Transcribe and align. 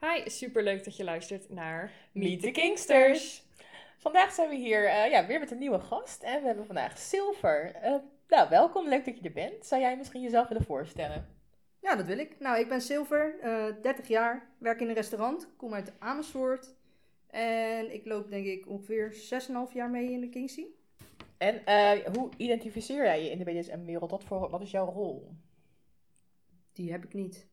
Hi, 0.00 0.30
superleuk 0.30 0.84
dat 0.84 0.96
je 0.96 1.04
luistert 1.04 1.50
naar 1.50 1.92
Meet 2.12 2.40
the 2.40 2.50
Kingsters. 2.50 3.42
Vandaag 3.96 4.32
zijn 4.32 4.48
we 4.48 4.56
hier 4.56 4.86
eh, 4.86 5.10
ja, 5.10 5.26
weer 5.26 5.38
met 5.38 5.50
een 5.50 5.58
nieuwe 5.58 5.80
gast 5.80 6.22
en 6.22 6.40
we 6.40 6.46
hebben 6.46 6.66
vandaag 6.66 6.98
Silver. 6.98 7.74
Eh, 7.74 7.94
nou, 8.28 8.48
welkom, 8.48 8.88
leuk 8.88 9.04
dat 9.04 9.18
je 9.18 9.24
er 9.24 9.32
bent. 9.32 9.66
Zou 9.66 9.80
jij 9.80 9.96
misschien 9.96 10.22
jezelf 10.22 10.48
willen 10.48 10.64
voorstellen? 10.64 11.26
Ja, 11.80 11.96
dat 11.96 12.06
wil 12.06 12.18
ik. 12.18 12.40
Nou, 12.40 12.58
ik 12.58 12.68
ben 12.68 12.80
Silver, 12.80 13.38
eh 13.40 13.82
30 13.82 14.08
jaar, 14.08 14.48
werk 14.58 14.80
in 14.80 14.88
een 14.88 14.94
restaurant, 14.94 15.48
kom 15.56 15.74
uit 15.74 15.92
Amersfoort. 15.98 16.74
En 17.26 17.94
ik 17.94 18.06
loop 18.06 18.30
denk 18.30 18.46
ik 18.46 18.68
ongeveer 18.68 19.12
6,5 19.12 19.72
jaar 19.72 19.90
mee 19.90 20.10
in 20.10 20.20
de 20.20 20.28
Kingsy. 20.28 20.66
En 21.38 21.64
eh, 21.64 22.14
hoe 22.14 22.30
identificeer 22.36 23.04
jij 23.04 23.24
je 23.24 23.30
in 23.30 23.38
de 23.38 23.44
BDSM-wereld? 23.44 24.10
Wat, 24.10 24.24
voor, 24.24 24.50
wat 24.50 24.62
is 24.62 24.70
jouw 24.70 24.86
rol? 24.86 25.28
Die 26.72 26.90
heb 26.90 27.04
ik 27.04 27.14
niet. 27.14 27.46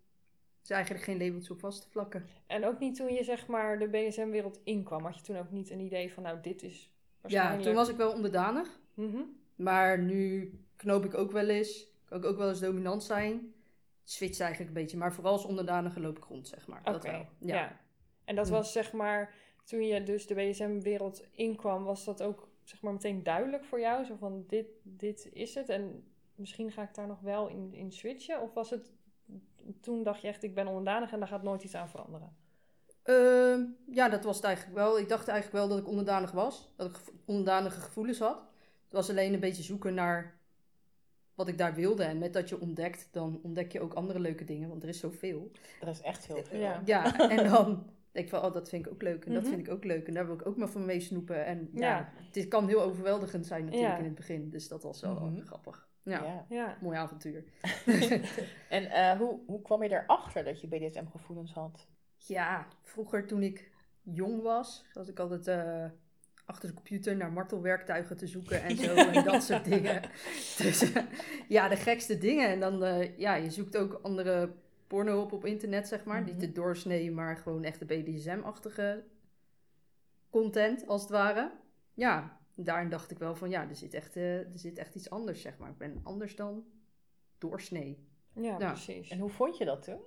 Is 0.66 0.72
eigenlijk 0.72 1.04
geen 1.04 1.18
labels 1.18 1.50
op 1.50 1.60
vast 1.60 1.82
te 1.82 1.90
vlakken. 1.90 2.26
En 2.48 2.66
ook 2.66 2.80
niet 2.80 2.96
toen 2.96 3.14
je 3.14 3.24
zeg 3.24 3.48
maar 3.48 3.80
de 3.80 3.88
BDSM-wereld 3.88 4.60
inkwam, 4.64 5.04
had 5.06 5.16
je 5.16 5.22
toen 5.22 5.38
ook 5.38 5.52
niet 5.52 5.70
een 5.70 5.80
idee 5.80 6.14
van 6.14 6.24
nou 6.24 6.42
dit 6.42 6.64
is 6.64 6.92
Ja, 7.28 7.58
toen 7.58 7.74
was 7.74 7.90
ik 7.90 7.96
wel 7.96 8.12
onderdanig. 8.12 8.80
Mhm. 8.94 9.22
Maar 9.56 10.00
nu 10.00 10.52
knoop 10.76 11.06
ik 11.06 11.14
ook 11.14 11.32
wel 11.32 11.48
eens. 11.50 11.88
Kan 12.06 12.18
ik 12.18 12.26
ook 12.26 12.38
wel 12.38 12.50
eens 12.50 12.60
dominant 12.60 13.04
zijn. 13.04 13.54
Switcht 14.04 14.40
eigenlijk 14.40 14.70
een 14.76 14.82
beetje. 14.82 14.98
Maar 14.98 15.14
vooral 15.14 15.32
als 15.34 15.46
onderdanige 15.46 16.00
loop 16.00 16.18
ik 16.18 16.24
rond, 16.24 16.48
zeg 16.48 16.68
maar. 16.68 16.80
Oké, 16.80 16.92
Dat 16.92 17.04
wel. 17.04 17.26
ja. 17.40 17.56
Ja. 17.56 17.80
En 18.26 18.36
dat 18.36 18.48
Hm. 18.48 18.54
was 18.54 18.72
zeg 18.72 18.92
maar, 18.94 19.34
toen 19.64 19.82
je 19.88 20.04
dus 20.04 20.28
de 20.28 20.34
BDSM-wereld 20.34 21.24
inkwam, 21.32 21.84
was 21.84 22.06
dat 22.06 22.22
ook 22.24 22.48
zeg 22.64 22.82
maar 22.82 22.94
meteen 22.94 23.24
duidelijk 23.24 23.64
voor 23.66 23.80
jou? 23.80 24.06
Zo 24.06 24.16
van, 24.16 24.44
dit, 24.48 24.68
dit 24.84 25.30
is 25.34 25.56
het 25.56 25.70
en 25.70 26.04
misschien 26.36 26.72
ga 26.72 26.84
ik 26.84 26.94
daar 26.94 27.08
nog 27.08 27.20
wel 27.22 27.48
in, 27.48 27.74
in 27.74 27.92
switchen? 27.92 28.42
Of 28.42 28.54
was 28.54 28.70
het, 28.70 28.92
toen 29.82 30.04
dacht 30.04 30.22
je 30.22 30.28
echt, 30.28 30.44
ik 30.44 30.56
ben 30.56 30.68
onderdanig 30.68 31.12
en 31.12 31.20
daar 31.20 31.28
gaat 31.28 31.44
nooit 31.44 31.64
iets 31.64 31.76
aan 31.76 31.90
veranderen? 31.90 32.36
Ehm, 33.04 33.62
ja, 33.96 34.10
dat 34.10 34.24
was 34.24 34.36
het 34.36 34.46
eigenlijk 34.46 34.76
wel. 34.76 35.00
Ik 35.00 35.10
dacht 35.10 35.28
eigenlijk 35.28 35.58
wel 35.66 35.68
dat 35.76 35.84
ik 35.86 35.88
onderdanig 35.92 36.32
was. 36.32 36.74
Dat 36.76 36.88
ik 36.90 36.96
gevo- 36.96 37.12
onderdanige 37.26 37.80
gevoelens 37.80 38.20
had. 38.20 38.38
Het 38.84 38.94
was 38.94 39.10
alleen 39.10 39.34
een 39.34 39.40
beetje 39.40 39.64
zoeken 39.64 39.94
naar 39.94 40.38
wat 41.34 41.48
ik 41.48 41.58
daar 41.58 41.74
wilde. 41.76 42.04
En 42.04 42.18
met 42.18 42.34
dat 42.34 42.50
je 42.50 42.60
ontdekt, 42.62 43.08
dan 43.12 43.40
ontdek 43.44 43.72
je 43.72 43.82
ook 43.82 43.94
andere 43.94 44.20
leuke 44.20 44.44
dingen. 44.44 44.70
Want 44.70 44.84
er 44.84 44.90
is 44.90 45.00
zoveel. 45.00 45.52
Er 45.82 45.88
is 45.88 46.02
echt 46.02 46.28
heel 46.28 46.44
veel. 46.44 46.60
Ja. 46.60 46.82
Ja, 46.86 47.30
en 47.30 47.50
dan 47.50 47.90
denk 48.12 48.26
ik 48.26 48.30
van, 48.30 48.44
oh, 48.44 48.54
dat 48.54 48.70
vind 48.70 48.86
ik 48.86 48.92
ook 48.92 49.02
leuk. 49.02 49.26
En 49.26 49.34
dat 49.34 49.42
Mhm. 49.42 49.52
vind 49.52 49.68
ik 49.68 49.74
ook 49.74 49.84
leuk. 49.84 50.08
En 50.08 50.14
daar 50.14 50.26
wil 50.26 50.36
ik 50.36 50.46
ook 50.48 50.58
maar 50.58 50.70
van 50.70 50.86
mee 50.86 51.00
snoepen. 51.00 51.46
En 51.46 51.70
ja, 51.74 51.98
Ja. 51.98 52.12
het 52.32 52.48
kan 52.48 52.68
heel 52.68 52.82
overweldigend 52.82 53.46
zijn 53.46 53.66
natuurlijk 53.66 53.92
Ja. 53.94 53.98
in 54.00 54.06
het 54.06 54.16
begin. 54.16 54.50
Dus 54.50 54.68
dat 54.68 54.84
was 54.84 55.02
wel 55.02 55.14
Mhm. 55.14 55.46
grappig. 55.46 55.88
Ja, 56.06 56.24
Ja. 56.24 56.46
Ja. 56.50 56.78
mooi 56.82 56.98
avontuur. 56.98 57.44
En 58.70 58.86
eh, 58.92 59.18
hoe, 59.18 59.40
hoe 59.46 59.62
kwam 59.62 59.84
je 59.84 59.90
erachter 59.90 60.44
dat 60.44 60.62
je 60.62 60.68
BDSM-gevoelens 60.68 61.54
had? 61.54 61.88
Ja, 62.18 62.68
vroeger 62.82 63.28
toen 63.28 63.44
ik 63.44 63.72
jong 64.02 64.42
was, 64.42 64.86
was 64.94 65.08
ik 65.08 65.20
altijd 65.20 65.48
eh, 65.48 65.86
achter 66.46 66.70
de 66.70 66.76
computer 66.76 67.16
naar 67.16 67.32
martelwerktuigen 67.32 68.18
te 68.18 68.28
zoeken 68.28 68.64
en 68.64 68.78
zo 68.78 68.94
en 68.94 69.24
dat 69.24 69.44
soort 69.44 69.66
dingen. 69.74 70.02
Dus 70.58 70.94
eh, 70.94 71.04
ja, 71.48 71.68
de 71.68 71.76
gekste 71.76 72.18
dingen. 72.18 72.50
En 72.50 72.60
dan, 72.60 72.84
eh, 72.84 73.18
ja, 73.18 73.36
je 73.36 73.52
zoekt 73.52 73.78
ook 73.78 74.00
andere 74.04 74.54
porno 74.88 75.22
op 75.22 75.32
op 75.32 75.46
internet, 75.46 75.88
zeg 75.88 76.04
maar. 76.04 76.22
Mhm. 76.22 76.30
Niet 76.30 76.40
de 76.40 76.52
doorsnee, 76.52 77.12
maar 77.12 77.38
gewoon 77.38 77.64
echt 77.64 77.80
de 77.80 77.86
BDSM-achtige 77.86 79.04
content, 80.30 80.88
als 80.88 81.02
het 81.02 81.12
ware. 81.12 81.52
Ja, 81.94 82.38
daarin 82.56 82.90
dacht 82.90 83.12
ik 83.12 83.18
wel 83.20 83.36
van, 83.36 83.50
ja, 83.50 83.70
er 83.70 83.76
zit 83.76 83.94
echt, 83.94 84.16
eh, 84.16 84.38
er 84.40 84.50
zit 84.60 84.78
echt 84.78 84.96
iets 84.96 85.10
anders, 85.10 85.42
zeg 85.42 85.58
maar. 85.58 85.70
Ik 85.70 85.78
ben 85.78 86.00
anders 86.04 86.36
dan 86.36 86.64
doorsnee. 87.38 88.08
Ja, 88.34 88.60
Ja. 88.60 88.68
precies. 88.72 89.10
En 89.10 89.20
hoe 89.20 89.30
vond 89.30 89.58
je 89.58 89.66
dat 89.66 89.84
toen? 89.84 90.00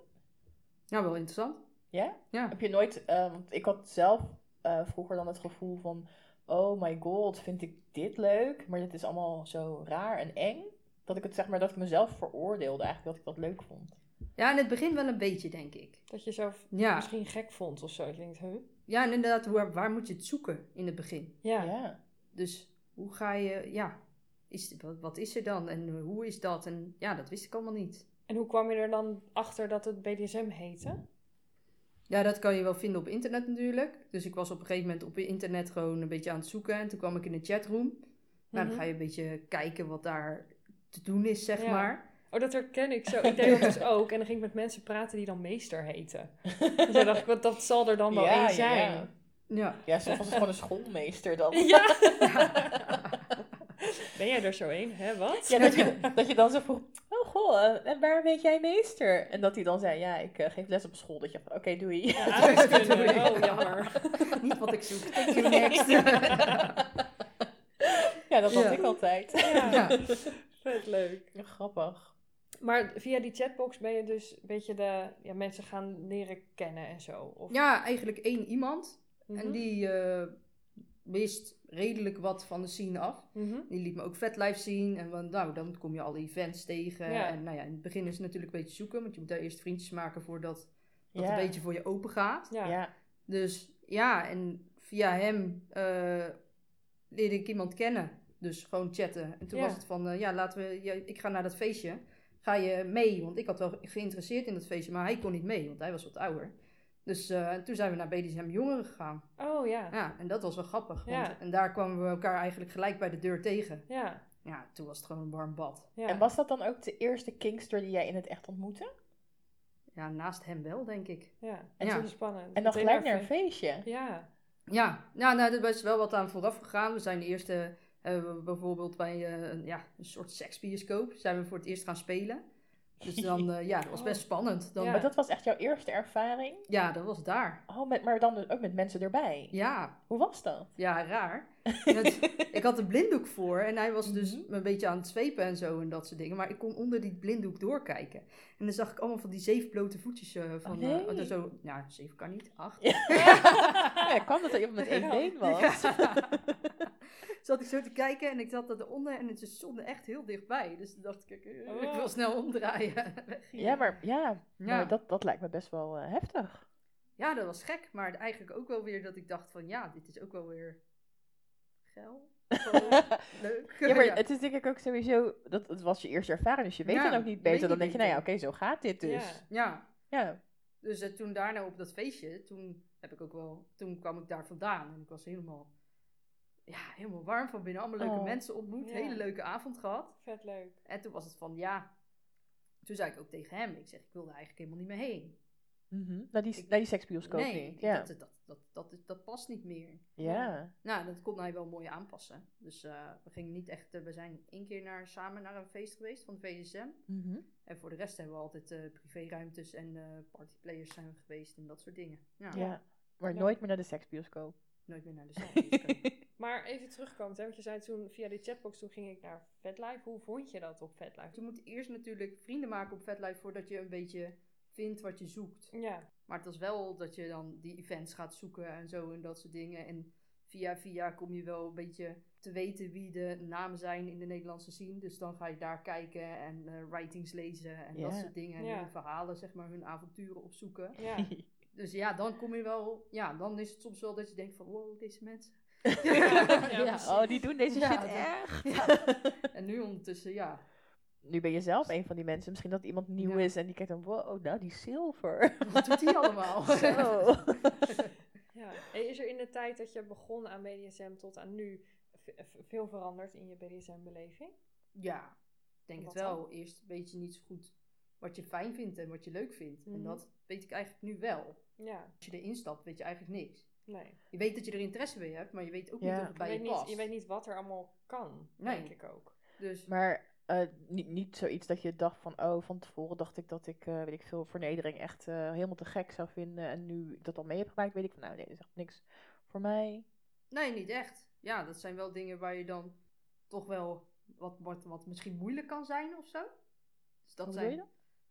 Ja, 0.87 1.03
wel 1.03 1.15
interessant. 1.15 1.57
Ja? 1.89 2.17
Ja. 2.31 2.49
Heb 2.49 2.61
je 2.61 2.69
nooit, 2.69 3.05
eh, 3.05 3.31
want 3.33 3.53
ik 3.53 3.65
had 3.65 3.89
zelf 3.89 4.21
eh, 4.61 4.81
vroeger 4.87 5.17
dan 5.17 5.27
het 5.27 5.39
gevoel 5.39 5.79
van, 5.79 6.07
oh 6.45 6.81
my 6.81 6.97
god, 7.01 7.39
vind 7.39 7.63
ik 7.63 7.75
dit 7.93 8.17
leuk, 8.17 8.69
maar 8.69 8.81
dit 8.81 8.95
is 8.95 9.05
allemaal 9.05 9.47
zo 9.47 9.83
raar 9.87 10.19
en 10.19 10.35
eng, 10.35 10.63
dat 11.05 11.17
ik 11.17 11.23
het 11.23 11.35
zeg 11.35 11.49
maar, 11.49 11.59
dat 11.59 11.71
ik 11.71 11.77
mezelf 11.77 12.11
veroordeelde 12.19 12.83
eigenlijk 12.83 13.17
dat 13.17 13.27
ik 13.27 13.35
dat 13.35 13.45
leuk 13.51 13.63
vond. 13.63 13.97
Ja, 14.35 14.51
in 14.51 14.57
het 14.57 14.69
begin 14.69 14.95
wel 14.95 15.07
een 15.07 15.19
beetje, 15.19 15.49
denk 15.49 15.75
ik. 15.75 15.99
Dat 16.05 16.25
je 16.25 16.33
zelf 16.33 16.67
Ja. 16.71 16.95
misschien 16.95 17.27
gek 17.27 17.53
vond 17.53 17.83
of 17.83 17.91
zo. 17.91 18.09
Ik 18.09 18.17
denk, 18.17 18.37
huh? 18.37 18.55
Ja, 18.85 19.05
en 19.05 19.13
inderdaad, 19.13 19.47
waar, 19.47 19.73
waar 19.73 19.91
moet 19.91 20.07
je 20.09 20.15
het 20.15 20.25
zoeken 20.25 20.67
in 20.73 20.87
het 20.87 20.95
begin? 20.95 21.37
Ja. 21.41 21.63
ja. 21.63 22.01
Dus 22.39 22.69
hoe 22.95 23.13
ga 23.13 23.33
je, 23.33 23.69
ja, 23.73 23.99
is, 24.49 24.75
wat, 24.81 25.01
wat 25.01 25.19
is 25.19 25.37
er 25.37 25.43
dan 25.43 25.69
en 25.69 25.89
eh, 25.89 26.03
hoe 26.03 26.27
is 26.27 26.41
dat? 26.41 26.67
En 26.67 26.95
ja, 26.99 27.15
dat 27.15 27.29
wist 27.29 27.45
ik 27.45 27.55
allemaal 27.55 27.73
niet. 27.73 28.07
En 28.27 28.37
hoe 28.37 28.47
kwam 28.47 28.71
je 28.71 28.77
er 28.77 28.91
dan 28.91 29.23
achter 29.33 29.69
dat 29.69 29.85
het 29.85 30.03
BDSM 30.03 30.49
heette? 30.49 30.95
Ja, 32.07 32.23
dat 32.23 32.39
kan 32.39 32.55
je 32.55 32.63
wel 32.63 32.75
vinden 32.75 33.01
op 33.01 33.09
internet 33.09 33.49
natuurlijk. 33.49 33.95
Dus 34.11 34.25
ik 34.27 34.35
was 34.35 34.51
op 34.51 34.61
een 34.61 34.67
gegeven 34.67 34.87
moment 34.89 35.07
op 35.07 35.19
internet 35.19 35.71
gewoon 35.71 36.01
een 36.01 36.09
beetje 36.09 36.31
aan 36.31 36.39
het 36.39 36.47
zoeken. 36.47 36.75
En 36.75 36.89
toen 36.89 36.99
kwam 36.99 37.17
ik 37.17 37.25
in 37.25 37.33
een 37.33 37.45
chatroom. 37.45 37.93
Nou, 38.51 38.67
Mhm. 38.67 38.67
dan 38.67 38.77
ga 38.77 38.83
je 38.83 38.93
een 38.93 38.99
beetje 38.99 39.39
kijken 39.49 39.87
wat 39.87 40.03
daar 40.03 40.47
te 40.89 41.03
doen 41.03 41.25
is, 41.27 41.45
zeg 41.45 41.63
Ja. 41.63 41.71
maar. 41.71 42.11
Oh, 42.31 42.41
dat 42.41 42.53
herken 42.53 42.93
ik 42.93 43.09
zo. 43.09 43.21
Ik 43.21 43.37
deed 43.37 43.51
dat 43.51 43.61
dus 43.75 43.83
ook. 43.83 44.11
En 44.11 44.17
dan 44.17 44.27
ging 44.27 44.39
ik 44.39 44.45
met 44.45 44.55
mensen 44.55 44.83
praten 44.83 45.17
die 45.17 45.27
dan 45.27 45.41
meester 45.41 45.83
heten. 45.83 46.31
Dus 46.59 46.93
dan 46.93 47.05
dacht 47.05 47.21
ik, 47.21 47.27
wat, 47.27 47.43
dat 47.43 47.63
zal 47.63 47.89
er 47.91 47.97
dan 47.97 48.15
wel 48.15 48.27
één 48.27 48.35
ja, 48.41 48.49
zijn. 48.53 48.91
ja. 48.93 49.09
Ja. 49.49 49.77
Ja, 49.85 49.99
zo 49.99 50.11
was 50.11 50.19
het 50.27 50.33
gewoon 50.33 50.49
een 50.49 50.55
schoolmeester 50.55 51.37
dan. 51.37 51.57
Ja. 51.67 51.97
Ben 54.19 54.27
jij 54.27 54.45
er 54.45 54.53
zo 54.53 54.69
een? 54.69 54.93
Hè, 54.95 55.17
wat? 55.17 55.49
Ja, 55.49 55.59
dat 55.59 55.75
je, 55.75 55.95
dat 56.15 56.27
je 56.29 56.35
dan 56.35 56.51
zo 56.51 56.61
vroeg, 56.61 56.81
oh 57.09 57.29
goh, 57.29 57.65
eh, 57.65 57.87
en 57.93 58.01
waar 58.01 58.23
weet 58.23 58.43
jij 58.43 58.61
meester? 58.61 59.29
En 59.31 59.41
dat 59.41 59.55
hij 59.55 59.65
dan 59.65 59.81
zei, 59.81 59.99
ja, 60.01 60.17
ik 60.17 60.39
eh, 60.39 60.51
geef 60.51 60.69
les 60.69 60.85
op 60.85 60.95
school. 60.95 61.19
Dat 61.19 61.33
je 61.33 61.41
oké, 61.49 61.77
doei. 61.77 62.07
Ja. 62.07 62.27
Oh, 63.29 63.39
jammer. 63.45 63.93
niet 64.43 64.59
wat 64.59 64.73
ik 64.73 64.83
zoek. 64.83 64.99
Thank 65.03 65.29
you, 65.29 65.49
next. 65.49 65.87
Ja, 68.29 68.41
dat 68.41 68.55
had 68.55 68.63
Ja. 68.65 68.71
ik 68.71 68.83
altijd. 68.83 69.33
Ja, 69.41 69.73
ja. 69.73 69.99
vet 70.63 70.87
leuk. 70.87 71.31
Ja, 71.33 71.43
grappig. 71.43 72.15
Maar 72.61 72.93
via 72.97 73.21
die 73.21 73.35
chatbox 73.35 73.79
ben 73.79 73.93
je 73.93 74.05
dus 74.05 74.31
een 74.33 74.39
beetje 74.43 74.75
de 74.75 75.07
ja, 75.23 75.35
mensen 75.35 75.65
gaan 75.65 76.07
leren 76.07 76.39
kennen 76.55 76.87
en 76.87 77.01
zo. 77.01 77.33
Of, 77.37 77.53
ja, 77.53 77.85
eigenlijk 77.85 78.19
één 78.19 78.47
iemand. 78.47 79.01
Mhm. 79.29 79.39
En 79.39 79.51
die 79.53 79.89
eh, 79.89 80.27
wist 81.03 81.59
redelijk 81.69 82.19
wat 82.19 82.45
van 82.47 82.61
de 82.61 82.67
scene 82.67 82.99
af. 82.99 83.29
Mhm. 83.33 83.57
Die 83.69 83.81
liet 83.83 83.95
me 83.95 84.03
ook 84.03 84.17
vetlife 84.17 84.59
zien. 84.59 84.97
En 84.97 85.11
van, 85.11 85.31
nou, 85.31 85.55
dan 85.55 85.79
kom 85.79 85.95
je 85.95 86.01
alle 86.01 86.19
events 86.19 86.65
tegen. 86.65 87.13
Ja. 87.13 87.29
En 87.29 87.43
nou 87.43 87.57
ja, 87.57 87.63
in 87.63 87.73
het 87.73 87.83
begin 87.83 88.07
is 88.07 88.13
het 88.13 88.23
natuurlijk 88.23 88.53
een 88.53 88.61
beetje 88.61 88.75
zoeken. 88.77 89.03
Want 89.03 89.15
je 89.15 89.21
moet 89.21 89.29
daar 89.29 89.39
eerst 89.39 89.61
vriendjes 89.61 89.91
maken 89.91 90.23
voordat 90.23 90.69
dat 91.13 91.23
Ja. 91.25 91.31
een 91.31 91.45
beetje 91.47 91.61
voor 91.61 91.73
je 91.73 91.85
open 91.85 92.11
gaat. 92.11 92.49
Ja. 92.53 92.67
Ja. 92.69 92.95
Dus 93.25 93.71
ja, 93.87 94.29
en 94.29 94.69
via 94.79 95.13
hem 95.19 95.65
eh, 95.69 96.27
leerde 97.09 97.35
ik 97.35 97.49
iemand 97.49 97.75
kennen. 97.75 98.11
Dus 98.39 98.65
gewoon 98.65 98.95
chatten. 98.95 99.37
En 99.41 99.47
toen 99.47 99.59
Ja. 99.59 99.65
was 99.65 99.75
het 99.75 99.85
van, 99.85 100.09
eh, 100.09 100.19
ja, 100.21 100.33
laten 100.35 100.59
we, 100.59 100.81
ja, 100.83 100.93
ik 100.93 101.21
ga 101.21 101.29
naar 101.29 101.43
dat 101.43 101.55
feestje. 101.57 101.99
Ga 102.41 102.55
je 102.55 102.85
mee? 102.85 103.23
Want 103.23 103.39
ik 103.39 103.47
had 103.47 103.59
wel 103.59 103.79
geïnteresseerd 103.83 104.47
in 104.47 104.55
dat 104.55 104.67
feestje, 104.67 104.93
maar 104.93 105.05
hij 105.05 105.19
kon 105.19 105.33
niet 105.33 105.43
mee, 105.43 105.67
want 105.69 105.79
hij 105.81 105.91
was 105.91 106.05
wat 106.05 106.17
ouder. 106.17 106.53
Dus 107.09 107.31
eh, 107.31 107.55
toen 107.55 107.75
zijn 107.77 107.91
we 107.91 107.97
naar 107.97 108.09
BDSM 108.09 108.49
Jongeren 108.51 108.85
gegaan. 108.85 109.23
Oh 109.37 109.67
ja. 109.67 109.89
Ja, 109.93 110.15
en 110.19 110.27
dat 110.27 110.43
was 110.43 110.55
wel 110.55 110.65
grappig. 110.65 111.05
Want, 111.05 111.17
Ja. 111.17 111.39
En 111.39 111.51
daar 111.51 111.73
kwamen 111.73 112.03
we 112.03 112.09
elkaar 112.09 112.35
eigenlijk 112.37 112.71
gelijk 112.71 112.99
bij 112.99 113.11
de 113.11 113.19
deur 113.19 113.43
tegen. 113.43 113.85
Ja. 113.89 114.23
Ja, 114.43 114.67
toen 114.73 114.87
was 114.87 114.97
het 114.97 115.07
gewoon 115.07 115.23
een 115.23 115.31
warm 115.31 115.55
bad. 115.55 115.89
ja. 115.95 116.07
En 116.09 116.19
was 116.19 116.35
dat 116.37 116.49
dan 116.49 116.63
ook 116.63 116.83
de 116.83 116.97
eerste 116.97 117.31
Kingster 117.33 117.81
die 117.81 117.91
jij 117.91 118.07
in 118.07 118.15
het 118.15 118.27
echt 118.27 118.49
ontmoette? 118.49 118.93
Ja, 119.93 120.09
naast 120.11 120.45
hem 120.45 120.63
wel, 120.63 120.85
denk 120.85 121.09
ik. 121.09 121.33
Ja, 121.39 121.61
En 121.77 121.87
Ja. 121.87 121.95
toen 121.99 122.09
spannend. 122.09 122.53
En 122.57 122.63
dan 122.63 122.73
gelijk 122.73 123.05
naar 123.05 123.15
een 123.19 123.25
feestje? 123.25 123.81
Ja. 123.85 124.29
Ja, 124.65 125.05
ja 125.15 125.33
nou, 125.33 125.55
er 125.55 125.69
is 125.69 125.83
wel 125.83 125.99
wat 125.99 126.15
aan 126.15 126.29
vooraf 126.31 126.59
gegaan. 126.59 126.93
We 126.93 126.99
zijn 126.99 127.19
de 127.19 127.27
eerste, 127.27 127.75
we 128.03 128.41
bijvoorbeeld 128.45 128.97
bij 128.97 129.27
eh, 129.27 129.49
een, 129.51 129.65
ja, 129.65 129.85
een 129.99 130.05
soort 130.05 130.31
seksbioscoop, 130.31 131.13
zijn 131.13 131.39
we 131.39 131.45
voor 131.45 131.59
het 131.59 131.67
eerst 131.67 131.85
gaan 131.85 131.97
spelen. 131.97 132.43
Dus 132.99 133.15
dan, 133.15 133.51
eh, 133.53 133.67
ja, 133.67 133.81
dat 133.81 133.91
was 133.91 134.03
best 134.03 134.21
spannend. 134.21 134.71
Dan, 134.75 134.85
Ja. 134.85 134.91
Maar 134.91 135.01
dat 135.01 135.15
was 135.15 135.29
echt 135.29 135.45
jouw 135.45 135.57
eerste 135.57 135.91
ervaring? 135.91 136.55
ja, 136.69 136.93
dat 136.93 137.05
was 137.05 137.23
daar. 137.23 137.65
Oh, 137.67 137.89
met, 137.89 138.05
maar 138.05 138.19
dan 138.19 138.35
dus 138.35 138.51
ook 138.51 138.61
met 138.61 138.75
mensen 138.75 139.01
erbij. 139.01 139.49
Ja, 139.51 139.99
Hoe 140.07 140.19
was 140.19 140.43
dat? 140.43 140.67
ja, 140.75 141.05
raar. 141.05 141.47
Het- 141.85 142.19
ik 142.53 142.63
had 142.63 142.79
een 142.79 142.87
blinddoek 142.87 143.27
voor 143.27 143.59
en 143.59 143.77
hij 143.77 143.93
was 143.93 144.13
dus 144.13 144.37
Mhm. 144.37 144.55
een 144.55 144.63
beetje 144.63 144.87
aan 144.89 144.97
het 144.97 145.09
zwepen 145.09 145.45
en 145.45 145.57
zo 145.57 145.81
en 145.81 145.89
dat 145.89 146.07
soort 146.07 146.21
dingen. 146.21 146.37
Maar 146.37 146.51
ik 146.51 146.59
kon 146.59 146.75
onder 146.75 147.01
die 147.01 147.15
blinddoek 147.15 147.61
doorkijken. 147.61 148.21
En 148.59 148.65
dan 148.65 148.73
zag 148.75 148.91
ik 148.91 148.99
allemaal 148.99 149.19
van 149.19 149.31
die 149.31 149.41
zeven 149.41 149.69
blote 149.71 149.99
voetjes 149.99 150.35
eh, 150.35 150.43
van... 150.61 150.73
Oh, 150.73 150.79
nee. 150.79 151.07
eh, 151.07 151.25
zo, 151.25 151.51
ja, 151.63 151.85
zeven 151.89 152.17
kan 152.17 152.31
niet, 152.31 152.51
acht. 152.57 152.79
Ja, 154.09 154.19
kwam 154.25 154.43
dat 154.43 154.53
er 154.53 154.61
iemand 154.61 154.77
met 154.77 154.87
één 154.87 155.09
been 155.09 155.39
was? 155.39 155.61
Zat 157.49 157.61
ik 157.61 157.67
zo 157.67 157.81
te 157.81 157.91
kijken 157.91 158.31
en 158.31 158.41
ik 158.41 158.51
zat 158.51 158.71
eronder 158.81 159.19
en 159.19 159.29
het 159.29 159.49
stond 159.49 159.79
echt 159.79 160.07
heel 160.07 160.25
dichtbij. 160.25 160.77
Dus 160.77 160.93
toen 160.93 161.03
dacht 161.03 161.31
ik, 161.31 161.45
eh, 161.45 161.61
ik 161.61 161.69
Oh. 161.69 161.95
wil 161.97 162.09
snel 162.09 162.37
omdraaien. 162.43 163.15
Ja, 163.53 163.75
maar, 163.75 163.99
ja, 164.03 164.43
Ja. 164.57 164.67
maar 164.67 164.89
dat, 164.89 165.09
dat 165.09 165.25
lijkt 165.25 165.41
me 165.41 165.49
best 165.49 165.71
wel 165.71 165.99
eh, 165.99 166.11
heftig. 166.13 166.69
Ja, 167.15 167.35
dat 167.35 167.47
was 167.47 167.63
gek. 167.63 167.89
Maar 167.93 168.15
eigenlijk 168.15 168.57
ook 168.57 168.69
wel 168.69 168.83
weer 168.85 169.03
dat 169.03 169.17
ik 169.17 169.29
dacht 169.29 169.51
van, 169.51 169.67
ja, 169.67 169.89
dit 169.89 170.09
is 170.09 170.21
ook 170.21 170.33
wel 170.33 170.47
weer 170.47 170.81
geil. 171.85 172.31
Leuk. 173.43 173.77
Ja, 173.81 173.95
maar 173.95 174.05
het 174.23 174.31
is 174.31 174.39
denk 174.39 174.55
ik 174.55 174.67
ook 174.67 174.79
sowieso, 174.79 175.35
dat, 175.45 175.69
het 175.69 175.81
was 175.81 176.03
je 176.03 176.09
eerste 176.09 176.33
ervaring, 176.33 176.67
dus 176.67 176.77
je 176.77 176.85
weet 176.85 176.97
Ja, 176.97 177.11
dan 177.11 177.19
ook 177.19 177.25
niet 177.27 177.43
beter. 177.43 177.69
Dan 177.69 177.79
denk 177.79 177.93
je, 177.93 177.99
nou 177.99 178.11
ja, 178.11 178.19
oké, 178.19 178.39
zo 178.39 178.53
gaat 178.53 178.83
dit 178.83 179.01
dus. 179.01 179.43
Ja. 179.49 179.87
Ja, 180.09 180.19
Ja. 180.21 180.43
dus 180.81 181.01
eh, 181.01 181.13
toen 181.15 181.33
daarna 181.33 181.65
op 181.65 181.77
dat 181.77 181.93
feestje, 181.93 182.43
toen 182.45 182.85
heb 183.01 183.13
ik 183.13 183.21
ook 183.21 183.33
wel, 183.33 183.69
toen 183.75 183.99
kwam 183.99 184.19
ik 184.19 184.29
daar 184.29 184.47
vandaan 184.47 184.95
en 184.95 185.01
ik 185.01 185.09
was 185.09 185.25
helemaal, 185.25 185.71
ja, 186.71 186.93
helemaal 186.95 187.25
warm 187.25 187.49
van 187.49 187.63
binnen. 187.63 187.83
Allemaal 187.83 188.01
leuke 188.01 188.19
Oh. 188.19 188.25
mensen 188.25 188.55
ontmoet, 188.55 188.89
Ja. 188.89 188.95
hele 188.95 189.17
leuke 189.17 189.43
avond 189.43 189.79
gehad. 189.79 190.17
Vet 190.23 190.45
leuk. 190.45 190.81
En 190.83 191.01
toen 191.01 191.13
was 191.13 191.25
het 191.25 191.35
van, 191.35 191.57
ja, 191.57 191.97
toen 192.85 192.97
zei 192.97 193.11
ik 193.13 193.19
ook 193.19 193.29
tegen 193.29 193.57
hem, 193.57 193.77
ik 193.77 193.89
zeg, 193.89 194.01
ik 194.01 194.13
wil 194.13 194.23
er 194.29 194.35
eigenlijk 194.35 194.59
helemaal 194.59 194.79
niet 194.79 194.89
meer 194.89 195.07
heen. 195.07 195.39
Mhm. 195.89 196.23
Naar, 196.31 196.43
die, 196.43 196.57
Ik- 196.57 196.69
naar 196.69 196.79
die 196.79 196.89
seksbioscoop 196.89 197.41
nee, 197.41 197.71
niet. 197.71 197.81
Ja. 197.81 197.97
dat, 198.03 198.19
dat, 198.19 198.29
dat, 198.45 198.59
dat, 198.73 198.95
dat 199.07 199.25
past 199.25 199.49
niet 199.49 199.65
meer. 199.65 199.99
ja. 200.15 200.73
Nou, 200.81 201.07
dat 201.07 201.23
kon 201.23 201.39
hij 201.41 201.53
wel 201.53 201.67
mooi 201.67 201.87
aanpassen. 201.87 202.49
Dus 202.59 202.85
eh, 202.85 203.11
we 203.25 203.31
gingen 203.31 203.53
niet 203.53 203.69
echt, 203.69 203.95
eh, 203.95 204.03
we 204.03 204.13
zijn 204.13 204.43
één 204.49 204.67
keer 204.67 204.83
naar, 204.83 205.07
samen 205.07 205.43
naar 205.43 205.57
een 205.57 205.67
feest 205.67 205.97
geweest 205.97 206.25
van 206.25 206.39
VSM. 206.39 206.87
Mhm. 207.05 207.39
En 207.65 207.79
voor 207.79 207.89
de 207.91 207.97
rest 207.97 208.17
hebben 208.17 208.35
we 208.37 208.41
altijd 208.43 208.71
eh 208.71 208.91
privéruimtes 208.93 209.75
en 209.75 209.97
partyplayers 210.31 210.95
zijn 210.95 211.07
we 211.07 211.15
geweest 211.21 211.57
en 211.57 211.67
dat 211.67 211.81
soort 211.81 211.95
dingen. 211.95 212.19
Ja, 212.37 212.55
ja. 212.55 212.83
Maar 213.17 213.35
nooit 213.35 213.59
meer 213.59 213.69
naar 213.69 213.77
de 213.77 213.83
seksbioscoop. 213.83 214.57
nooit 214.85 215.05
meer 215.05 215.15
naar 215.15 215.27
de 215.27 215.33
zaal. 215.41 215.53
Maar 216.39 216.65
even 216.65 216.89
terugkomend, 216.89 217.37
hè, 217.37 217.43
want 217.43 217.57
je 217.57 217.63
zei 217.63 217.81
toen 217.81 218.11
via 218.11 218.29
die 218.29 218.43
chatbox, 218.43 218.79
toen 218.79 218.89
ging 218.91 219.11
ik 219.11 219.23
naar 219.23 219.47
VetLife. 219.61 220.01
Hoe 220.05 220.21
vond 220.21 220.51
je 220.51 220.61
dat 220.61 220.83
op 220.83 220.97
VetLife? 220.97 221.31
Je 221.35 221.41
moet 221.43 221.61
eerst 221.65 221.91
natuurlijk 221.91 222.39
vrienden 222.39 222.69
maken 222.69 222.97
op 222.97 223.03
VetLife 223.03 223.41
voordat 223.41 223.69
je 223.69 223.79
een 223.79 223.89
beetje 223.89 224.35
vindt 224.71 225.01
wat 225.01 225.19
je 225.19 225.27
zoekt. 225.27 225.69
Ja, 225.73 226.11
Maar 226.25 226.37
het 226.37 226.47
was 226.47 226.59
wel 226.59 226.97
dat 226.97 227.15
je 227.15 227.29
dan 227.29 227.59
die 227.61 227.77
events 227.77 228.15
gaat 228.15 228.35
zoeken 228.35 228.67
en 228.69 228.89
zo 228.89 229.13
en 229.13 229.21
dat 229.21 229.39
soort 229.39 229.53
dingen. 229.53 229.87
En 229.87 230.13
via 230.45 230.77
via 230.77 231.11
kom 231.11 231.35
je 231.35 231.43
wel 231.43 231.67
een 231.69 231.75
beetje 231.75 232.17
te 232.39 232.53
weten 232.53 232.91
wie 232.91 233.11
de 233.11 233.39
namen 233.41 233.79
zijn 233.79 234.09
in 234.09 234.19
de 234.19 234.27
Nederlandse 234.27 234.71
scene. 234.71 234.99
Dus 234.99 235.19
dan 235.19 235.35
ga 235.35 235.47
je 235.47 235.57
daar 235.57 235.83
kijken 235.83 236.23
en 236.39 236.69
eh, 236.69 236.85
writings 236.91 237.33
lezen 237.33 237.87
en 237.87 238.01
dat 238.01 238.15
soort 238.15 238.35
dingen. 238.35 238.59
En 238.59 238.65
Ja. 238.65 238.79
hun 238.81 238.91
verhalen, 238.91 239.37
zeg 239.37 239.55
maar, 239.55 239.69
hun 239.69 239.85
avonturen 239.85 240.43
opzoeken. 240.43 240.95
ja. 240.99 241.27
Dus 241.73 241.93
ja, 241.93 242.13
dan 242.13 242.37
kom 242.37 242.55
je 242.55 242.63
wel, 242.63 243.07
ja, 243.11 243.35
dan 243.35 243.59
is 243.59 243.71
het 243.71 243.81
soms 243.81 244.01
wel 244.01 244.15
dat 244.15 244.29
je 244.29 244.35
denkt 244.35 244.57
van, 244.57 244.67
wow, 244.67 244.99
deze 244.99 245.25
mensen. 245.25 245.53
Ja. 245.83 246.95
Oh, 247.09 247.27
die 247.27 247.41
doen 247.41 247.57
deze 247.57 247.81
shit. 247.81 248.11
Ja. 248.11 248.45
En 249.53 249.65
nu 249.65 249.81
ondertussen, 249.81 250.33
ja, 250.33 250.61
Nu 251.21 251.41
ben 251.41 251.51
je 251.51 251.61
zelf 251.61 251.89
een 251.89 252.05
van 252.05 252.17
die 252.17 252.25
mensen. 252.25 252.51
Misschien 252.51 252.71
dat 252.71 252.85
iemand 252.85 253.09
nieuw 253.09 253.39
Ja. 253.39 253.45
is 253.45 253.57
en 253.57 253.65
die 253.67 253.75
kijkt 253.75 253.91
dan, 253.91 254.03
wow, 254.03 254.43
nou 254.43 254.59
die 254.59 254.75
zilver. 254.75 255.57
wat 255.73 255.85
doet 255.85 256.01
die 256.01 256.17
allemaal? 256.17 256.63
Zo. 256.85 257.35
Ja. 258.55 258.73
En 258.93 259.09
is 259.09 259.19
er 259.19 259.27
in 259.29 259.37
de 259.37 259.49
tijd 259.51 259.77
dat 259.77 259.93
je 259.93 260.03
begon 260.03 260.49
aan 260.49 260.63
BDSM 260.63 261.15
tot 261.17 261.39
aan 261.39 261.55
nu 261.55 261.85
veel 262.67 262.89
veranderd 262.89 263.35
in 263.35 263.47
je 263.49 263.55
BDSM-beleving? 263.57 264.51
Ja, 264.93 265.37
ik 265.81 265.87
denk 265.87 266.05
Wat 266.05 266.15
het 266.15 266.23
wel. 266.23 266.51
Eerst 266.51 266.87
weet 266.87 267.11
je 267.11 267.17
niet 267.17 267.35
zo 267.35 267.41
goed 267.47 267.73
wat 268.19 268.37
je 268.37 268.43
fijn 268.43 268.75
vindt 268.75 268.99
en 268.99 269.09
wat 269.09 269.25
je 269.25 269.31
leuk 269.31 269.53
vindt. 269.55 269.87
En 269.87 269.93
Mhm. 269.93 270.03
dat 270.03 270.29
weet 270.47 270.65
ik 270.65 270.71
eigenlijk 270.71 271.03
nu 271.03 271.19
wel. 271.19 271.57
Ja, 271.75 272.13
Als 272.17 272.27
je 272.27 272.39
erin 272.41 272.55
stapt, 272.57 272.85
weet 272.85 272.99
je 272.99 273.05
eigenlijk 273.05 273.33
niks. 273.33 273.68
Nee. 273.89 274.19
Je 274.31 274.37
weet 274.39 274.55
dat 274.55 274.65
je 274.65 274.71
er 274.73 274.79
interesse 274.81 275.19
bij 275.19 275.31
hebt, 275.31 275.53
maar 275.53 275.65
je 275.65 275.71
weet 275.71 275.93
ook 275.93 276.01
Ja. 276.01 276.11
niet 276.11 276.21
of 276.21 276.27
het 276.27 276.33
Je 276.33 276.39
bij 276.39 276.53
je, 276.53 276.59
weet, 276.59 276.69
past. 276.69 276.81
niet, 276.81 276.91
je 276.91 276.97
weet 276.97 277.11
niet 277.11 277.27
wat 277.27 277.47
er 277.47 277.57
allemaal 277.57 277.95
kan, 278.07 278.49
Nee. 278.57 278.77
denk 278.77 279.03
ik 279.03 279.11
ook. 279.11 279.37
Dus 279.59 279.87
Maar 279.87 280.27
eh, 280.47 280.67
niet, 280.87 281.07
niet 281.07 281.37
zoiets 281.37 281.67
dat 281.67 281.83
je 281.83 281.97
dacht 281.97 282.21
van, 282.21 282.41
oh, 282.43 282.63
van 282.63 282.79
tevoren 282.79 283.17
dacht 283.17 283.37
ik 283.37 283.49
dat 283.49 283.67
ik, 283.67 283.87
eh, 283.87 284.05
weet 284.05 284.21
ik 284.21 284.27
veel, 284.27 284.45
vernedering 284.45 284.99
echt 284.99 285.29
eh, 285.29 285.51
helemaal 285.53 285.75
te 285.75 285.85
gek 285.85 286.11
zou 286.13 286.29
vinden. 286.29 286.65
En 286.69 286.87
nu 286.87 287.13
ik 287.15 287.25
dat 287.25 287.39
al 287.39 287.45
mee 287.45 287.59
heb 287.59 287.69
gemaakt, 287.69 287.95
weet 287.95 288.05
ik 288.05 288.13
van, 288.13 288.21
nou 288.23 288.37
nee, 288.37 288.45
dat 288.45 288.55
is 288.55 288.61
echt 288.61 288.77
niks 288.77 289.03
voor 289.47 289.61
mij. 289.61 290.05
nee, 290.49 290.73
niet 290.73 290.89
echt. 290.89 291.27
Ja, 291.41 291.65
dat 291.65 291.77
zijn 291.77 291.97
wel 291.97 292.13
dingen 292.13 292.39
waar 292.39 292.55
je 292.55 292.65
dan 292.65 292.95
toch 293.47 293.67
wel 293.67 294.07
wat, 294.37 294.59
wat, 294.61 294.85
wat 294.85 295.07
misschien 295.07 295.37
moeilijk 295.37 295.67
kan 295.67 295.85
zijn 295.85 296.17
of 296.17 296.27
zo. 296.27 296.43
Dus 297.25 297.35
dat 297.35 297.47
Hoe 297.47 297.55
zijn, 297.55 297.69
bedoel 297.71 297.85
je 297.85 297.91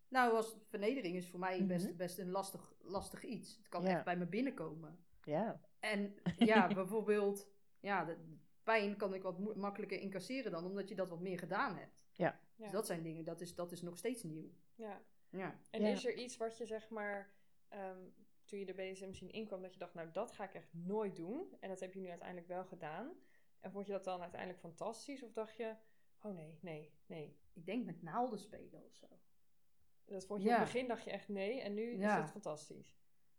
Nou, 0.09 0.35
als 0.35 0.57
vernedering 0.69 1.15
is 1.15 1.29
voor 1.29 1.39
mij 1.39 1.65
best, 1.65 1.85
Mhm. 1.87 1.95
best 1.95 2.17
een 2.17 2.31
lastig, 2.31 2.73
lastig 2.81 3.23
iets. 3.23 3.57
Het 3.57 3.69
kan 3.69 3.83
Ja. 3.83 3.89
echt 3.89 4.03
bij 4.03 4.17
me 4.17 4.25
binnenkomen. 4.25 5.05
Ja. 5.27 5.61
En 5.79 6.15
ja, 6.37 6.67
bijvoorbeeld, 6.73 7.47
ja, 7.79 8.05
de 8.05 8.17
pijn 8.63 8.97
kan 8.97 9.13
ik 9.13 9.21
wat 9.21 9.55
makkelijker 9.55 9.99
incasseren 9.99 10.51
dan, 10.51 10.65
omdat 10.65 10.89
je 10.89 10.95
dat 10.95 11.09
wat 11.09 11.19
meer 11.19 11.39
gedaan 11.39 11.77
hebt. 11.77 12.05
Ja. 12.11 12.39
Dus 12.55 12.71
dat 12.71 12.85
zijn 12.85 13.03
dingen, 13.03 13.25
dat 13.25 13.41
is, 13.41 13.55
dat 13.55 13.71
is 13.71 13.81
nog 13.81 13.97
steeds 13.97 14.23
nieuw. 14.23 14.49
ja. 14.75 15.01
Ja. 15.29 15.59
En 15.69 15.81
Ja. 15.81 15.87
is 15.87 16.05
er 16.05 16.13
iets 16.13 16.37
wat 16.37 16.57
je 16.57 16.65
zeg 16.65 16.89
maar, 16.89 17.33
ehm, 17.67 17.97
toen 18.45 18.59
je 18.59 18.65
de 18.65 18.73
BDSM 18.73 19.13
zien 19.13 19.31
inkwam, 19.31 19.61
dat 19.61 19.73
je 19.73 19.79
dacht, 19.79 19.93
nou 19.93 20.11
dat 20.11 20.31
ga 20.31 20.43
ik 20.43 20.53
echt 20.53 20.73
nooit 20.73 21.15
doen. 21.15 21.55
En 21.59 21.69
dat 21.69 21.79
heb 21.79 21.93
je 21.93 21.99
nu 21.99 22.09
uiteindelijk 22.09 22.47
wel 22.47 22.65
gedaan. 22.65 23.11
En 23.59 23.71
vond 23.71 23.85
je 23.85 23.91
dat 23.91 24.03
dan 24.03 24.21
uiteindelijk 24.21 24.59
fantastisch? 24.59 25.23
Of 25.23 25.31
dacht 25.31 25.55
je, 25.57 25.75
oh 26.21 26.33
nee, 26.35 26.57
nee, 26.61 26.93
nee. 27.05 27.37
Ik 27.53 27.65
denk 27.65 27.85
met 27.85 28.01
naalden 28.01 28.39
spelen 28.39 28.85
of 28.85 28.95
zo. 28.95 29.07
Dat 30.05 30.25
vond 30.25 30.41
je 30.41 30.47
Ja. 30.47 30.53
in 30.55 30.61
het 30.61 30.71
begin 30.71 30.87
dacht 30.87 31.03
je 31.03 31.11
echt 31.11 31.27
nee 31.27 31.61
en 31.61 31.73
nu 31.73 31.97
Ja. 31.97 32.15
is 32.15 32.21
het 32.21 32.31
fantastisch. 32.31 32.97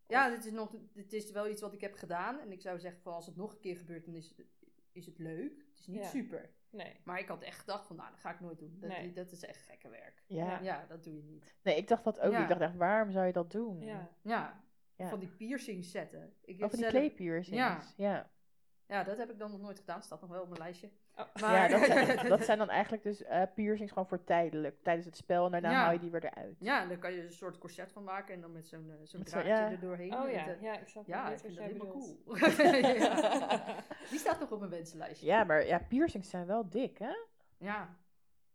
Ja, 0.09 0.29
dit 0.29 0.45
is, 0.45 0.53
nog, 0.53 0.75
dit 0.93 1.13
is 1.13 1.31
wel 1.31 1.49
iets 1.49 1.61
wat 1.61 1.73
ik 1.73 1.81
heb 1.81 1.95
gedaan. 1.95 2.41
En 2.41 2.53
ik 2.53 2.61
zou 2.61 2.79
zeggen, 2.79 3.01
van 3.03 3.13
als 3.13 3.27
het 3.27 3.37
nog 3.37 3.53
een 3.53 3.61
keer 3.61 3.77
gebeurt, 3.77 4.05
dan 4.05 4.15
is, 4.15 4.35
is 4.93 5.07
het 5.07 5.19
leuk. 5.19 5.59
Het 5.71 5.79
is 5.79 5.87
niet 5.87 5.99
Ja. 6.03 6.09
super. 6.09 6.51
Nee. 6.71 7.01
Maar 7.05 7.19
ik 7.19 7.29
had 7.29 7.43
echt 7.43 7.59
gedacht 7.59 7.87
van, 7.87 7.97
nou, 7.97 8.11
dat 8.11 8.21
ga 8.21 8.31
ik 8.33 8.41
nooit 8.41 8.59
doen. 8.59 8.77
Dat, 8.81 8.91
Nee. 8.91 9.13
dat 9.13 9.31
is 9.31 9.43
echt 9.45 9.63
gekke 9.63 9.89
werk. 9.89 10.23
Ja. 10.27 10.61
Ja, 10.61 10.87
dat 10.87 11.05
doe 11.05 11.17
je 11.17 11.23
niet. 11.23 11.55
Nee, 11.63 11.77
ik 11.77 11.89
dacht 11.89 12.05
dat 12.05 12.21
ook. 12.21 12.33
Ja. 12.33 12.43
Ik 12.43 12.49
dacht 12.49 12.61
echt, 12.61 12.77
waarom 12.77 13.11
zou 13.11 13.27
je 13.27 13.33
dat 13.33 13.51
doen? 13.51 13.81
Ja. 13.81 14.11
Ja, 14.23 14.65
Ja. 14.97 15.09
van 15.09 15.19
die 15.19 15.29
piercings 15.29 15.91
zetten. 15.91 16.35
Ik 16.45 16.55
Of 16.55 16.61
heb 16.61 16.71
van 16.71 16.79
die 16.79 16.91
zelf- 16.91 16.93
kleepiercings. 16.93 17.57
Ja. 17.59 17.83
ja. 17.97 18.31
Ja, 18.87 19.05
dat 19.05 19.17
heb 19.19 19.31
ik 19.31 19.39
dan 19.39 19.51
nog 19.51 19.61
nooit 19.61 19.79
gedaan. 19.79 20.03
Staat 20.03 20.21
nog 20.21 20.31
wel 20.31 20.43
op 20.43 20.49
mijn 20.49 20.61
lijstje. 20.61 20.91
Oh. 21.19 21.27
Ja, 21.35 21.69
dat 21.69 21.85
zijn, 21.85 22.29
dat 22.29 22.45
zijn 22.45 22.59
dan 22.59 22.69
eigenlijk 22.69 23.03
dus 23.03 23.23
eh, 23.25 23.43
piercings 23.55 23.93
gewoon 23.93 24.09
voor 24.09 24.25
tijdelijk. 24.25 24.83
Tijdens 24.83 25.07
het 25.07 25.17
spel 25.17 25.45
en 25.45 25.51
daarna 25.51 25.71
Ja. 25.71 25.77
haal 25.83 25.93
je 25.93 25.99
die 25.99 26.11
weer 26.11 26.25
eruit. 26.25 26.57
Ja, 26.59 26.87
dan 26.87 26.99
kan 26.99 27.13
je 27.13 27.23
een 27.23 27.33
soort 27.33 27.59
corset 27.59 27.93
van 27.93 28.05
maken 28.05 28.35
en 28.35 28.41
dan 28.41 28.53
met 28.53 28.67
zo'n 28.69 28.91
eh, 28.91 28.97
zo'n 29.03 29.23
draadje 29.23 29.49
ja. 29.49 29.71
er 29.71 29.81
doorheen. 29.81 30.15
Oh 30.15 30.31
ja, 30.31 30.47
eh, 30.49 30.63
ja, 30.63 30.79
ik 30.79 30.89
snap 30.89 31.07
ja, 31.07 31.31
ik 31.31 31.39
vind 31.39 31.57
dat 31.57 31.65
helemaal 31.65 31.93
cool. 31.93 32.17
Die 34.11 34.19
staat 34.19 34.41
nog 34.41 34.51
op 34.51 34.59
mijn 34.59 34.71
wensenlijstje. 34.71 35.27
Ja, 35.27 35.45
maar 35.45 35.67
ja, 35.67 35.79
piercings 35.79 36.31
zijn 36.31 36.47
wel 36.47 36.69
dik, 36.69 36.99
hè? 36.99 37.13
Ja. 37.59 37.97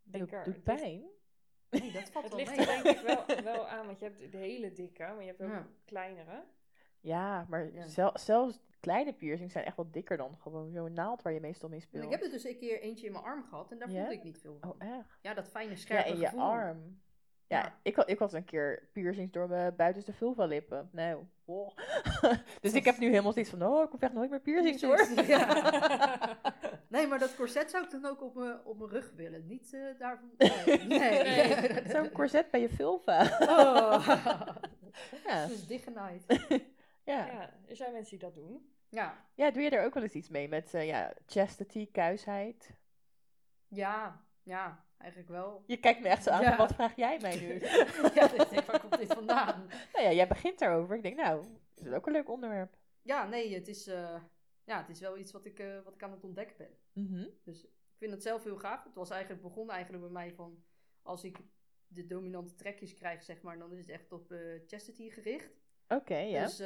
Dat 0.04 0.20
Dikker. 0.22 0.44
doet 0.44 0.64
pijn. 0.64 1.04
Nee, 1.70 1.92
dat 1.92 2.10
valt 2.10 2.24
Het 2.26 2.34
wel 2.34 2.44
ligt 2.44 2.58
mee. 2.58 2.68
er 2.68 2.84
denk 2.84 2.98
ik 3.00 3.06
wel, 3.06 3.44
wel 3.44 3.68
aan, 3.68 3.86
want 3.86 4.00
je 4.00 4.06
hebt 4.06 4.32
de 4.32 4.38
hele 4.38 4.72
dikke, 4.74 5.04
maar 5.04 5.22
je 5.22 5.28
hebt 5.28 5.42
ook 5.42 5.50
Ja. 5.50 5.68
kleinere. 5.86 6.44
Ja, 7.00 7.46
maar 7.50 7.74
Ja. 7.74 7.88
zel- 7.88 8.18
zelfs 8.20 8.60
kleine 8.84 9.14
piercings 9.14 9.54
zijn 9.54 9.66
echt 9.66 9.76
wel 9.76 9.92
dikker 9.92 10.18
dan 10.18 10.38
gewoon 10.42 10.72
zo'n 10.72 10.94
naald 10.94 11.22
waar 11.22 11.34
je 11.34 11.40
meestal 11.40 11.70
mee 11.70 11.80
speelt. 11.80 12.04
ik 12.04 12.10
heb 12.12 12.22
er 12.24 12.30
dus 12.30 12.44
een 12.44 12.58
keer 12.58 12.82
eentje 12.82 13.06
in 13.06 13.12
mijn 13.12 13.24
arm 13.24 13.44
gehad 13.44 13.72
en 13.72 13.78
daar 13.80 13.90
Ja? 13.90 13.98
voelde 14.00 14.14
ik 14.14 14.24
niet 14.24 14.40
veel 14.40 14.58
van. 14.62 14.70
Oh, 14.72 14.76
echt? 14.98 15.18
Ja, 15.22 15.34
dat 15.34 15.48
fijne 15.50 15.70
Ja, 15.72 15.76
scherpe 15.78 16.10
in 16.10 16.18
je 16.20 16.26
gevoel. 16.26 16.42
arm. 16.42 17.02
Ja, 17.48 17.60
Ja. 17.60 17.80
Ik, 17.82 17.96
had, 17.96 18.10
ik 18.10 18.20
had 18.20 18.34
een 18.34 18.46
keer 18.46 18.90
piercings 18.94 19.32
door 19.32 19.48
mijn 19.48 19.76
buitenste 19.76 20.14
vulva 20.14 20.46
lippen. 20.46 20.90
Nou, 20.92 21.24
dus 22.62 22.74
ik 22.74 22.86
heb 22.86 22.98
nu 22.98 23.10
helemaal 23.10 23.34
zoiets 23.34 23.52
van, 23.52 23.64
oh, 23.66 23.84
ik 23.84 23.90
hoef 23.90 24.02
echt 24.02 24.14
nooit 24.14 24.30
meer 24.30 24.40
piercings 24.42 24.82
hoor. 24.82 25.26
Ja. 25.28 25.48
Nee, 26.88 27.08
maar 27.08 27.20
dat 27.20 27.36
corset 27.36 27.70
zou 27.70 27.84
ik 27.84 27.92
dan 27.92 28.06
ook 28.06 28.22
op 28.22 28.36
mijn, 28.36 28.66
op 28.66 28.78
mijn 28.78 28.90
rug 28.90 29.12
willen. 29.16 29.46
Niet 29.48 29.78
daarvan. 30.00 30.30
Nee. 30.38 30.78
nee. 30.88 31.24
Nee. 31.24 31.90
Zo'n 31.90 32.12
corset 32.12 32.52
bij 32.52 32.62
je 32.62 32.70
vulva. 32.70 33.22
Oh. 33.42 34.08
Ja, 35.26 35.42
Dat 35.42 35.50
is 35.52 35.68
dichtgenaaid. 35.68 36.24
ja. 37.04 37.26
Ja, 37.26 37.50
er 37.68 37.76
zijn 37.76 37.92
mensen 37.92 38.18
die 38.20 38.28
dat 38.28 38.36
doen. 38.36 38.73
Ja. 38.94 39.26
ja, 39.34 39.52
doe 39.52 39.64
je 39.64 39.70
er 39.70 39.86
ook 39.86 39.94
wel 39.94 40.04
eens 40.04 40.14
iets 40.14 40.30
mee 40.30 40.48
met 40.48 40.74
eh, 40.74 40.88
ja, 40.88 41.14
chastity, 41.26 41.92
kuisheid? 41.92 42.76
Ja. 43.68 44.26
Ja, 44.44 44.86
eigenlijk 44.98 45.32
wel. 45.32 45.64
Je 45.66 45.78
kijkt 45.78 46.02
me 46.02 46.08
echt 46.08 46.24
zo 46.24 46.30
aan, 46.30 46.42
Ja. 46.42 46.58
wat 46.58 46.74
vraag 46.74 46.96
jij 46.96 47.20
mij 47.22 47.40
nu? 47.40 47.60
ja, 48.16 48.32
ik 48.34 48.50
denk, 48.50 48.66
waar 48.66 48.80
komt 48.80 48.98
dit 48.98 49.14
vandaan? 49.14 49.66
nou 49.94 50.06
ja, 50.06 50.12
jij 50.12 50.28
begint 50.28 50.60
daarover. 50.60 50.96
Ik 50.96 51.04
denk, 51.04 51.16
nou, 51.16 51.46
is 51.76 51.86
het 51.86 51.94
ook 51.94 52.06
een 52.06 52.14
leuk 52.14 52.30
onderwerp. 52.30 52.78
Ja, 53.02 53.28
nee, 53.28 53.54
het 53.54 53.68
is, 53.68 53.88
eh, 53.88 54.22
ja, 54.64 54.78
het 54.78 54.90
is 54.90 55.00
wel 55.00 55.18
iets 55.18 55.32
wat 55.32 55.46
ik, 55.46 55.60
eh, 55.60 55.82
wat 55.84 55.94
ik 55.94 56.04
aan 56.04 56.12
het 56.12 56.24
ontdekken 56.24 56.58
ben. 56.58 56.78
Mhm. 56.94 57.28
Dus 57.44 57.64
ik 57.64 57.98
vind 57.98 58.12
het 58.12 58.24
zelf 58.24 58.44
heel 58.44 58.58
gaaf. 58.58 58.84
Het 58.84 58.96
was 58.96 59.10
eigenlijk 59.10 59.42
begonnen 59.42 59.76
eigenlijk 59.76 60.04
bij 60.04 60.14
mij 60.14 60.34
van... 60.34 60.64
Als 61.02 61.24
ik 61.24 61.40
de 61.88 62.06
dominante 62.06 62.56
trekjes 62.56 62.94
krijg, 62.94 63.24
zeg 63.24 63.42
maar, 63.42 63.58
dan 63.58 63.72
is 63.72 63.80
het 63.80 63.90
echt 63.90 64.12
op 64.12 64.36
chastity 64.68 65.10
gericht. 65.10 65.62
Oké, 65.88 66.18
ja. 66.18 66.44
Dus, 66.44 66.62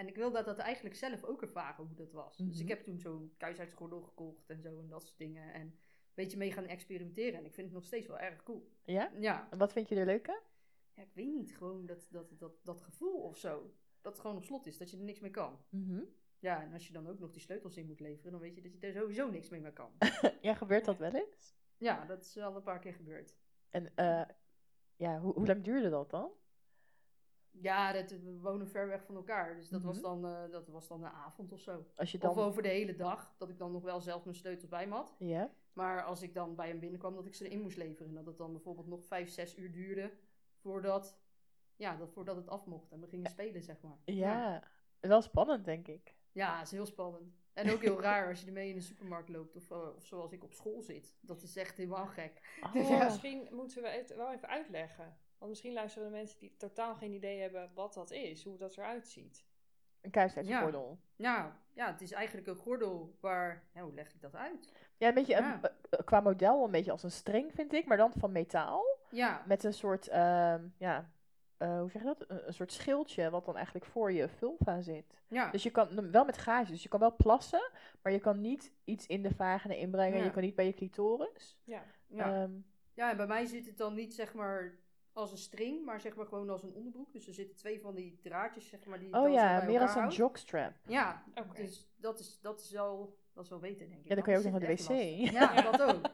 en 0.00 0.08
ik 0.08 0.16
wil 0.16 0.30
dat, 0.30 0.44
dat 0.44 0.58
eigenlijk 0.58 0.94
zelf 0.96 1.24
ook 1.24 1.42
ervaren 1.42 1.84
hoe 1.86 1.94
dat 1.96 2.12
was. 2.12 2.36
Dus 2.36 2.56
ik 2.58 2.66
Mhm. 2.66 2.74
heb 2.74 2.82
toen 2.84 2.98
zo'n 2.98 3.34
kuisheidsgordel 3.36 4.00
gekocht 4.00 4.50
en 4.50 4.60
zo 4.62 4.78
en 4.78 4.88
dat 4.88 5.02
soort 5.06 5.18
dingen. 5.18 5.52
En 5.52 5.60
een 5.60 5.78
beetje 6.14 6.36
mee 6.38 6.52
gaan 6.52 6.66
experimenteren. 6.66 7.38
En 7.38 7.44
ik 7.44 7.54
vind 7.54 7.66
het 7.66 7.76
nog 7.76 7.84
steeds 7.84 8.06
wel 8.06 8.18
erg 8.18 8.42
cool. 8.42 8.70
ja? 8.84 9.12
Ja, 9.18 9.48
En 9.50 9.58
wat 9.58 9.72
vind 9.72 9.88
je 9.88 9.94
er 9.96 10.06
leuk 10.06 10.28
aan? 10.28 10.40
ja 10.94 11.02
ik 11.02 11.14
weet 11.14 11.32
niet, 11.32 11.56
gewoon 11.56 11.86
dat, 11.86 12.06
dat, 12.10 12.38
dat, 12.38 12.52
dat 12.64 12.80
gevoel 12.80 13.20
of 13.22 13.36
zo. 13.36 13.74
Dat 14.00 14.12
het 14.12 14.20
gewoon 14.20 14.36
op 14.36 14.44
slot 14.44 14.66
is, 14.66 14.78
dat 14.78 14.90
je 14.90 14.96
er 14.96 15.02
niks 15.04 15.20
mee 15.20 15.30
kan. 15.30 15.64
Mhm. 15.68 16.02
Ja, 16.38 16.62
en 16.62 16.72
als 16.72 16.86
je 16.86 16.92
dan 16.92 17.08
ook 17.08 17.18
nog 17.18 17.30
die 17.30 17.40
sleutels 17.40 17.76
in 17.76 17.86
moet 17.86 18.00
leveren, 18.00 18.32
dan 18.32 18.40
weet 18.40 18.54
je 18.54 18.62
dat 18.62 18.72
je 18.72 18.78
er 18.86 18.92
sowieso 18.92 19.30
niks 19.30 19.48
mee 19.48 19.60
meer 19.60 19.72
kan. 19.72 19.92
Ja, 20.40 20.54
gebeurt 20.54 20.84
dat 20.84 20.98
wel 20.98 21.12
eens? 21.14 21.54
ja, 21.76 22.04
dat 22.04 22.20
is 22.22 22.36
al 22.36 22.56
een 22.56 22.62
paar 22.62 22.78
keer 22.78 22.94
gebeurd. 22.94 23.36
En 23.68 23.96
eh, 23.96 24.24
ja, 24.96 25.20
hoe, 25.20 25.32
hoe 25.34 25.46
lang 25.46 25.64
duurde 25.64 25.90
dat 25.90 26.10
dan? 26.10 26.30
Ja, 27.50 27.92
dat, 27.92 28.10
we 28.10 28.38
wonen 28.40 28.68
ver 28.68 28.86
weg 28.88 29.04
van 29.04 29.14
elkaar. 29.16 29.54
Dus 29.56 29.68
dat, 29.68 29.82
was 29.82 29.94
Mhm. 30.00 30.04
dan, 30.04 30.26
eh, 30.26 30.50
dat 30.50 30.68
was 30.68 30.88
dan 30.88 31.02
een 31.04 31.10
avond 31.10 31.52
of 31.52 31.60
zo. 31.60 31.84
Als 31.96 32.12
je 32.12 32.18
dan... 32.18 32.30
Of 32.30 32.36
over 32.38 32.62
de 32.62 32.68
hele 32.68 32.94
dag, 32.96 33.34
dat 33.38 33.48
ik 33.48 33.58
dan 33.58 33.72
nog 33.72 33.82
wel 33.82 34.00
zelf 34.00 34.24
mijn 34.24 34.36
sleutels 34.36 34.68
bij 34.68 34.86
me 34.86 34.94
had. 34.94 35.14
Ja? 35.18 35.50
Maar 35.72 36.02
als 36.02 36.22
ik 36.22 36.34
dan 36.34 36.54
bij 36.54 36.68
hem 36.68 36.78
binnenkwam, 36.78 37.14
dat 37.14 37.26
ik 37.26 37.34
ze 37.34 37.44
erin 37.46 37.60
moest 37.60 37.76
leveren. 37.76 38.08
En 38.08 38.14
dat 38.14 38.26
het 38.26 38.38
dan 38.38 38.52
bijvoorbeeld 38.52 38.86
nog 38.86 39.04
vijf, 39.04 39.30
zes 39.30 39.56
uur 39.56 39.72
duurde 39.72 40.12
voordat, 40.56 41.18
ja, 41.76 41.96
dat, 41.96 42.10
voordat 42.12 42.36
het 42.36 42.48
af 42.48 42.66
mocht. 42.66 42.92
En 42.92 43.00
we 43.00 43.06
gingen 43.06 43.30
spelen, 43.30 43.62
zeg 43.62 43.80
maar. 43.80 43.98
Ja. 44.04 44.62
Wel 45.00 45.22
spannend, 45.22 45.64
denk 45.64 45.88
ik. 45.88 46.14
Ja, 46.32 46.56
dat 46.56 46.64
is 46.66 46.70
heel 46.72 46.86
spannend. 46.86 47.38
En 47.52 47.70
ook 47.72 47.80
heel 47.82 48.00
raar 48.00 48.28
als 48.28 48.40
je 48.40 48.46
ermee 48.46 48.68
in 48.68 48.74
de 48.74 48.80
supermarkt 48.80 49.28
loopt. 49.28 49.56
Of, 49.56 49.70
eh, 49.70 49.88
of 49.96 50.06
zoals 50.06 50.32
ik 50.32 50.44
op 50.44 50.52
school 50.52 50.82
zit. 50.82 51.14
Dat 51.20 51.42
is 51.42 51.56
echt 51.56 51.76
helemaal 51.76 52.06
gek. 52.06 52.58
Oh, 52.62 52.72
Dus 52.72 52.88
Maar 52.88 52.98
ja. 52.98 53.04
Misschien 53.04 53.48
moeten 53.50 53.82
we 53.82 53.88
het 53.88 54.14
wel 54.16 54.32
even 54.32 54.48
uitleggen. 54.48 55.16
Want 55.40 55.52
misschien 55.52 55.72
luisteren 55.72 56.08
de 56.10 56.16
mensen 56.16 56.38
die 56.38 56.54
totaal 56.56 56.94
geen 56.94 57.12
idee 57.12 57.40
hebben 57.40 57.70
wat 57.74 57.94
dat 57.94 58.10
is, 58.10 58.44
hoe 58.44 58.56
dat 58.58 58.76
eruit 58.76 59.08
ziet. 59.08 59.44
Een 60.00 60.10
kuisheidsgordel. 60.10 60.98
Ja, 61.16 61.56
ja, 61.72 61.86
het 61.92 62.00
is 62.00 62.12
eigenlijk 62.12 62.46
een 62.46 62.56
gordel 62.56 63.16
waar... 63.20 63.64
Ja, 63.74 63.82
hoe 63.82 63.94
leg 63.94 64.12
ik 64.14 64.20
dat 64.20 64.34
uit? 64.34 64.72
Ja, 64.96 65.08
een 65.08 65.14
beetje 65.14 65.32
Ja. 65.32 65.60
eh, 65.62 65.70
eh, 65.90 65.98
qua 66.04 66.20
model 66.20 66.64
een 66.64 66.70
beetje 66.70 66.90
als 66.90 67.02
een 67.02 67.10
string, 67.10 67.52
vind 67.54 67.72
ik. 67.72 67.86
Maar 67.86 67.96
dan 67.96 68.12
van 68.18 68.32
metaal. 68.32 68.84
Ja, 69.10 69.42
Met 69.46 69.64
een 69.64 69.74
soort, 69.74 70.08
ehm, 70.08 70.68
ja, 70.78 71.10
eh, 71.56 71.78
hoe 71.78 71.90
zeg 71.90 72.02
je 72.02 72.06
dat? 72.08 72.24
Een, 72.30 72.46
een 72.46 72.54
soort 72.54 72.72
schildje 72.72 73.30
wat 73.30 73.44
dan 73.44 73.54
eigenlijk 73.56 73.84
voor 73.86 74.12
je 74.12 74.28
vulva 74.28 74.80
zit. 74.80 75.22
ja. 75.28 75.50
Dus 75.50 75.62
je 75.62 75.70
kan, 75.70 76.10
wel 76.10 76.24
met 76.24 76.38
gaatjes, 76.38 76.70
dus 76.70 76.82
je 76.82 76.88
kan 76.88 77.00
wel 77.00 77.16
plassen, 77.16 77.70
maar 78.02 78.12
je 78.12 78.20
kan 78.20 78.40
niet 78.40 78.72
iets 78.84 79.06
in 79.06 79.22
de 79.22 79.34
vagina 79.34 79.74
inbrengen. 79.74 80.18
Ja. 80.18 80.24
Je 80.24 80.30
kan 80.30 80.42
niet 80.42 80.54
bij 80.54 80.66
je 80.66 80.74
clitoris. 80.74 81.58
Ja. 81.64 81.84
ja. 82.06 82.42
Ehm, 82.42 82.52
Ja, 82.94 83.10
en 83.10 83.16
bij 83.16 83.26
mij 83.26 83.46
zit 83.46 83.66
het 83.66 83.76
dan 83.78 83.94
niet 83.94 84.14
zeg 84.14 84.34
maar 84.34 84.78
als 85.12 85.30
een 85.32 85.38
string, 85.38 85.84
maar 85.84 86.00
zeg 86.00 86.16
maar 86.16 86.26
gewoon 86.26 86.50
als 86.50 86.62
een 86.62 86.72
onderbroek. 86.74 87.12
Dus 87.12 87.26
er 87.26 87.34
zitten 87.34 87.56
twee 87.56 87.80
van 87.80 87.94
die 87.94 88.18
draadjes 88.22 88.68
zeg 88.68 88.84
maar 88.84 88.98
die 88.98 89.12
oh 89.14 89.32
ja, 89.32 89.58
bij 89.58 89.66
meer 89.66 89.80
als 89.80 89.94
een 89.94 90.00
houdt. 90.00 90.14
jockstrap. 90.14 90.72
Ja, 90.86 91.24
Oké. 91.34 91.62
dus 91.62 91.88
dat 91.96 92.20
is, 92.20 92.38
dat 92.40 92.60
is 92.60 92.70
wel, 92.70 93.16
dat 93.34 93.44
is 93.44 93.50
wel 93.50 93.60
weten 93.60 93.88
denk 93.88 94.00
ik. 94.02 94.08
Ja, 94.08 94.14
dan 94.14 94.24
kan 94.24 94.32
je 94.32 94.38
ook 94.38 94.44
nog 94.44 94.52
naar 94.60 94.68
de 94.68 94.74
wc. 94.74 94.78
lastig. 94.88 95.30
Ja, 95.38 95.70
dat 95.70 95.82
ook. 95.82 96.08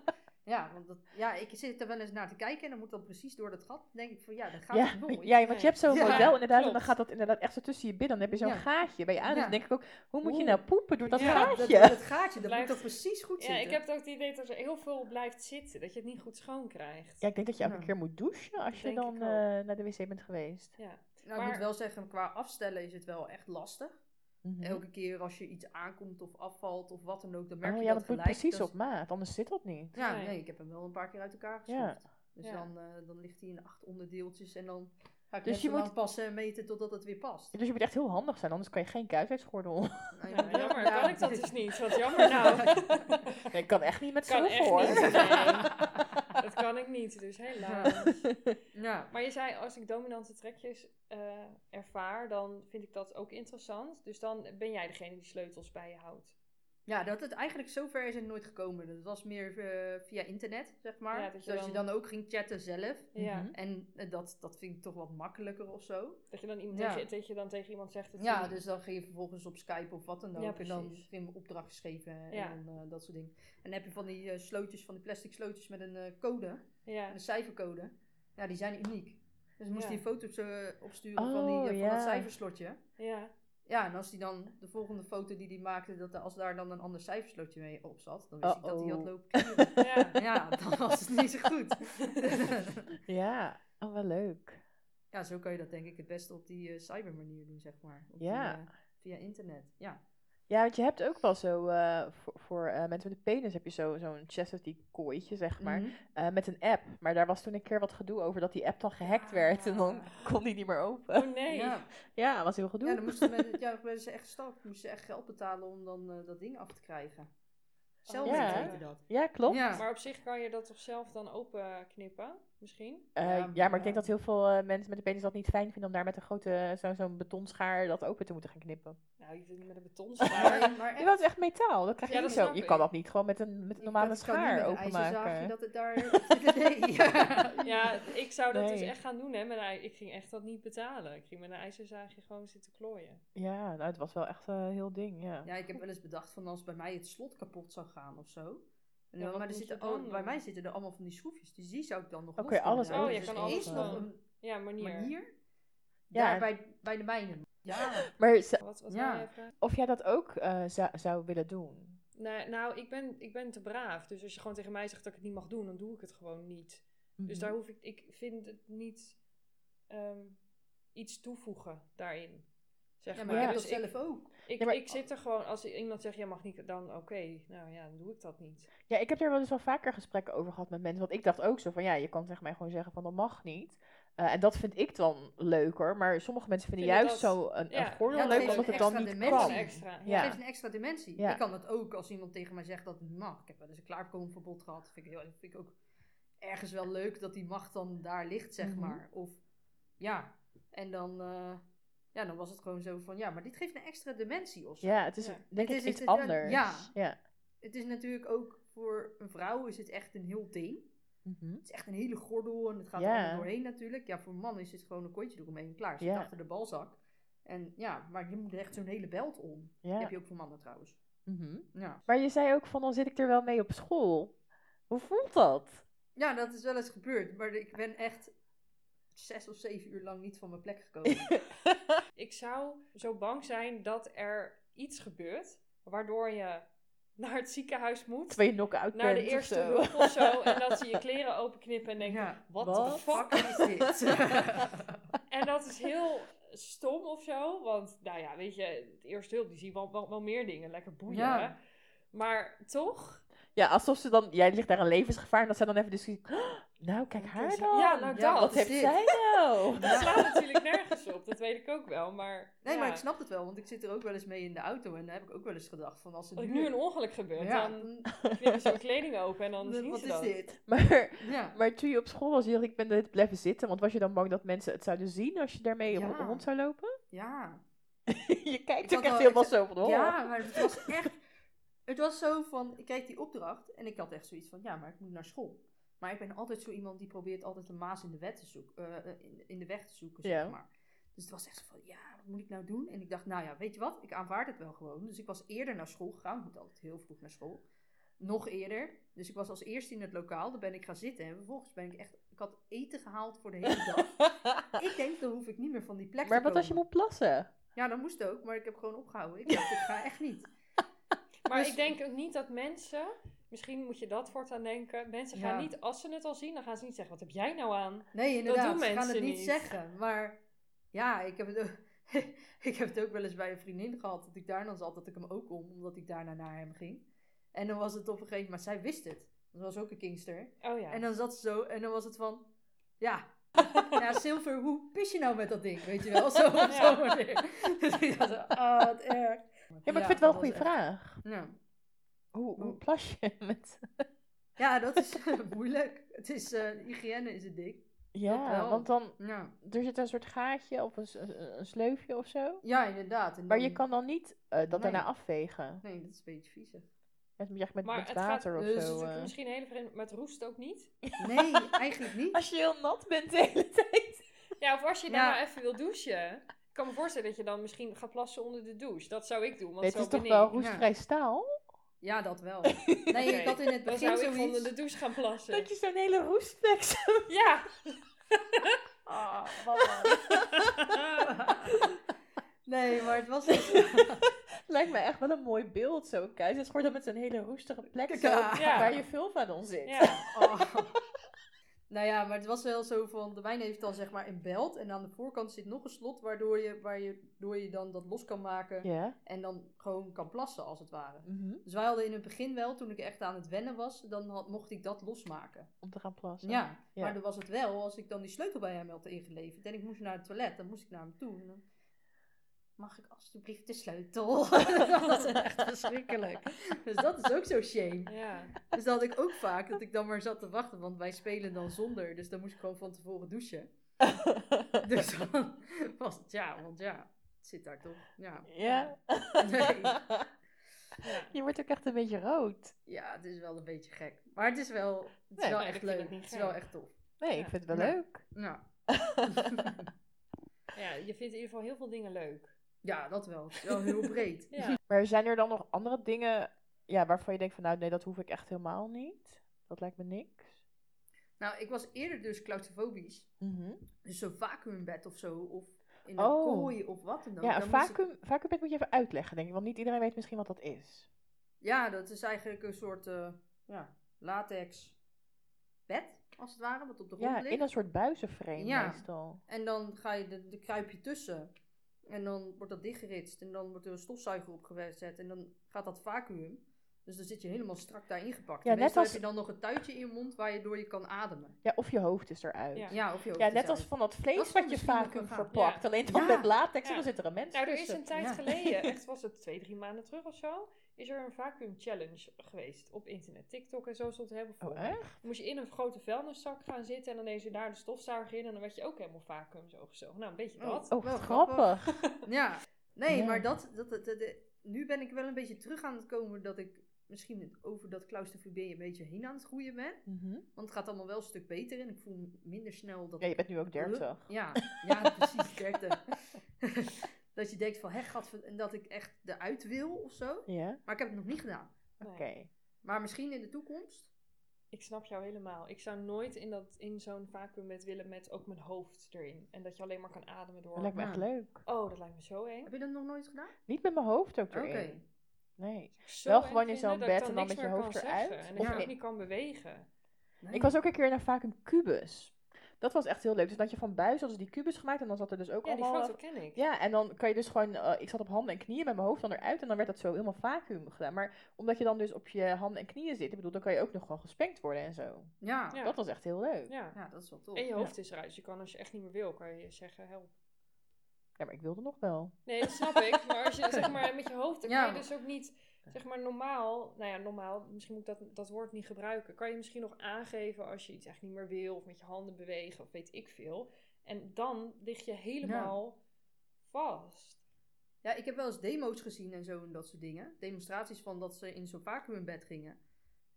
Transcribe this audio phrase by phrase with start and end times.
[0.46, 2.90] Ja, want dat, ja, ik zit er wel eens naar te kijken en dan moet
[2.90, 3.68] dat precies door dat gat.
[3.78, 5.22] Dan denk ik van ja, dat gaat Ja, nooit.
[5.22, 7.60] ja, want je hebt zo'n Ja, model inderdaad en dan gaat dat inderdaad echt zo
[7.60, 8.08] tussen je billen.
[8.18, 8.54] Dan heb je zo'n Ja.
[8.54, 9.34] gaatje bij je anus.
[9.36, 9.40] Ja.
[9.42, 11.78] Dan denk ik ook, hoe moet je nou poepen door dat Ja, dat, gaatje?
[11.78, 13.64] dat gaatje, dat Blijft- moet toch precies goed Ja, zitten.
[13.64, 15.80] ik heb ook het idee dat er heel veel blijft zitten.
[15.80, 17.20] Dat je het niet goed schoon krijgt.
[17.20, 17.84] Ja, ik denk dat je elke Ja.
[17.84, 19.28] keer moet douchen als je Denk dan ik eh,
[19.66, 20.74] naar de wc bent geweest.
[20.76, 20.84] Ja.
[20.84, 24.04] Nou, ik Maar- moet wel zeggen, qua afstellen is het wel echt lastig.
[24.46, 24.62] Mhm.
[24.62, 27.78] Elke keer als je iets aankomt of afvalt of wat dan ook, dan merk Oh
[27.80, 28.22] je ja, dat gelijk.
[28.22, 29.94] precies Dat op maat, anders zit dat niet.
[29.94, 30.26] Ja, Nee.
[30.26, 31.82] nee, ik heb hem wel een paar keer uit elkaar Ja.
[31.88, 32.14] geschroefd.
[32.32, 32.52] Dus Ja.
[32.52, 34.90] dan, eh, dan ligt hij in acht onderdeeltjes en dan
[35.30, 37.52] ga ik Dus je moet- passen en meten totdat het weer past.
[37.58, 39.80] Dus je moet echt heel handig zijn, anders kan je geen kuisheidsgordel.
[39.80, 39.90] Nou,
[40.36, 41.00] Ja, jammer, ja.
[41.00, 41.78] kan ik dat dus niet.
[41.78, 42.56] Wat jammer nou.
[43.52, 44.80] Nee, ik kan echt niet met zoveel hoor.
[44.80, 45.00] niet.
[46.42, 48.04] Dat kan ik niet, dus helaas.
[48.72, 49.08] Ja.
[49.12, 51.18] Maar je zei, als ik dominante trekjes eh,
[51.70, 54.04] ervaar, dan vind ik dat ook interessant.
[54.04, 56.34] Dus dan ben jij degene die sleutels bij je houdt.
[56.86, 58.86] Ja, dat het eigenlijk zover is het nooit gekomen.
[58.86, 61.18] Dat was meer eh, via internet, zeg maar.
[61.20, 62.96] Ja, dat dat je je, je dan- dan ook ging chatten zelf.
[63.12, 63.52] Ja, Mhm.
[63.54, 66.16] En eh, dat, dat vind ik toch wat makkelijker of zo.
[66.30, 66.94] dat, je dan iemand Ja.
[66.94, 69.46] tegen, dat je dan tegen iemand zegt dat Ja, je- dus dan ging je vervolgens
[69.46, 70.42] op Skype of wat dan ook.
[70.42, 73.32] Ja, en dan ging je opdracht geschreven en dan, eh, dat soort dingen.
[73.36, 76.58] En dan heb je van die slootjes, van die plastic slootjes met een eh, code,
[76.84, 77.12] ja.
[77.12, 77.90] een cijfercode.
[78.36, 79.16] Ja, die zijn uniek.
[79.56, 79.88] Dus moest Ja.
[79.88, 80.38] die foto's
[80.80, 82.76] opsturen van, die, Oh, van dat cijferslotje.
[82.96, 83.30] ja.
[83.68, 86.56] Ja, en als die dan de volgende foto die hij maakte, dat er- als daar
[86.56, 90.10] dan een ander cijferslotje mee op zat, dan wist ik dat hij had lopen ja.
[90.22, 91.76] ja, dan was het niet zo goed.
[93.06, 94.64] Ja, oh wel leuk.
[95.10, 97.74] ja, zo kan je dat denk ik het beste op die eh, cybermanier doen, zeg
[97.80, 98.06] maar.
[98.10, 98.52] Op Ja.
[98.54, 98.68] die, eh,
[99.00, 100.02] via internet, ja.
[100.48, 103.52] Ja, want je hebt ook wel zo, eh, voor, voor eh, mensen met een penis
[103.52, 105.88] heb je zo- zo'n chastity kooitje, zeg maar, Mhm.
[106.12, 106.82] eh, met een app.
[107.00, 109.66] Maar daar was toen een keer wat gedoe over dat die app dan gehackt werd
[109.66, 111.16] en dan kon die niet meer open.
[111.16, 111.56] Oh nee.
[111.56, 111.80] Ja.
[112.14, 112.88] Ja, dat was heel gedoe.
[112.88, 114.64] Ja, dan moesten mensen, ja, werden ze echt gestalkt.
[114.64, 117.28] Moesten ze echt geld betalen om dan eh, dat ding af te krijgen.
[118.00, 118.52] Zelf Ja.
[118.52, 118.96] heette dat.
[119.06, 119.56] Ja, klopt.
[119.56, 119.76] Ja.
[119.76, 123.08] Maar op zich kan je dat toch zelf dan open knippen, misschien?
[123.12, 125.22] Eh, Ja, ja, maar maar ik denk dat heel veel eh, mensen met een penis
[125.22, 128.32] dat niet fijn vinden om daar met een grote, zo- zo'n betonschaar dat open te
[128.32, 128.98] moeten gaan knippen.
[129.16, 130.58] Nou, je doet het met een betonschaar.
[130.78, 131.86] Maar, maar dat is echt metaal.
[131.86, 132.54] Dat krijg je Ja, niet zo.
[132.54, 135.16] Je kan dat niet gewoon met een, met een normale niet schaar met een ijzerzaagje
[135.16, 135.48] openmaken.
[135.48, 135.94] dat het daar...
[136.56, 136.92] nee.
[136.92, 137.52] ja.
[137.64, 139.44] ja, ik zou dat dus echt gaan doen, hè.
[139.44, 141.14] Met een, ik ging echt dat niet betalen.
[141.16, 143.20] Ik ging met een ijzerzaagje gewoon zitten klooien.
[143.32, 145.42] Ja, nou, het was wel echt een heel ding, ja.
[145.46, 148.18] ja, ik heb wel eens bedacht van als bij mij het slot kapot zou gaan
[148.18, 148.56] of zo.
[149.10, 150.24] En Ja, dan- maar er zitten, al- bij doen?
[150.24, 151.54] mij zitten er allemaal van die schroefjes.
[151.54, 152.90] Dus die zou ik dan nog Oké, alles.
[152.90, 154.82] Oh, je Dus kan er alles is nog een Ja, manier.
[154.82, 155.34] manier.
[156.06, 156.30] Ja.
[156.30, 157.46] Daar bij, bij de mijnen.
[157.60, 157.76] Ja.
[158.18, 158.32] Maar
[158.64, 159.28] Wat, wat Ja.
[159.58, 162.00] of jij dat ook eh, zou, zou willen doen?
[162.16, 164.06] Nee, nou, ik ben, ik ben te braaf.
[164.06, 165.92] Dus als je gewoon tegen mij zegt dat ik het niet mag doen, dan doe
[165.94, 166.82] ik het gewoon niet.
[167.14, 167.28] Mhm.
[167.28, 169.18] Dus daar hoef ik, ik vind het niet
[169.86, 170.18] ehm,
[170.92, 172.44] iets toevoegen daarin.
[173.06, 173.34] Zeg ja, maar.
[173.34, 174.30] maar ik heb Dus dat ik, zelf ook.
[174.46, 177.40] ik, Ja, maar- ik zit er gewoon, als iemand zegt, ja mag niet, dan oké,
[177.46, 178.58] nou ja, dan doe ik dat niet.
[178.86, 181.00] Ja, ik heb er wel eens wel vaker gesprekken over gehad met mensen.
[181.00, 183.12] Want ik dacht ook zo van, ja, je kan tegen mij gewoon zeggen van, dat
[183.12, 183.78] mag niet.
[184.14, 185.96] Eh, en dat vind ik dan leuker.
[185.96, 187.86] Maar sommige mensen vinden Vinden juist dat- zo een, ja.
[187.86, 189.36] een gordel Ja, leuk, omdat het dan niet dimensie.
[189.38, 189.50] Kan.
[189.50, 189.90] extra.
[189.98, 190.22] Het Ja.
[190.22, 191.18] geeft een extra dimensie.
[191.20, 191.30] Ja.
[191.30, 193.40] Ik kan dat ook als iemand tegen mij zegt dat het niet mag.
[193.40, 194.90] Ik heb wel eens een klaarkomenverbod gehad.
[194.92, 195.72] Vind ik, heel, vind ik ook
[196.38, 198.78] ergens wel leuk dat die macht dan daar ligt, zeg Mhm.
[198.78, 199.08] maar.
[199.12, 199.30] Of
[199.96, 200.32] ja,
[200.70, 201.52] en dan, eh,
[202.16, 204.78] ja, dan was het gewoon zo van, ja, maar dit geeft een extra dimensie of
[204.78, 204.86] zo.
[204.86, 205.36] Ja, het is Ja.
[205.48, 206.50] denk Het ik is- iets het- het- anders.
[206.50, 206.72] ja.
[206.94, 207.20] ja.
[207.60, 210.78] Het is natuurlijk ook voor een vrouw is het echt een heel ding.
[211.22, 211.52] Mhm.
[211.52, 213.08] Het is echt een hele gordel en het gaat Ja.
[213.08, 214.06] er allemaal doorheen natuurlijk.
[214.06, 215.98] Ja, voor een man is het gewoon een kontje eromheen klaar.
[215.98, 216.18] Zit Ja.
[216.18, 216.98] achter de balzak.
[217.42, 219.70] En ja, maar je moet echt zo'n hele belt om.
[219.80, 219.98] Ja.
[219.98, 220.96] heb je ook voor mannen trouwens.
[221.22, 221.56] Mhm.
[221.72, 222.02] Ja.
[222.06, 224.38] Maar je zei ook van, dan zit ik er wel mee op school.
[224.86, 225.84] Hoe voelt dat?
[226.12, 227.36] ja, dat is wel eens gebeurd.
[227.36, 228.30] Maar ik ben echt
[229.18, 231.42] zes of zeven uur lang niet van mijn plek gekomen.
[232.14, 236.60] Ik zou zo bang zijn dat er iets gebeurt waardoor je
[237.14, 238.28] naar het ziekenhuis moet.
[238.28, 239.60] Terwijl je knock-out Naar de eerste zo.
[239.60, 240.40] hulp of zo.
[240.50, 242.44] En dat ze je kleren openknippen en denken, ja.
[242.46, 243.32] wat de fuck?
[243.32, 244.02] Is dit?
[245.28, 246.20] En dat is heel
[246.52, 247.62] stom of zo.
[247.62, 250.46] Want, nou ja, weet je, het eerste hulp, die zie je wel, wel, wel meer
[250.46, 250.70] dingen.
[250.70, 251.16] Lekker boeien.
[251.16, 251.58] Ja.
[252.10, 253.22] Maar toch?
[253.52, 254.28] Ja, alsof ze dan...
[254.30, 256.24] Jij ligt daar een levensgevaar en dat zij dan even discussie...
[256.78, 257.78] nou, kijk haar dan.
[257.78, 258.40] Ja, nou Ja, dat.
[258.40, 258.80] Wat is heeft dit?
[258.80, 259.04] zij
[259.34, 259.78] nou?
[259.80, 261.26] Dat slaat natuurlijk nergens op.
[261.26, 262.12] Dat weet ik ook wel.
[262.12, 263.44] Maar, Nee, ja, maar ik snap het wel.
[263.44, 264.94] Want ik zit er ook wel eens mee in de auto.
[264.94, 267.42] En daar heb ik ook wel eens gedacht van als Als nu een ongeluk gebeurt,
[267.42, 267.82] ja, dan
[268.38, 270.22] knippen ze hun kleding open en dan zien wat ze is dat.
[270.22, 270.60] dit?
[270.64, 271.52] Maar, Ja.
[271.56, 273.68] maar toen je op school was, je dacht, ik ben er blijven zitten.
[273.68, 276.06] Want was je dan bang dat mensen het zouden zien als je daarmee Ja.
[276.26, 276.88] rond zou lopen?
[277.08, 277.58] Ja.
[278.44, 279.88] je kijkt ook echt wel- helemaal zo van...
[279.88, 281.10] Ja, maar het was echt...
[281.84, 284.76] Het was zo van, ik kijk die opdracht en ik had echt zoiets van, ja,
[284.76, 285.60] maar ik moet naar school.
[285.98, 288.46] Maar ik ben altijd zo iemand die probeert altijd een maas in de, wet te
[288.46, 290.48] zoeken, eh, in, in de weg te zoeken, zeg Ja.
[290.48, 290.68] maar.
[291.14, 292.88] Dus het was echt zo van, ja, wat moet ik nou doen?
[292.88, 295.04] En ik dacht, nou ja, weet je wat, ik aanvaard het wel gewoon.
[295.06, 297.64] Dus ik was eerder naar school gegaan, ik moet altijd heel vroeg naar school.
[298.16, 298.90] Nog eerder.
[299.12, 301.24] Dus ik was als eerste in het lokaal, daar ben ik gaan zitten.
[301.24, 304.32] En vervolgens ben ik echt, ik had eten gehaald voor de hele dag.
[304.90, 306.74] ik denk, dan hoef ik niet meer van die plek Maar te wat als je
[306.74, 307.52] moet plassen?
[307.72, 309.40] Ja, dat moest ook, maar ik heb gewoon opgehouden.
[309.40, 310.48] Ik dacht, ik ga echt niet.
[311.48, 313.06] Maar Dus- ik denk ook niet dat mensen,
[313.48, 315.60] misschien moet je dat voortaan denken, mensen gaan Ja.
[315.60, 317.74] niet, als ze het al zien, dan gaan ze niet zeggen, wat heb jij nou
[317.74, 318.02] aan?
[318.12, 318.70] Nee, inderdaad.
[318.70, 319.44] doen ze gaan mensen het niet, niet.
[319.44, 319.90] zeggen.
[319.98, 320.38] Maar
[320.90, 321.70] ja, ik heb, het ook,
[322.70, 324.24] ik heb het ook wel eens bij een vriendin gehad.
[324.24, 325.70] Dat ik daar dan zat, dat ik hem ook om.
[325.70, 327.02] Omdat ik daarna naar hem ging.
[327.52, 329.26] En dan was het op een gegeven moment, zij wist het.
[329.50, 330.48] Dat was ook een kingster.
[330.62, 330.92] Oh ja.
[330.92, 332.46] En dan zat ze zo, en dan was het van,
[332.98, 333.26] ja.
[333.90, 335.84] Ja, Silver, hoe pis je nou met dat ding?
[335.84, 336.30] Weet je wel?
[336.30, 336.98] Zo Ja.
[336.98, 337.44] manier.
[337.80, 339.40] Dus ik dacht, zo, ah, wat erg.
[339.84, 341.18] Ja, maar ik vind het wel een dat goede vraag.
[341.24, 341.48] Ja.
[342.36, 343.78] Hoe, hoe Hoe- plas je met...
[344.64, 345.16] ja, dat is
[345.54, 346.02] moeilijk.
[346.12, 347.84] Het is, eh, hygiëne is het ding.
[348.12, 349.12] Ja, want dan...
[349.18, 351.06] Ja, Er zit een soort gaatje of een,
[351.58, 352.58] een, sleufje of zo.
[352.62, 353.42] ja inderdaad.
[353.42, 354.80] Maar je kan dan niet eh, dat Nee.
[354.80, 355.80] daarna afvegen.
[355.82, 356.82] Nee, dat is een beetje viezig.
[357.48, 359.00] Je echt met, maar met het water gaat, of dus zo.
[359.00, 359.20] het is eh.
[359.22, 360.90] misschien heel vreemd, met roest ook niet.
[361.26, 362.32] Nee, eigenlijk niet.
[362.34, 364.32] Als je heel nat bent de hele tijd.
[364.58, 365.12] Ja, of als je Ja.
[365.12, 366.32] daarna even wil douchen.
[366.46, 369.08] Ik kan me voorstellen dat je dan misschien gaat plassen onder de douche.
[369.08, 371.44] Dat zou ik doen, want Nee, het zo is toch wel roestvrij staal?
[372.06, 372.60] Ja, dat wel.
[373.04, 374.38] Nee, ik had in het Dan begin zou ik zoiets...
[374.44, 375.52] onder de douche gaan plassen.
[375.52, 376.96] Dat je zo'n hele roestplek zo...
[377.40, 377.62] Ja.
[379.04, 380.02] Ah, mama.
[382.64, 383.72] nee, maar het was dus...
[384.66, 386.28] Lijkt me echt wel een mooi beeld zo.
[386.34, 388.52] Kijk, het is gewoon dan met zo'n hele roestige plek zo, Ja.
[388.58, 388.78] Ja.
[388.78, 389.88] waar je vulva dan zit.
[389.88, 390.00] ja.
[390.38, 390.60] Oh.
[391.88, 393.34] Nou ja, maar het was wel zo van...
[393.34, 394.76] De wijn heeft dan zeg maar een belt.
[394.76, 396.20] En aan de voorkant zit nog een slot...
[396.20, 398.88] Waardoor je, waar je, door je dan dat los kan maken.
[399.24, 401.18] En dan gewoon kan plassen, als het ware.
[401.24, 404.00] mhm, Dus wij hadden in het begin wel, toen ik echt aan het wennen was...
[404.00, 405.68] Dan had, mocht ik dat losmaken.
[405.78, 406.48] Om te gaan plassen.
[406.48, 407.02] Ja, Ja.
[407.02, 409.74] maar dan was het wel, als ik dan die sleutel bij hem had ingeleverd en
[409.74, 411.40] ik moest naar het toilet, dan moest ik naar hem toe.
[411.40, 411.62] En dan,
[412.76, 414.48] Mag ik alsjeblieft de sleutel?
[414.50, 416.38] dat was echt verschrikkelijk.
[416.84, 418.02] Dus dat is ook zo shame.
[418.10, 418.44] ja.
[418.68, 421.12] Dus dat had ik ook vaak, dat ik dan maar zat te wachten, want wij
[421.12, 422.14] spelen dan zonder.
[422.14, 423.70] Dus dan moest ik gewoon van tevoren douchen.
[424.88, 425.54] Dus dan
[425.98, 427.96] was het ja, want ja, het zit daar toch.
[428.16, 428.98] Ja, Ja.
[429.50, 429.80] Nee.
[431.32, 432.74] Je wordt ook echt een beetje rood.
[432.84, 434.14] ja het is wel een beetje gek.
[434.34, 436.10] Maar het is wel, het is Nee, wel echt leuk.
[436.10, 436.88] het is wel echt tof.
[437.18, 438.26] Nee, ik vind het wel leuk.
[438.28, 438.58] Nou,
[440.76, 442.55] ja, je vindt in ieder geval heel veel dingen leuk.
[442.86, 443.44] Ja, dat wel.
[443.44, 444.46] Het is wel heel breed.
[444.50, 444.76] Ja.
[444.86, 446.50] Maar zijn er dan nog andere dingen
[446.84, 449.42] ja, waarvan je denkt van nou nee, dat hoef ik echt helemaal niet?
[449.66, 450.64] Dat lijkt me niks.
[451.38, 453.26] Nou, ik was eerder dus claustrofobisch.
[453.38, 453.72] Mhm.
[454.02, 455.38] Dus zo'n vacuümbed of zo.
[455.38, 455.64] Of
[456.04, 456.44] in een Oh.
[456.60, 457.44] kooi of wat dan ook.
[457.44, 459.54] Ja, een ik- vacuümbed moet je even uitleggen, denk ik.
[459.54, 461.08] Want niet iedereen weet misschien wat dat is.
[461.58, 463.28] Ja, dat is eigenlijk een soort eh,
[463.64, 464.94] ja, latex
[465.86, 466.04] bed,
[466.36, 467.54] als het ware, wat op de grond Ja, ligt.
[467.54, 468.86] in een soort buizenframe Ja.
[468.86, 469.40] meestal.
[469.46, 471.52] En dan ga je de, de kruip je tussen.
[472.10, 473.40] En dan wordt dat dichtgeritst.
[473.42, 475.18] En dan wordt er een stofzuiger op gezet.
[475.18, 476.64] En dan gaat dat vacuüm.
[477.04, 478.64] Dus dan zit je helemaal strak daarin gepakt.
[478.64, 480.86] Ja, Ja, net als- heb je dan nog een tuitje in je mond waardoor je
[480.86, 481.56] kan ademen.
[481.62, 482.76] Ja, of je hoofd is eruit.
[482.76, 482.82] Ja.
[482.88, 483.88] Ja, Ja, of je hoofd is net als uit.
[483.88, 485.82] van dat vlees wat je vacuüm verpakt.
[485.82, 485.88] Ja.
[485.88, 486.36] Alleen dan Ja.
[486.36, 486.94] met latex en Ja.
[487.02, 488.32] dan zit er een mens Nou, er is een tijd Ja.
[488.34, 492.32] geleden, echt was het twee, drie maanden terug of zo, is er een vacuüm challenge
[492.36, 493.48] geweest op internet.
[493.48, 494.70] TikTok en zo stond er helemaal vol.
[494.70, 495.00] Oh, echt?
[495.00, 497.76] Dan moest je in een grote vuilniszak gaan zitten en dan deed je daar de
[497.76, 500.18] stofzuiger in en dan werd je ook helemaal vacuüm zo gezogen.
[500.18, 500.64] Nou, een beetje Oh.
[500.70, 500.92] dat.
[500.92, 502.00] Oh, wat grappig.
[502.28, 502.58] Ja,
[502.92, 503.24] nee, Ja.
[503.24, 506.06] maar dat, dat, dat, dat- dat- nu ben ik wel een beetje terug aan het
[506.06, 509.92] komen dat ik misschien over dat claustrofobie een beetje heen aan het groeien ben.
[510.04, 510.32] Mhm.
[510.32, 513.20] Want het gaat allemaal wel een stuk beter en ik voel minder snel dat...
[513.20, 514.24] Ja, je bent nu ook 30.
[514.28, 514.52] Ja,
[514.86, 516.04] ja precies, 30.
[517.36, 520.42] dat je denkt van, hè, gadver- en dat ik echt eruit wil of zo.
[520.46, 521.70] Ja, Maar ik heb het nog niet gedaan.
[522.04, 522.48] oké.
[522.80, 524.14] Maar misschien in de toekomst.
[524.68, 525.68] Ik snap jou helemaal.
[525.68, 529.48] Ik zou nooit in, dat, in zo'n vacuümbed willen met ook mijn hoofd erin.
[529.50, 530.72] En dat je alleen maar kan ademen door.
[530.74, 531.60] Dat lijkt me echt leuk.
[531.64, 532.62] Oh, dat lijkt me zo eng.
[532.62, 533.48] Heb je dat nog nooit gedaan?
[533.64, 534.60] Niet met mijn hoofd ook Oké.
[534.60, 535.06] erin.
[535.54, 535.94] Nee.
[536.04, 538.30] Zo Wel gewoon in zo'n bed en dan met je hoofd eruit.
[538.30, 539.88] En dat Of je ook niet kan bewegen.
[540.40, 540.54] Nee.
[540.54, 542.35] Ik was ook een keer naar vaak een kubus.
[542.78, 543.48] Dat was echt heel leuk.
[543.48, 545.50] Dus dat je van buis hadden ze die kubus gemaakt en dan zat er dus
[545.50, 546.02] ook Ja, die allemaal...
[546.06, 546.56] foto ken ik.
[546.56, 547.74] Ja, en dan kan je dus gewoon...
[547.74, 549.88] eh, ik zat op handen en knieën met mijn hoofd dan eruit en dan werd
[549.88, 551.14] dat zo helemaal vacuüm gedaan.
[551.14, 553.72] Maar omdat je dan dus op je handen en knieën zit, ik bedoel, dan kan
[553.72, 555.02] je ook nog gewoon gespenkt worden en zo.
[555.02, 555.24] Ja.
[555.38, 555.70] Ja.
[555.74, 555.84] Ja.
[555.84, 556.68] Dat was echt heel leuk.
[556.68, 557.08] Ja.
[557.12, 557.56] dat is wel tof.
[557.56, 558.26] En je hoofd is eruit.
[558.26, 560.28] Dus je kan als je echt niet meer wil, kan je zeggen help.
[561.36, 562.30] Ja, maar ik wilde nog wel.
[562.44, 563.24] Nee, dat snap ik.
[563.26, 564.84] Maar als je zeg maar met je hoofd, dan Ja.
[564.84, 565.52] kan je dus ook niet,
[565.90, 569.34] zeg maar normaal, nou ja, normaal, misschien moet ik dat, dat woord niet gebruiken.
[569.34, 572.04] Kan je misschien nog aangeven als je iets echt niet meer wil, of met je
[572.04, 573.70] handen bewegen, of weet ik veel.
[574.04, 575.98] En dan lig je helemaal
[576.70, 577.44] vast.
[578.00, 580.34] Ja, ik heb wel eens demo's gezien en zo en dat soort dingen.
[580.38, 582.78] Demonstraties van dat ze in zo'n vacuümbed gingen.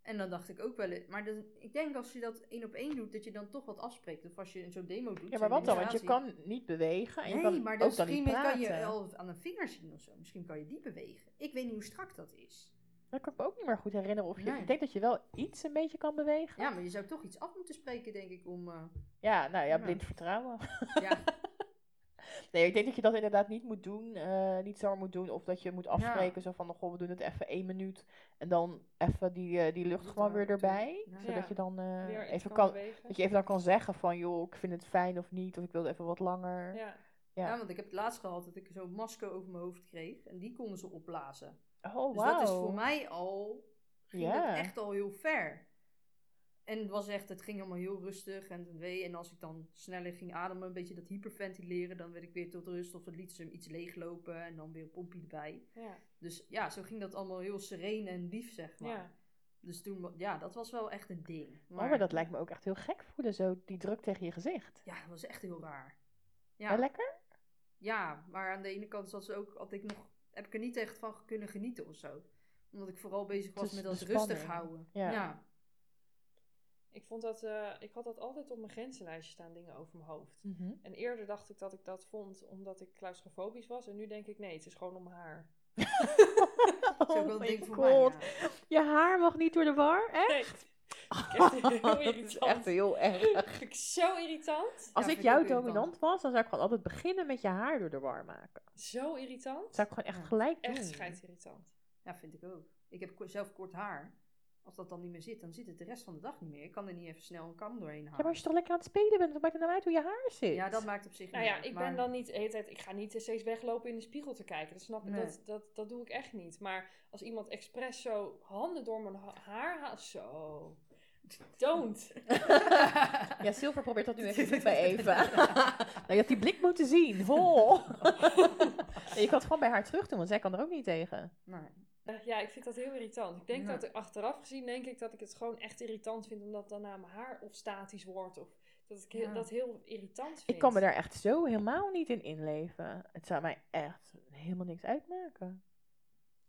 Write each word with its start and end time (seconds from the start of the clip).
En 0.01 0.17
dan 0.17 0.29
dacht 0.29 0.49
ik 0.49 0.59
ook 0.63 0.77
wel, 0.77 0.89
maar 1.09 1.25
dan, 1.25 1.43
ik 1.59 1.73
denk 1.73 1.95
als 1.95 2.13
je 2.13 2.19
dat 2.19 2.39
één 2.49 2.63
op 2.63 2.73
één 2.73 2.95
doet, 2.95 3.11
dat 3.11 3.23
je 3.23 3.31
dan 3.31 3.49
toch 3.49 3.65
wat 3.65 3.79
afspreekt. 3.79 4.25
Of 4.25 4.37
als 4.37 4.53
je 4.53 4.71
zo'n 4.71 4.85
demo 4.85 5.13
doet. 5.13 5.31
Ja, 5.31 5.39
maar 5.39 5.49
wat 5.49 5.65
dan? 5.65 5.75
Want 5.77 5.91
je 5.91 6.03
kan 6.03 6.33
niet 6.43 6.65
bewegen 6.65 7.23
en 7.23 7.29
je 7.29 7.35
Nee, 7.35 7.43
kan 7.43 7.61
maar 7.61 7.73
ook 7.81 7.95
dan 7.95 8.07
niet 8.07 8.23
misschien 8.23 8.41
kan 8.43 8.59
je 8.59 8.67
wel 8.67 9.07
aan 9.15 9.27
een 9.27 9.35
vinger 9.35 9.67
zien 9.67 9.93
of 9.93 10.01
zo. 10.01 10.11
Misschien 10.17 10.45
kan 10.45 10.59
je 10.59 10.65
die 10.65 10.79
bewegen. 10.79 11.31
Ik 11.37 11.53
weet 11.53 11.63
niet 11.63 11.73
hoe 11.73 11.83
strak 11.83 12.15
dat 12.15 12.33
is. 12.35 12.71
Dat 13.09 13.21
kan 13.21 13.33
ik 13.33 13.39
me 13.39 13.45
ook 13.45 13.55
niet 13.57 13.65
meer 13.65 13.77
goed 13.77 13.93
herinneren. 13.93 14.29
Of 14.29 14.37
je, 14.39 14.51
Nee. 14.51 14.59
Ik 14.61 14.67
denk 14.67 14.79
dat 14.79 14.91
je 14.91 14.99
wel 14.99 15.19
iets 15.35 15.63
een 15.63 15.73
beetje 15.73 15.97
kan 15.97 16.15
bewegen. 16.15 16.63
Ja, 16.63 16.69
maar 16.69 16.83
je 16.83 16.89
zou 16.89 17.05
toch 17.05 17.23
iets 17.23 17.39
af 17.39 17.55
moeten 17.55 17.73
spreken, 17.73 18.13
denk 18.13 18.29
ik, 18.29 18.47
om... 18.47 18.67
eh, 18.67 18.81
Ja, 19.19 19.47
nou 19.47 19.65
ja, 19.67 19.75
Ja. 19.77 19.83
blind 19.83 20.03
vertrouwen. 20.03 20.57
ja, 21.01 21.23
Nee, 22.51 22.65
ik 22.65 22.73
denk 22.73 22.85
dat 22.85 22.95
je 22.95 23.01
dat 23.01 23.13
inderdaad 23.13 23.47
niet 23.47 23.63
moet 23.63 23.83
doen. 23.83 24.15
eh, 24.15 24.59
niet 24.63 24.77
zomaar 24.79 24.97
moet 24.97 25.11
doen. 25.11 25.29
Of 25.29 25.43
dat 25.43 25.61
je 25.61 25.71
moet 25.71 25.87
afspreken 25.87 26.41
zo 26.41 26.51
van, 26.51 26.73
goh, 26.73 26.91
we 26.91 26.97
doen 26.97 27.09
het 27.09 27.19
even 27.19 27.47
één 27.47 27.65
minuut. 27.65 28.05
En 28.37 28.47
dan 28.47 28.81
even 28.97 29.33
die, 29.33 29.59
eh, 29.59 29.73
die 29.73 29.85
lucht 29.85 30.07
gewoon 30.07 30.31
weer 30.31 30.49
erbij. 30.49 31.05
Ja. 31.09 31.17
Zodat 31.25 31.47
je 31.47 31.53
dan 31.53 31.79
eh, 31.79 32.31
even 32.31 32.51
kan 32.51 32.73
dat 33.03 33.15
je 33.17 33.21
even 33.23 33.33
dan 33.33 33.43
kan 33.43 33.59
zeggen 33.61 33.93
van, 33.93 34.17
joh, 34.17 34.47
ik 34.47 34.55
vind 34.55 34.73
het 34.73 34.85
fijn 34.85 35.17
of 35.17 35.31
niet. 35.31 35.57
Of 35.57 35.63
ik 35.63 35.71
wil 35.71 35.85
even 35.85 36.05
wat 36.05 36.19
langer. 36.19 36.75
Ja. 36.75 36.95
Ja. 37.33 37.47
ja. 37.47 37.57
want 37.57 37.69
ik 37.69 37.75
heb 37.75 37.85
het 37.85 37.93
laatst 37.93 38.19
gehad 38.19 38.45
dat 38.45 38.55
ik 38.55 38.69
zo'n 38.73 38.91
masker 38.91 39.31
over 39.31 39.49
mijn 39.49 39.63
hoofd 39.63 39.83
kreeg. 39.83 40.25
En 40.25 40.39
die 40.39 40.53
konden 40.53 40.77
ze 40.77 40.89
opblazen. 40.89 41.57
Oh, 41.81 42.07
Dus 42.13 42.23
wauw. 42.23 42.39
dat 42.39 42.47
is 42.47 42.53
voor 42.53 42.73
mij 42.73 43.09
al, 43.09 43.63
ging 44.05 44.23
Ja. 44.23 44.47
dat 44.47 44.57
echt 44.57 44.77
al 44.77 44.91
heel 44.91 45.11
ver. 45.11 45.67
En 46.69 46.79
het 46.79 46.89
was 46.89 47.07
echt, 47.07 47.29
het 47.29 47.41
ging 47.41 47.59
allemaal 47.59 47.77
heel 47.77 48.01
rustig 48.01 48.47
en 48.47 48.77
wee. 48.77 49.03
En 49.03 49.15
als 49.15 49.31
ik 49.31 49.39
dan 49.39 49.67
sneller 49.73 50.13
ging 50.13 50.33
ademen, 50.33 50.67
een 50.67 50.73
beetje 50.73 50.93
dat 50.93 51.07
hyperventileren, 51.07 51.97
dan 51.97 52.11
werd 52.11 52.23
ik 52.23 52.33
weer 52.33 52.49
tot 52.49 52.67
rust. 52.67 52.95
Of 52.95 53.05
het 53.05 53.15
liet 53.15 53.31
ze 53.31 53.51
iets 53.51 53.67
leeglopen 53.67 54.43
en 54.43 54.55
dan 54.55 54.71
weer 54.71 54.83
een 54.83 54.91
pompje 54.91 55.19
erbij. 55.19 55.63
Ja. 55.73 55.97
Dus 56.17 56.45
ja, 56.49 56.69
zo 56.69 56.81
ging 56.81 56.99
dat 56.99 57.15
allemaal 57.15 57.39
heel 57.39 57.59
sereen 57.59 58.07
en 58.07 58.27
lief, 58.27 58.53
zeg 58.53 58.79
maar. 58.79 58.89
ja. 58.89 59.11
Dus 59.59 59.81
toen, 59.81 60.13
ja, 60.17 60.37
dat 60.37 60.55
was 60.55 60.71
wel 60.71 60.91
echt 60.91 61.09
een 61.09 61.23
ding. 61.23 61.59
Oh, 61.69 61.77
maar 61.77 61.97
dat 61.97 62.11
lijkt 62.11 62.31
me 62.31 62.37
ook 62.37 62.49
echt 62.49 62.63
heel 62.63 62.75
gek 62.75 63.03
voelen, 63.03 63.33
zo 63.33 63.61
die 63.65 63.77
druk 63.77 64.01
tegen 64.01 64.25
je 64.25 64.31
gezicht. 64.31 64.81
Ja, 64.85 64.99
dat 64.99 65.09
was 65.09 65.25
echt 65.25 65.41
heel 65.41 65.61
raar. 65.61 65.97
Ja. 66.55 66.71
Ja, 66.71 66.77
lekker? 66.77 67.15
ja, 67.77 68.25
maar 68.27 68.55
aan 68.55 68.61
de 68.61 68.69
ene 68.69 68.87
kant 68.87 69.09
zat 69.09 69.25
ze 69.25 69.33
ook, 69.33 69.53
had 69.57 69.71
ik 69.71 69.83
nog, 69.83 70.09
heb 70.29 70.45
ik 70.45 70.53
er 70.53 70.59
niet 70.59 70.77
echt 70.77 70.97
van 70.97 71.25
kunnen 71.25 71.47
genieten 71.47 71.87
of 71.87 71.95
zo. 71.95 72.21
Omdat 72.71 72.89
ik 72.89 72.97
vooral 72.97 73.25
bezig 73.25 73.53
was 73.53 73.63
Dus 73.63 73.73
met 73.73 73.83
dat 73.83 74.01
rustig 74.01 74.45
houden. 74.45 74.89
Ja. 74.91 75.11
ja. 75.11 75.47
Ik 76.91 77.03
vond 77.05 77.21
dat, 77.21 77.43
eh, 77.43 77.69
ik 77.79 77.91
had 77.93 78.03
dat 78.03 78.19
altijd 78.19 78.51
op 78.51 78.57
mijn 78.57 78.71
grenzenlijstje 78.71 79.31
staan, 79.33 79.53
dingen 79.53 79.75
over 79.75 79.97
mijn 79.97 80.09
hoofd. 80.09 80.39
Mhm. 80.41 80.71
En 80.81 80.93
eerder 80.93 81.25
dacht 81.25 81.49
ik 81.49 81.57
dat 81.59 81.73
ik 81.73 81.85
dat 81.85 82.05
vond 82.05 82.45
omdat 82.47 82.81
ik 82.81 82.93
claustrofobisch 82.93 83.67
was. 83.67 83.87
En 83.87 83.95
nu 83.95 84.07
denk 84.07 84.27
ik, 84.27 84.39
nee, 84.39 84.53
het 84.53 84.65
is 84.65 84.73
gewoon 84.73 84.95
om 84.95 85.03
mijn 85.03 85.15
haar. 85.15 85.47
Een 87.07 87.37
my 87.37 87.47
ding 87.47 87.65
voor 87.65 87.75
God. 87.75 88.13
mij. 88.17 88.27
ja. 88.39 88.49
Je 88.67 88.79
haar 88.89 89.19
mag 89.19 89.37
niet 89.37 89.53
door 89.53 89.63
de 89.63 89.73
war, 89.73 90.09
hè? 90.11 90.33
Echt. 90.33 90.67
Echt 91.37 91.61
heel 91.61 91.81
dat 91.81 91.99
is 91.99 92.05
irritant. 92.05 92.51
echt 92.51 92.65
heel 92.65 92.97
erg. 92.97 93.61
Ik 93.61 93.73
zo 93.75 94.15
irritant. 94.15 94.89
Als 94.93 95.05
Ja, 95.05 95.11
ik 95.11 95.17
irritant. 95.17 95.47
dominant 95.47 95.99
was, 95.99 96.21
dan 96.21 96.31
zou 96.31 96.43
ik 96.43 96.49
gewoon 96.49 96.63
altijd 96.63 96.83
beginnen 96.83 97.25
met 97.27 97.41
je 97.41 97.47
haar 97.47 97.79
door 97.79 97.89
de 97.89 97.99
war 97.99 98.25
maken. 98.25 98.61
Zo 98.75 99.15
irritant. 99.15 99.75
Zou 99.75 99.87
ik 99.87 99.93
gewoon 99.93 100.09
echt 100.09 100.17
Ja. 100.19 100.23
gelijk 100.27 100.63
doen. 100.63 100.75
Echt 100.75 100.85
scheidsirritant. 100.87 101.67
Ja, 102.03 102.15
vind 102.15 102.33
ik 102.33 102.43
ook. 102.43 102.65
Ik 102.89 102.99
heb 102.99 103.11
zelf 103.25 103.53
kort 103.53 103.71
haar. 103.71 104.13
Als 104.69 104.77
dat 104.77 104.89
dan 104.89 105.01
niet 105.01 105.11
meer 105.11 105.21
zit, 105.21 105.41
dan 105.41 105.53
zit 105.53 105.67
het 105.67 105.77
de 105.77 105.83
rest 105.83 106.03
van 106.03 106.13
de 106.13 106.19
dag 106.19 106.41
niet 106.41 106.49
meer. 106.49 106.63
Ik 106.63 106.71
kan 106.71 106.87
er 106.87 106.93
niet 106.93 107.07
even 107.07 107.21
snel 107.21 107.47
een 107.47 107.55
kam 107.55 107.79
doorheen 107.79 107.97
Ja, 107.97 108.03
halen. 108.03 108.17
maar 108.17 108.27
als 108.27 108.37
je 108.37 108.43
toch 108.43 108.53
lekker 108.53 108.71
aan 108.71 108.77
het 108.77 108.87
spelen 108.87 109.17
bent, 109.17 109.33
wat 109.33 109.41
maakt 109.41 109.53
het 109.53 109.63
nou 109.63 109.73
uit 109.73 109.83
hoe 109.83 109.93
je 109.93 110.01
haar 110.01 110.29
zit? 110.31 110.55
Ja, 110.55 110.69
dat 110.69 110.85
maakt 110.85 111.05
op 111.05 111.13
zich 111.13 111.31
Nou 111.31 111.43
niet 111.43 111.53
ja, 111.53 111.61
ik 111.61 111.73
maar- 111.73 111.83
ben 111.85 111.95
dan 111.95 112.11
niet 112.11 112.25
de 112.25 112.31
hele 112.33 112.49
tijd, 112.49 112.69
ik 112.69 112.81
ga 112.81 112.91
niet 112.91 113.21
steeds 113.21 113.43
weglopen 113.43 113.89
in 113.89 113.95
de 113.95 114.01
spiegel 114.01 114.33
te 114.33 114.43
kijken. 114.43 114.73
Dat 114.73 114.81
snap 114.81 115.03
ik, 115.05 115.11
Nee. 115.11 115.21
dat, 115.25 115.41
dat, 115.45 115.61
dat 115.75 115.89
doe 115.89 116.01
ik 116.01 116.09
echt 116.09 116.33
niet. 116.33 116.59
Maar 116.59 116.89
als 117.09 117.21
iemand 117.21 117.47
expres 117.47 118.01
zo 118.01 118.39
handen 118.41 118.83
door 118.83 119.01
mijn 119.01 119.15
ha- 119.15 119.35
haar 119.41 119.79
haalt, 119.79 120.01
zo. 120.01 120.75
Don't. 121.57 122.11
Ja, 123.43 123.51
Silver 123.51 123.81
probeert 123.83 124.05
dat 124.05 124.15
nu 124.15 124.23
even 124.27 124.63
bij 124.63 124.77
Eva. 124.97 125.29
nou, 125.35 126.07
je 126.07 126.15
had 126.15 126.27
die 126.27 126.37
blik 126.39 126.61
moeten 126.61 126.85
zien. 126.85 127.25
Vol. 127.25 127.77
Ja, 129.15 129.21
je 129.21 129.25
kan 129.27 129.33
het 129.37 129.43
gewoon 129.43 129.59
bij 129.59 129.69
haar 129.69 129.83
terug 129.83 130.07
doen, 130.07 130.17
want 130.17 130.29
zij 130.29 130.39
kan 130.39 130.53
er 130.53 130.61
ook 130.61 130.69
niet 130.69 130.83
tegen. 130.83 131.31
Nee. 131.43 131.59
Eh, 132.03 132.23
Ja, 132.25 132.39
ik 132.39 132.49
vind 132.49 132.65
dat 132.65 132.75
heel 132.75 132.93
irritant. 132.93 133.41
Ik 133.41 133.47
denk 133.47 133.63
Ja. 133.65 133.71
dat 133.73 133.83
ik 133.83 133.93
achteraf 133.93 134.39
gezien, 134.39 134.65
denk 134.65 134.85
ik 134.85 134.99
dat 134.99 135.13
ik 135.13 135.19
het 135.19 135.35
gewoon 135.35 135.59
echt 135.59 135.81
irritant 135.81 136.27
vind, 136.27 136.41
omdat 136.41 136.69
dan 136.69 136.81
naar 136.81 136.99
mijn 136.99 137.13
haar 137.13 137.39
of 137.41 137.55
statisch 137.55 138.03
wordt. 138.03 138.37
Of 138.37 138.47
dat 138.87 139.03
ik 139.03 139.11
heel, 139.11 139.21
Ja. 139.27 139.33
dat 139.33 139.49
heel 139.49 139.81
irritant 139.85 140.37
vind. 140.37 140.49
Ik 140.49 140.59
kan 140.59 140.73
me 140.73 140.79
daar 140.79 140.93
echt 140.95 141.13
zo 141.13 141.45
helemaal 141.45 141.89
niet 141.89 142.09
in 142.09 142.21
inleven. 142.23 143.05
Het 143.11 143.25
zou 143.27 143.41
mij 143.41 143.57
echt 143.69 144.13
helemaal 144.31 144.65
niks 144.65 144.83
uitmaken. 144.83 145.63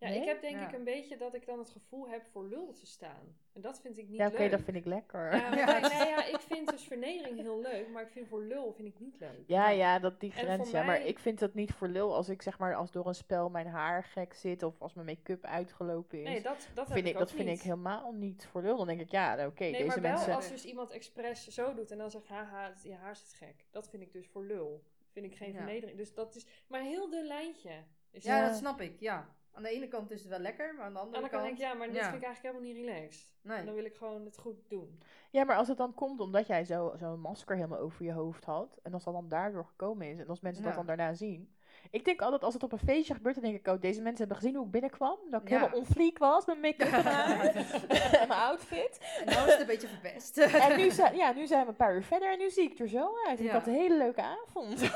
Ja, 0.00 0.08
Nee? 0.08 0.18
ik 0.18 0.24
heb 0.24 0.40
denk 0.40 0.56
Ja. 0.56 0.68
ik 0.68 0.74
een 0.74 0.84
beetje 0.84 1.16
dat 1.16 1.34
ik 1.34 1.46
dan 1.46 1.58
het 1.58 1.70
gevoel 1.70 2.08
heb 2.08 2.22
voor 2.32 2.48
lul 2.48 2.72
te 2.72 2.86
staan. 2.86 3.36
En 3.52 3.60
dat 3.60 3.80
vind 3.80 3.98
ik 3.98 4.08
niet 4.08 4.18
Ja, 4.18 4.26
oké, 4.26 4.38
leuk. 4.38 4.50
dat 4.50 4.60
vind 4.60 4.76
ik 4.76 4.84
lekker. 4.84 5.36
Ja, 5.36 5.54
Ja. 5.56 5.64
maar- 5.64 5.80
nou 5.80 5.94
ja, 6.08 6.24
ik 6.24 6.40
vind 6.40 6.70
dus 6.70 6.82
vernedering 6.84 7.38
heel 7.40 7.60
leuk, 7.60 7.88
maar 7.88 8.02
ik 8.02 8.08
vind 8.10 8.28
voor 8.28 8.42
lul 8.44 8.72
vind 8.72 8.88
ik 8.88 9.00
niet 9.00 9.18
leuk. 9.18 9.42
Ja, 9.46 9.70
ja, 9.70 9.98
dat 9.98 10.20
die 10.20 10.32
En 10.32 10.38
grens. 10.38 10.70
Ja, 10.70 10.82
maar 10.82 11.06
ik 11.06 11.18
vind 11.18 11.38
dat 11.38 11.54
niet 11.54 11.72
voor 11.72 11.88
lul 11.88 12.14
als 12.14 12.28
ik 12.28 12.42
zeg 12.42 12.58
maar 12.58 12.74
als 12.74 12.90
door 12.90 13.06
een 13.06 13.14
spel 13.14 13.48
mijn 13.50 13.66
haar 13.66 14.04
gek 14.04 14.34
zit 14.34 14.62
of 14.62 14.80
als 14.82 14.94
mijn 14.94 15.06
make-up 15.06 15.44
uitgelopen 15.44 16.18
is. 16.18 16.24
Nee, 16.28 16.42
dat, 16.42 16.68
dat 16.74 16.86
heb 16.86 16.96
vind 16.96 17.06
ik, 17.08 17.12
ook 17.12 17.18
dat 17.18 17.30
vind 17.32 17.48
niet. 17.48 17.56
ik 17.58 17.62
helemaal 17.64 18.12
niet 18.12 18.46
voor 18.50 18.62
lul. 18.62 18.76
Dan 18.76 18.86
denk 18.86 19.00
ik, 19.00 19.10
ja, 19.10 19.46
oké, 19.46 19.62
Nee, 19.62 19.72
deze 19.72 19.86
maar 19.86 20.00
wel 20.00 20.10
mensen. 20.12 20.34
als 20.34 20.48
dus 20.48 20.64
iemand 20.64 20.90
expres 20.90 21.46
zo 21.48 21.74
doet 21.74 21.90
en 21.90 21.98
dan 21.98 22.10
zegt, 22.10 22.28
haha, 22.28 22.72
je 22.82 22.94
haar 22.94 23.16
zit 23.16 23.32
gek. 23.34 23.66
Dat 23.70 23.88
vind 23.88 24.02
ik 24.02 24.12
dus 24.12 24.26
voor 24.26 24.44
lul. 24.44 24.82
Vind 25.12 25.26
ik 25.26 25.34
geen 25.36 25.52
Ja. 25.52 25.56
vernedering. 25.56 25.98
Dus 25.98 26.14
dat 26.14 26.34
is 26.34 26.46
maar 26.66 26.82
heel 26.82 27.10
dun 27.10 27.26
lijntje. 27.26 27.70
Is 28.10 28.24
Ja, 28.24 28.36
Ja. 28.36 28.46
dat 28.48 28.56
snap 28.56 28.80
ik, 28.80 29.00
ja. 29.00 29.28
Aan 29.52 29.62
de 29.62 29.68
ene 29.70 29.88
kant 29.88 30.10
is 30.10 30.20
het 30.20 30.28
wel 30.30 30.38
lekker, 30.38 30.74
maar 30.74 30.84
aan 30.84 30.92
de 30.92 30.98
andere 30.98 31.20
dan 31.20 31.30
kant... 31.30 31.50
ik, 31.52 31.58
ja, 31.58 31.74
maar 31.74 31.86
dit 31.86 31.96
Ja. 31.96 32.02
vind 32.10 32.16
ik 32.16 32.22
eigenlijk 32.24 32.54
helemaal 32.56 32.74
niet 32.74 32.86
relaxed. 32.86 33.28
En 33.58 33.64
dan 33.66 33.74
wil 33.74 33.84
ik 33.84 33.94
gewoon 33.96 34.24
het 34.24 34.38
goed 34.38 34.58
doen. 34.68 35.00
Ja, 35.30 35.44
maar 35.44 35.56
als 35.56 35.68
het 35.68 35.76
dan 35.76 35.94
komt 35.94 36.20
omdat 36.20 36.46
jij 36.46 36.64
zo- 36.64 36.94
zo'n 36.98 37.20
masker 37.20 37.56
helemaal 37.56 37.78
over 37.78 38.04
je 38.04 38.12
hoofd 38.12 38.44
had. 38.44 38.78
En 38.82 38.94
als 38.94 39.04
dat 39.04 39.14
dan 39.14 39.28
daardoor 39.28 39.64
gekomen 39.64 40.06
is. 40.06 40.18
En 40.18 40.28
als 40.28 40.40
mensen 40.40 40.64
dat 40.64 40.74
dan 40.74 40.86
daarna 40.86 41.12
zien. 41.14 41.54
Ik 41.90 42.04
denk 42.04 42.20
altijd 42.20 42.44
als 42.44 42.54
het 42.54 42.62
op 42.62 42.72
een 42.72 42.78
feestje 42.78 43.14
gebeurt, 43.14 43.34
dan 43.34 43.44
denk 43.44 43.56
ik, 43.56 43.66
oh, 43.66 43.80
deze 43.80 44.00
mensen 44.00 44.18
hebben 44.18 44.36
gezien 44.36 44.54
hoe 44.56 44.64
ik 44.64 44.70
binnenkwam. 44.70 45.18
Dat 45.30 45.42
ik 45.42 45.48
Ja. 45.48 45.58
helemaal 45.58 45.78
onfleek 45.78 46.18
was 46.18 46.46
met 46.46 46.60
make-up 46.60 46.92
en 48.20 48.28
mijn 48.28 48.40
outfit. 48.40 48.98
En 49.24 49.26
nou 49.34 49.46
is 49.46 49.52
het 49.52 49.60
een 49.60 49.66
beetje 49.66 49.88
verpest. 49.88 50.38
En 50.68 50.76
nu, 50.76 50.90
zijn, 50.90 51.16
ja, 51.16 51.32
nu 51.32 51.46
zijn 51.46 51.62
we 51.64 51.68
een 51.70 51.76
paar 51.76 51.94
uur 51.94 52.02
verder 52.04 52.32
en 52.32 52.38
nu 52.38 52.50
zie 52.50 52.70
ik 52.70 52.78
er 52.78 52.88
zo 52.88 53.10
uit. 53.28 53.40
Ik 53.40 53.50
had 53.50 53.66
een 53.66 53.72
hele 53.74 53.96
leuke 53.96 54.22
avond. 54.22 54.80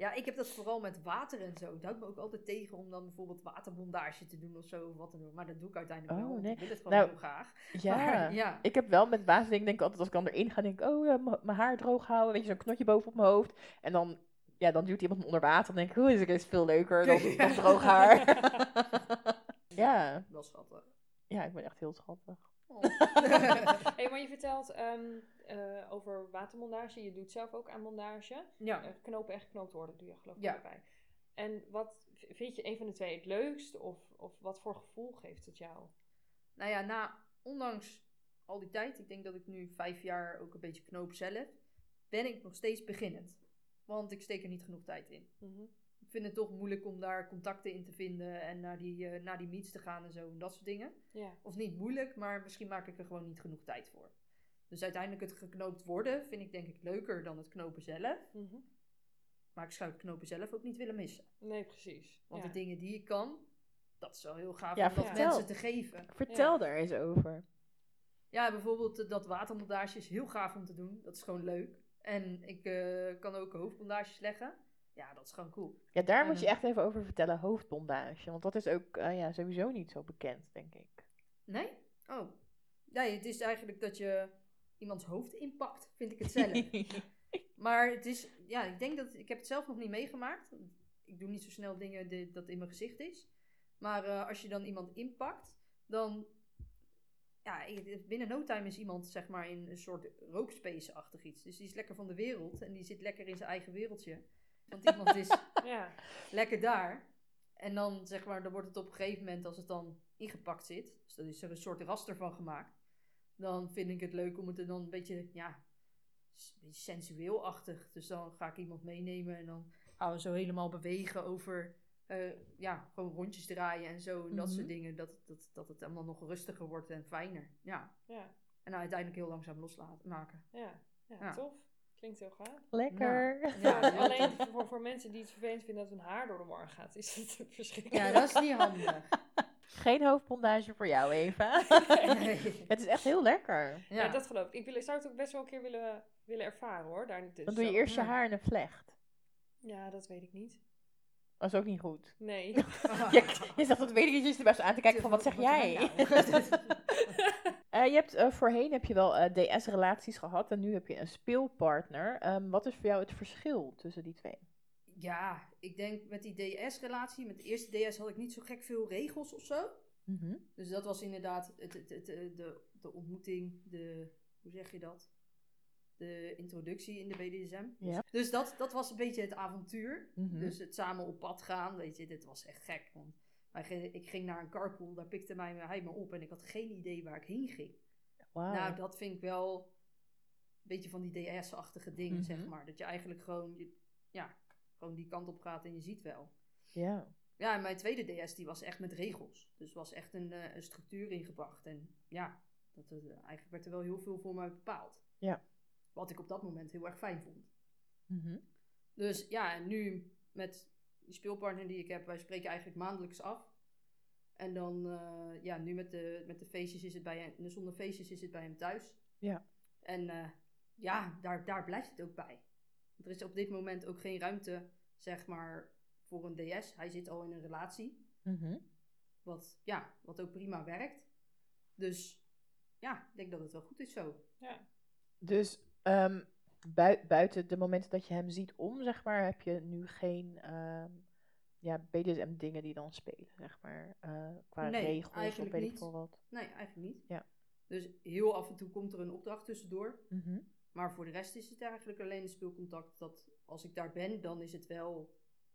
Ja, 0.00 0.12
ik 0.12 0.24
heb 0.24 0.36
dat 0.36 0.48
vooral 0.48 0.80
met 0.80 1.02
water 1.02 1.42
en 1.42 1.56
zo. 1.58 1.72
Het 1.72 1.82
houdt 1.82 2.00
me 2.00 2.06
ook 2.06 2.18
altijd 2.18 2.44
tegen 2.44 2.78
om 2.78 2.90
dan 2.90 3.04
bijvoorbeeld 3.04 3.42
waterbondage 3.42 4.26
te 4.26 4.38
doen 4.38 4.56
of 4.56 4.64
zo. 4.64 4.88
Of 4.88 4.96
wat 4.96 5.12
dan 5.12 5.24
ook. 5.26 5.32
Maar 5.34 5.46
dat 5.46 5.60
doe 5.60 5.68
ik 5.68 5.76
uiteindelijk 5.76 6.18
Oh, 6.20 6.26
wel. 6.26 6.36
nee. 6.40 6.52
Ik 6.52 6.58
wil 6.58 6.68
het 6.68 6.76
gewoon 6.76 6.92
Nou, 6.92 7.08
heel 7.08 7.18
graag. 7.18 7.52
Ja. 7.72 7.96
Maar, 7.96 8.32
ja. 8.34 8.58
Ik 8.62 8.74
heb 8.74 8.88
wel 8.88 9.06
met 9.06 9.24
water, 9.24 9.50
denk 9.50 9.68
ik 9.68 9.80
altijd 9.80 9.98
als 9.98 10.08
ik 10.08 10.14
dan 10.14 10.26
erin 10.26 10.50
ga, 10.50 10.62
denk 10.62 10.80
ik, 10.80 10.86
oh, 10.88 11.08
eh, 11.12 11.26
mijn 11.42 11.58
haar 11.58 11.76
droog 11.76 12.06
houden. 12.06 12.32
Weet 12.32 12.42
je, 12.42 12.48
zo'n 12.48 12.56
knotje 12.56 12.84
boven 12.84 13.08
op 13.08 13.14
mijn 13.14 13.28
hoofd. 13.28 13.52
En 13.80 13.92
dan, 13.92 14.18
ja, 14.58 14.70
dan 14.70 14.84
duwt 14.84 15.02
iemand 15.02 15.20
me 15.20 15.26
onder 15.26 15.40
water. 15.40 15.66
Dan 15.66 15.74
denk 15.74 15.88
ik, 15.88 15.96
hoe 15.96 16.12
is 16.12 16.20
het 16.20 16.28
is 16.28 16.44
veel 16.44 16.64
leuker 16.64 17.06
dan 17.06 17.18
droog 17.56 17.82
haar. 17.82 18.38
ja. 19.68 20.22
Wel 20.28 20.42
schattig. 20.42 20.84
ja, 21.26 21.44
ik 21.44 21.52
ben 21.52 21.64
echt 21.64 21.78
heel 21.78 21.92
schattig. 21.92 22.49
Oh. 22.70 22.82
hey, 23.96 24.10
maar 24.10 24.20
je 24.20 24.28
vertelt 24.28 24.70
ehm, 24.70 25.18
eh, 25.46 25.92
over 25.92 26.30
watermondage. 26.30 27.02
Je 27.02 27.12
doet 27.12 27.30
zelf 27.30 27.54
ook 27.54 27.68
aan 27.68 27.80
mondage. 27.82 28.44
ja. 28.56 28.82
Eh, 28.84 28.90
knopen 29.02 29.34
en 29.34 29.40
geknoopt 29.40 29.72
worden 29.72 29.96
doe 29.98 30.08
je 30.08 30.16
geloof 30.16 30.36
ik 30.36 30.42
Ja. 30.42 30.54
erbij. 30.54 30.82
En 31.34 31.64
wat 31.70 32.08
vind 32.28 32.56
je 32.56 32.66
een 32.66 32.76
van 32.76 32.86
de 32.86 32.92
twee 32.92 33.14
het 33.14 33.24
leukst? 33.24 33.76
Of, 33.76 34.14
of 34.16 34.40
wat 34.40 34.60
voor 34.60 34.74
gevoel 34.74 35.12
geeft 35.12 35.46
het 35.46 35.58
jou? 35.58 35.86
Nou 36.54 36.70
ja, 36.70 36.80
na, 36.80 37.24
ondanks 37.42 38.02
al 38.44 38.58
die 38.58 38.70
tijd, 38.70 38.98
ik 38.98 39.08
denk 39.08 39.24
dat 39.24 39.34
ik 39.34 39.46
nu 39.46 39.68
vijf 39.68 40.02
jaar 40.02 40.38
ook 40.40 40.54
een 40.54 40.60
beetje 40.60 40.84
knoop 40.84 41.12
zelf, 41.12 41.48
ben 42.08 42.26
ik 42.26 42.42
nog 42.42 42.54
steeds 42.54 42.84
beginnend. 42.84 43.38
Want 43.84 44.12
ik 44.12 44.22
steek 44.22 44.42
er 44.42 44.48
niet 44.48 44.62
genoeg 44.62 44.82
tijd 44.84 45.10
in. 45.10 45.28
Ik 45.38 45.70
vind 46.10 46.24
het 46.24 46.34
toch 46.34 46.50
moeilijk 46.50 46.86
om 46.86 47.00
daar 47.00 47.28
contacten 47.28 47.72
in 47.72 47.84
te 47.84 47.92
vinden 47.92 48.40
en 48.42 48.60
naar 48.60 48.78
die, 48.78 49.08
eh, 49.08 49.22
naar 49.22 49.38
die 49.38 49.48
meets 49.48 49.70
te 49.70 49.78
gaan 49.78 50.04
en 50.04 50.12
zo 50.12 50.28
en 50.28 50.38
dat 50.38 50.52
soort 50.52 50.64
dingen. 50.64 50.92
Ja. 51.10 51.34
Of 51.42 51.56
niet 51.56 51.76
moeilijk, 51.78 52.16
maar 52.16 52.42
misschien 52.42 52.68
maak 52.68 52.86
ik 52.86 52.98
er 52.98 53.04
gewoon 53.04 53.24
niet 53.24 53.40
genoeg 53.40 53.64
tijd 53.64 53.88
voor. 53.88 54.10
Dus 54.68 54.82
uiteindelijk 54.82 55.22
het 55.22 55.32
geknoopt 55.32 55.84
worden 55.84 56.26
vind 56.26 56.42
ik 56.42 56.52
denk 56.52 56.66
ik 56.66 56.82
leuker 56.82 57.22
dan 57.22 57.38
het 57.38 57.48
knopen 57.48 57.82
zelf. 57.82 58.18
Mhm. 58.32 58.56
Maar 59.52 59.64
ik 59.64 59.72
zou 59.72 59.90
het 59.90 59.98
knopen 59.98 60.26
zelf 60.26 60.52
ook 60.52 60.62
niet 60.62 60.76
willen 60.76 60.94
missen. 60.94 61.24
Nee, 61.38 61.64
precies. 61.64 62.22
Want 62.26 62.42
ja. 62.42 62.48
de 62.48 62.54
dingen 62.54 62.78
die 62.78 62.94
ik 62.94 63.04
kan, 63.04 63.38
dat 63.98 64.14
is 64.16 64.22
wel 64.22 64.34
heel 64.36 64.52
gaaf 64.52 64.76
Ja, 64.76 64.88
om 64.88 64.94
dat 64.94 65.04
vertel. 65.04 65.26
mensen 65.26 65.46
te 65.46 65.54
geven. 65.54 66.06
Vertel 66.14 66.52
Ja. 66.52 66.58
daar 66.58 66.76
eens 66.76 66.92
over. 66.92 67.44
Ja, 68.28 68.50
bijvoorbeeld 68.50 69.08
dat 69.08 69.26
waterbondage 69.26 69.98
is 69.98 70.08
heel 70.08 70.26
gaaf 70.26 70.54
om 70.54 70.64
te 70.64 70.74
doen. 70.74 71.00
Dat 71.02 71.16
is 71.16 71.22
gewoon 71.22 71.44
leuk. 71.44 71.78
En 72.00 72.42
ik 72.42 72.64
eh, 72.64 73.20
kan 73.20 73.34
ook 73.34 73.52
hoofdbondages 73.52 74.18
leggen. 74.18 74.54
Ja, 75.00 75.14
dat 75.14 75.24
is 75.24 75.32
gewoon 75.32 75.50
cool. 75.50 75.78
Ja, 75.92 76.02
daar 76.02 76.26
moet 76.26 76.38
je 76.40 76.44
Mhm. 76.44 76.54
echt 76.54 76.64
even 76.64 76.82
over 76.82 77.04
vertellen, 77.04 77.38
hoofdbondage. 77.38 78.30
Want 78.30 78.42
dat 78.42 78.54
is 78.54 78.66
ook 78.66 78.96
eh, 78.96 79.18
ja, 79.18 79.32
sowieso 79.32 79.70
niet 79.70 79.90
zo 79.90 80.02
bekend, 80.02 80.52
denk 80.52 80.74
ik. 80.74 81.04
Nee? 81.44 81.68
Oh. 82.08 82.28
Nee, 82.84 83.14
het 83.14 83.24
is 83.24 83.40
eigenlijk 83.40 83.80
dat 83.80 83.96
je 83.96 84.28
iemands 84.78 85.04
hoofd 85.04 85.32
inpakt, 85.34 85.88
vind 85.96 86.12
ik 86.12 86.18
het 86.18 86.30
zelf. 86.32 86.62
maar 87.66 87.90
het 87.90 88.06
is, 88.06 88.28
ja, 88.46 88.64
ik 88.64 88.78
denk 88.78 88.96
dat, 88.96 89.14
ik 89.14 89.28
heb 89.28 89.38
het 89.38 89.46
zelf 89.46 89.66
nog 89.66 89.76
niet 89.76 89.90
meegemaakt. 89.90 90.54
Ik 91.04 91.18
doe 91.18 91.28
niet 91.28 91.42
zo 91.42 91.50
snel 91.50 91.76
dingen 91.78 92.08
die, 92.08 92.30
dat 92.30 92.48
in 92.48 92.58
mijn 92.58 92.70
gezicht 92.70 93.00
is. 93.00 93.28
Maar 93.78 94.04
eh, 94.04 94.28
als 94.28 94.42
je 94.42 94.48
dan 94.48 94.62
iemand 94.64 94.90
inpakt, 94.94 95.54
dan, 95.86 96.26
ja, 97.42 97.64
binnen 98.06 98.28
no 98.28 98.44
time 98.44 98.66
is 98.66 98.78
iemand 98.78 99.06
zeg 99.06 99.28
maar 99.28 99.50
in 99.50 99.68
een 99.68 99.78
soort 99.78 100.08
rookspace-achtig 100.30 101.22
iets. 101.22 101.42
Dus 101.42 101.56
die 101.56 101.66
is 101.66 101.74
lekker 101.74 101.94
van 101.94 102.06
de 102.06 102.14
wereld 102.14 102.62
en 102.62 102.72
die 102.72 102.84
zit 102.84 103.00
lekker 103.00 103.28
in 103.28 103.36
zijn 103.36 103.50
eigen 103.50 103.72
wereldje. 103.72 104.22
Want 104.70 104.90
iemand 104.90 105.14
is 105.16 105.28
Ja. 105.64 105.88
lekker 106.30 106.60
daar. 106.60 107.06
En 107.54 107.74
dan 107.74 108.06
zeg 108.06 108.24
maar, 108.24 108.42
dan 108.42 108.52
wordt 108.52 108.66
het 108.68 108.76
op 108.76 108.86
een 108.86 108.92
gegeven 108.92 109.24
moment, 109.24 109.46
als 109.46 109.56
het 109.56 109.66
dan 109.68 110.00
ingepakt 110.16 110.64
zit, 110.64 110.94
dus 111.04 111.14
dat 111.14 111.26
is 111.26 111.42
er 111.42 111.50
een 111.50 111.56
soort 111.56 111.80
raster 111.82 112.16
van 112.16 112.32
gemaakt, 112.32 112.78
dan 113.36 113.70
vind 113.70 113.90
ik 113.90 114.00
het 114.00 114.12
leuk 114.12 114.38
om 114.38 114.46
het 114.46 114.58
er 114.58 114.66
dan 114.66 114.80
een 114.82 114.90
beetje, 114.90 115.28
ja, 115.32 115.46
een 115.48 115.54
beetje 116.60 116.72
sensueel-achtig. 116.72 117.90
Dus 117.92 118.06
dan 118.06 118.32
ga 118.32 118.46
ik 118.48 118.56
iemand 118.56 118.82
meenemen 118.82 119.36
en 119.36 119.46
dan 119.46 119.72
gaan 119.96 120.12
we 120.12 120.20
zo 120.20 120.32
helemaal 120.32 120.68
bewegen 120.68 121.24
over, 121.24 121.74
eh, 122.06 122.30
ja, 122.56 122.90
gewoon 122.94 123.12
rondjes 123.12 123.46
draaien 123.46 123.88
en 123.90 124.00
zo 124.00 124.28
en 124.28 124.36
dat 124.36 124.46
Mhm. 124.46 124.54
soort 124.54 124.68
dingen. 124.68 124.96
Dat, 124.96 125.10
dat, 125.26 125.50
dat 125.52 125.68
het 125.68 125.82
allemaal 125.82 126.04
nog 126.04 126.20
rustiger 126.20 126.66
wordt 126.66 126.90
en 126.90 127.04
fijner. 127.04 127.50
Ja. 127.60 127.94
Ja. 128.04 128.34
En 128.62 128.72
dan 128.72 128.80
uiteindelijk 128.80 129.18
heel 129.18 129.28
langzaam 129.28 129.58
losmaken. 129.58 130.44
Ja. 130.50 130.80
Ja, 131.06 131.16
Ja. 131.20 131.32
tof. 131.34 131.52
Klinkt 132.00 132.18
heel 132.20 132.30
gaaf. 132.30 132.60
Lekker. 132.70 133.38
Ja, 133.40 133.48
Ja, 133.80 133.90
heel 133.90 134.00
alleen 134.00 134.30
voor, 134.52 134.66
voor 134.66 134.80
mensen 134.80 135.10
die 135.12 135.20
het 135.20 135.30
vervelend 135.30 135.64
vinden 135.64 135.88
dat 135.88 135.98
hun 135.98 136.06
haar 136.08 136.26
door 136.26 136.38
de 136.38 136.44
war 136.44 136.68
gaat, 136.68 136.96
is 136.96 137.14
het 137.14 137.38
verschrikkelijk. 137.50 138.04
Ja, 138.04 138.12
dat 138.12 138.28
is 138.28 138.40
niet 138.40 138.52
handig. 138.52 138.94
Geen 139.62 140.02
hoofdbondage 140.04 140.74
voor 140.74 140.86
jou, 140.86 141.12
Eva. 141.12 141.62
Nee. 142.18 142.64
Het 142.68 142.80
is 142.80 142.86
echt 142.86 143.04
heel 143.04 143.22
lekker. 143.22 143.86
Ja, 143.88 144.08
dat 144.08 144.26
geloof 144.26 144.46
ik. 144.46 144.52
Ik 144.52 144.64
wil, 144.64 144.82
zou 144.82 144.98
het 144.98 145.06
ook 145.06 145.16
best 145.16 145.32
wel 145.32 145.40
een 145.40 145.46
keer 145.46 145.62
willen, 145.62 146.02
willen 146.24 146.44
ervaren 146.44 146.86
hoor. 146.86 147.06
Daar 147.06 147.22
niet 147.22 147.44
Dan 147.44 147.54
doe 147.54 147.64
je 147.64 147.70
eerst 147.70 147.94
je 147.94 148.00
haar 148.00 148.24
in 148.24 148.32
een 148.32 148.40
vlecht. 148.40 148.96
Ja, 149.58 149.90
dat 149.90 150.06
weet 150.06 150.22
ik 150.22 150.32
niet. 150.32 150.60
Dat 151.38 151.52
is 151.52 151.58
ook 151.58 151.64
niet 151.64 151.80
goed. 151.80 152.14
Nee. 152.18 152.54
Je, 153.10 153.24
je 153.56 153.64
zegt 153.64 153.78
dat 153.78 153.92
weet 153.92 154.06
ik 154.06 154.12
niet, 154.12 154.22
je 154.22 154.28
zit 154.28 154.38
er 154.38 154.44
best 154.44 154.60
aan 154.60 154.74
te 154.74 154.80
kijken 154.80 155.02
van 155.02 155.10
wat 155.10 155.22
zeg 155.22 155.36
jij? 155.36 155.90
Eh, 157.70 157.86
je 157.86 157.92
hebt, 157.92 158.14
eh, 158.14 158.30
voorheen 158.30 158.72
heb 158.72 158.84
je 158.84 158.94
wel 158.94 159.16
eh, 159.16 159.32
DS-relaties 159.32 160.18
gehad 160.18 160.50
en 160.50 160.60
nu 160.60 160.72
heb 160.72 160.86
je 160.86 160.98
een 160.98 161.08
speelpartner. 161.08 162.16
Ehm, 162.18 162.48
wat 162.48 162.66
is 162.66 162.74
voor 162.74 162.84
jou 162.84 163.00
het 163.00 163.12
verschil 163.12 163.72
tussen 163.76 164.02
die 164.02 164.14
twee? 164.14 164.38
Ja, 164.94 165.48
ik 165.58 165.76
denk 165.76 166.08
met 166.08 166.22
die 166.22 166.34
DS-relatie, 166.34 167.26
met 167.26 167.36
de 167.36 167.42
eerste 167.42 167.88
DS 167.88 167.98
had 167.98 168.08
ik 168.08 168.16
niet 168.16 168.32
zo 168.32 168.42
gek 168.42 168.62
veel 168.62 168.88
regels 168.88 169.34
of 169.34 169.44
zo. 169.44 169.68
Mhm. 170.04 170.36
Dus 170.54 170.68
dat 170.68 170.84
was 170.84 171.02
inderdaad 171.02 171.52
het, 171.56 171.72
het, 171.72 171.90
het, 171.90 172.06
de, 172.06 172.60
de 172.80 172.92
ontmoeting, 172.92 173.62
de, 173.64 174.12
hoe 174.42 174.50
zeg 174.50 174.70
je 174.70 174.78
dat? 174.78 175.10
De 175.96 176.34
introductie 176.36 176.98
in 176.98 177.08
de 177.08 177.16
BDSM. 177.16 177.66
Ja. 177.78 178.04
Dus 178.10 178.30
dat, 178.30 178.54
dat 178.58 178.72
was 178.72 178.90
een 178.90 178.96
beetje 178.96 179.22
het 179.22 179.34
avontuur. 179.34 180.10
Mhm. 180.14 180.38
Dus 180.38 180.58
het 180.58 180.74
samen 180.74 181.06
op 181.06 181.18
pad 181.18 181.42
gaan, 181.42 181.76
weet 181.76 181.96
je, 181.96 182.06
dit 182.06 182.24
was 182.24 182.44
echt 182.44 182.62
gek. 182.62 182.90
Want 182.94 183.19
ik 183.92 184.08
ging 184.08 184.24
naar 184.26 184.40
een 184.40 184.48
carpool, 184.50 184.94
daar 184.94 185.06
pikte 185.06 185.34
mij, 185.34 185.54
hij 185.54 185.82
me 185.82 185.90
op 185.90 186.12
en 186.12 186.22
ik 186.22 186.30
had 186.30 186.42
geen 186.42 186.70
idee 186.70 187.04
waar 187.04 187.16
ik 187.16 187.24
heen 187.24 187.48
ging. 187.48 187.74
Nou, 188.32 188.74
dat 188.74 188.96
vind 188.96 189.14
ik 189.14 189.20
wel 189.20 189.72
een 190.62 190.68
beetje 190.68 190.88
van 190.90 191.00
die 191.08 191.40
DS-achtige 191.40 191.94
dingen, 191.94 192.16
Mhm. 192.18 192.24
zeg 192.26 192.44
maar. 192.46 192.66
Dat 192.66 192.78
je 192.78 192.84
eigenlijk 192.84 193.22
gewoon, 193.22 193.54
je, 193.56 193.76
ja, 194.10 194.36
gewoon 194.78 194.94
die 194.94 195.06
kant 195.06 195.28
op 195.28 195.40
gaat 195.40 195.64
en 195.64 195.74
je 195.74 195.80
ziet 195.80 196.02
wel. 196.02 196.32
Ja. 196.72 197.14
Ja, 197.36 197.54
en 197.54 197.62
mijn 197.62 197.76
tweede 197.76 198.24
DS 198.24 198.34
die 198.34 198.46
was 198.46 198.62
echt 198.62 198.78
met 198.78 198.92
regels. 198.92 199.52
Dus 199.56 199.72
was 199.72 199.92
echt 199.92 200.14
een, 200.14 200.32
eh, 200.32 200.54
een 200.54 200.62
structuur 200.62 201.10
ingebracht. 201.10 201.66
En 201.66 201.94
ja, 202.08 202.42
dat, 202.72 202.90
eh, 202.90 202.98
eigenlijk 203.10 203.50
werd 203.50 203.64
er 203.64 203.70
wel 203.70 203.80
heel 203.80 203.98
veel 203.98 204.18
voor 204.18 204.34
mij 204.34 204.48
bepaald. 204.50 205.02
Ja. 205.18 205.44
Wat 205.92 206.10
ik 206.10 206.20
op 206.20 206.28
dat 206.28 206.42
moment 206.42 206.72
heel 206.72 206.86
erg 206.86 206.98
fijn 206.98 207.20
vond. 207.22 207.50
Mhm. 208.06 208.36
Dus 208.94 209.28
ja, 209.28 209.54
en 209.54 209.66
nu 209.66 210.12
met 210.32 210.70
die 211.10 211.18
speelpartner 211.18 211.66
die 211.66 211.78
ik 211.78 211.88
heb, 211.88 212.06
wij 212.06 212.18
spreken 212.18 212.48
eigenlijk 212.48 212.78
maandelijks 212.78 213.20
af. 213.20 213.52
En 214.36 214.54
dan, 214.54 214.86
eh, 214.86 215.42
ja, 215.42 215.58
nu 215.58 215.74
met 215.74 215.90
de, 215.90 216.24
met 216.26 216.38
de 216.38 216.46
feestjes 216.46 216.84
is 216.84 216.94
het 216.94 217.02
bij 217.02 217.18
hem, 217.18 217.32
de 217.36 217.48
zonder 217.48 217.72
feestjes 217.72 218.10
is 218.10 218.20
het 218.20 218.30
bij 218.30 218.42
hem 218.42 218.56
thuis. 218.56 218.92
Ja. 219.18 219.46
En 219.80 220.08
eh, 220.08 220.28
ja, 220.74 221.18
daar, 221.22 221.44
daar 221.44 221.64
blijft 221.64 221.90
het 221.90 222.00
ook 222.00 222.14
bij. 222.14 222.40
Er 223.04 223.10
is 223.10 223.22
op 223.22 223.34
dit 223.34 223.50
moment 223.50 223.86
ook 223.86 224.00
geen 224.00 224.18
ruimte, 224.18 224.68
zeg 224.96 225.26
maar, 225.26 225.70
voor 226.02 226.24
een 226.24 226.36
DS. 226.36 226.74
Hij 226.74 226.88
zit 226.88 227.08
al 227.08 227.22
in 227.22 227.32
een 227.32 227.40
relatie. 227.40 228.06
Mhm. 228.22 228.58
Wat, 229.22 229.60
ja, 229.62 229.94
wat 230.00 230.20
ook 230.20 230.32
prima 230.32 230.64
werkt. 230.64 231.08
Dus 231.74 232.24
ja, 232.78 233.08
ik 233.10 233.16
denk 233.16 233.30
dat 233.30 233.40
het 233.40 233.52
wel 233.52 233.62
goed 233.62 233.80
is 233.80 233.92
zo. 233.92 234.24
Ja. 234.38 234.68
Dus 235.18 235.60
ehm, 235.82 236.20
bui- 236.68 237.00
buiten 237.08 237.48
de 237.48 237.56
momenten 237.56 237.90
dat 237.90 238.06
je 238.06 238.14
hem 238.14 238.30
ziet 238.30 238.52
om, 238.56 238.82
zeg 238.82 239.04
maar, 239.04 239.24
heb 239.24 239.40
je 239.42 239.60
nu 239.60 239.86
geen 239.86 240.38
ehm, 240.38 240.90
ja, 241.58 241.78
BDSM-dingen 241.90 242.62
die 242.62 242.74
dan 242.74 242.92
spelen, 242.92 243.28
zeg 243.36 243.58
maar. 243.62 243.96
eh, 244.00 244.30
qua 244.48 244.68
Nee, 244.68 244.84
regels 244.84 245.38
of 245.38 245.50
weet 245.50 245.70
ik 245.70 245.78
veel 245.78 245.92
wat. 245.92 246.18
Nee, 246.28 246.46
eigenlijk 246.46 246.88
niet. 246.94 247.04
Ja. 247.08 247.26
Dus 247.66 247.88
heel 248.02 248.34
af 248.34 248.48
en 248.48 248.56
toe 248.56 248.68
komt 248.70 248.92
er 248.92 249.00
een 249.00 249.10
opdracht 249.10 249.44
tussendoor. 249.44 249.98
Mhm. 250.08 250.38
Maar 250.72 250.92
voor 250.92 251.04
de 251.04 251.10
rest 251.10 251.36
is 251.36 251.50
het 251.50 251.62
eigenlijk 251.62 252.00
alleen 252.00 252.22
de 252.22 252.28
speelcontact. 252.28 252.98
Dat 252.98 253.28
als 253.44 253.64
ik 253.64 253.74
daar 253.74 253.92
ben, 253.92 254.20
dan 254.20 254.40
is 254.40 254.52
het 254.52 254.66
wel... 254.66 255.14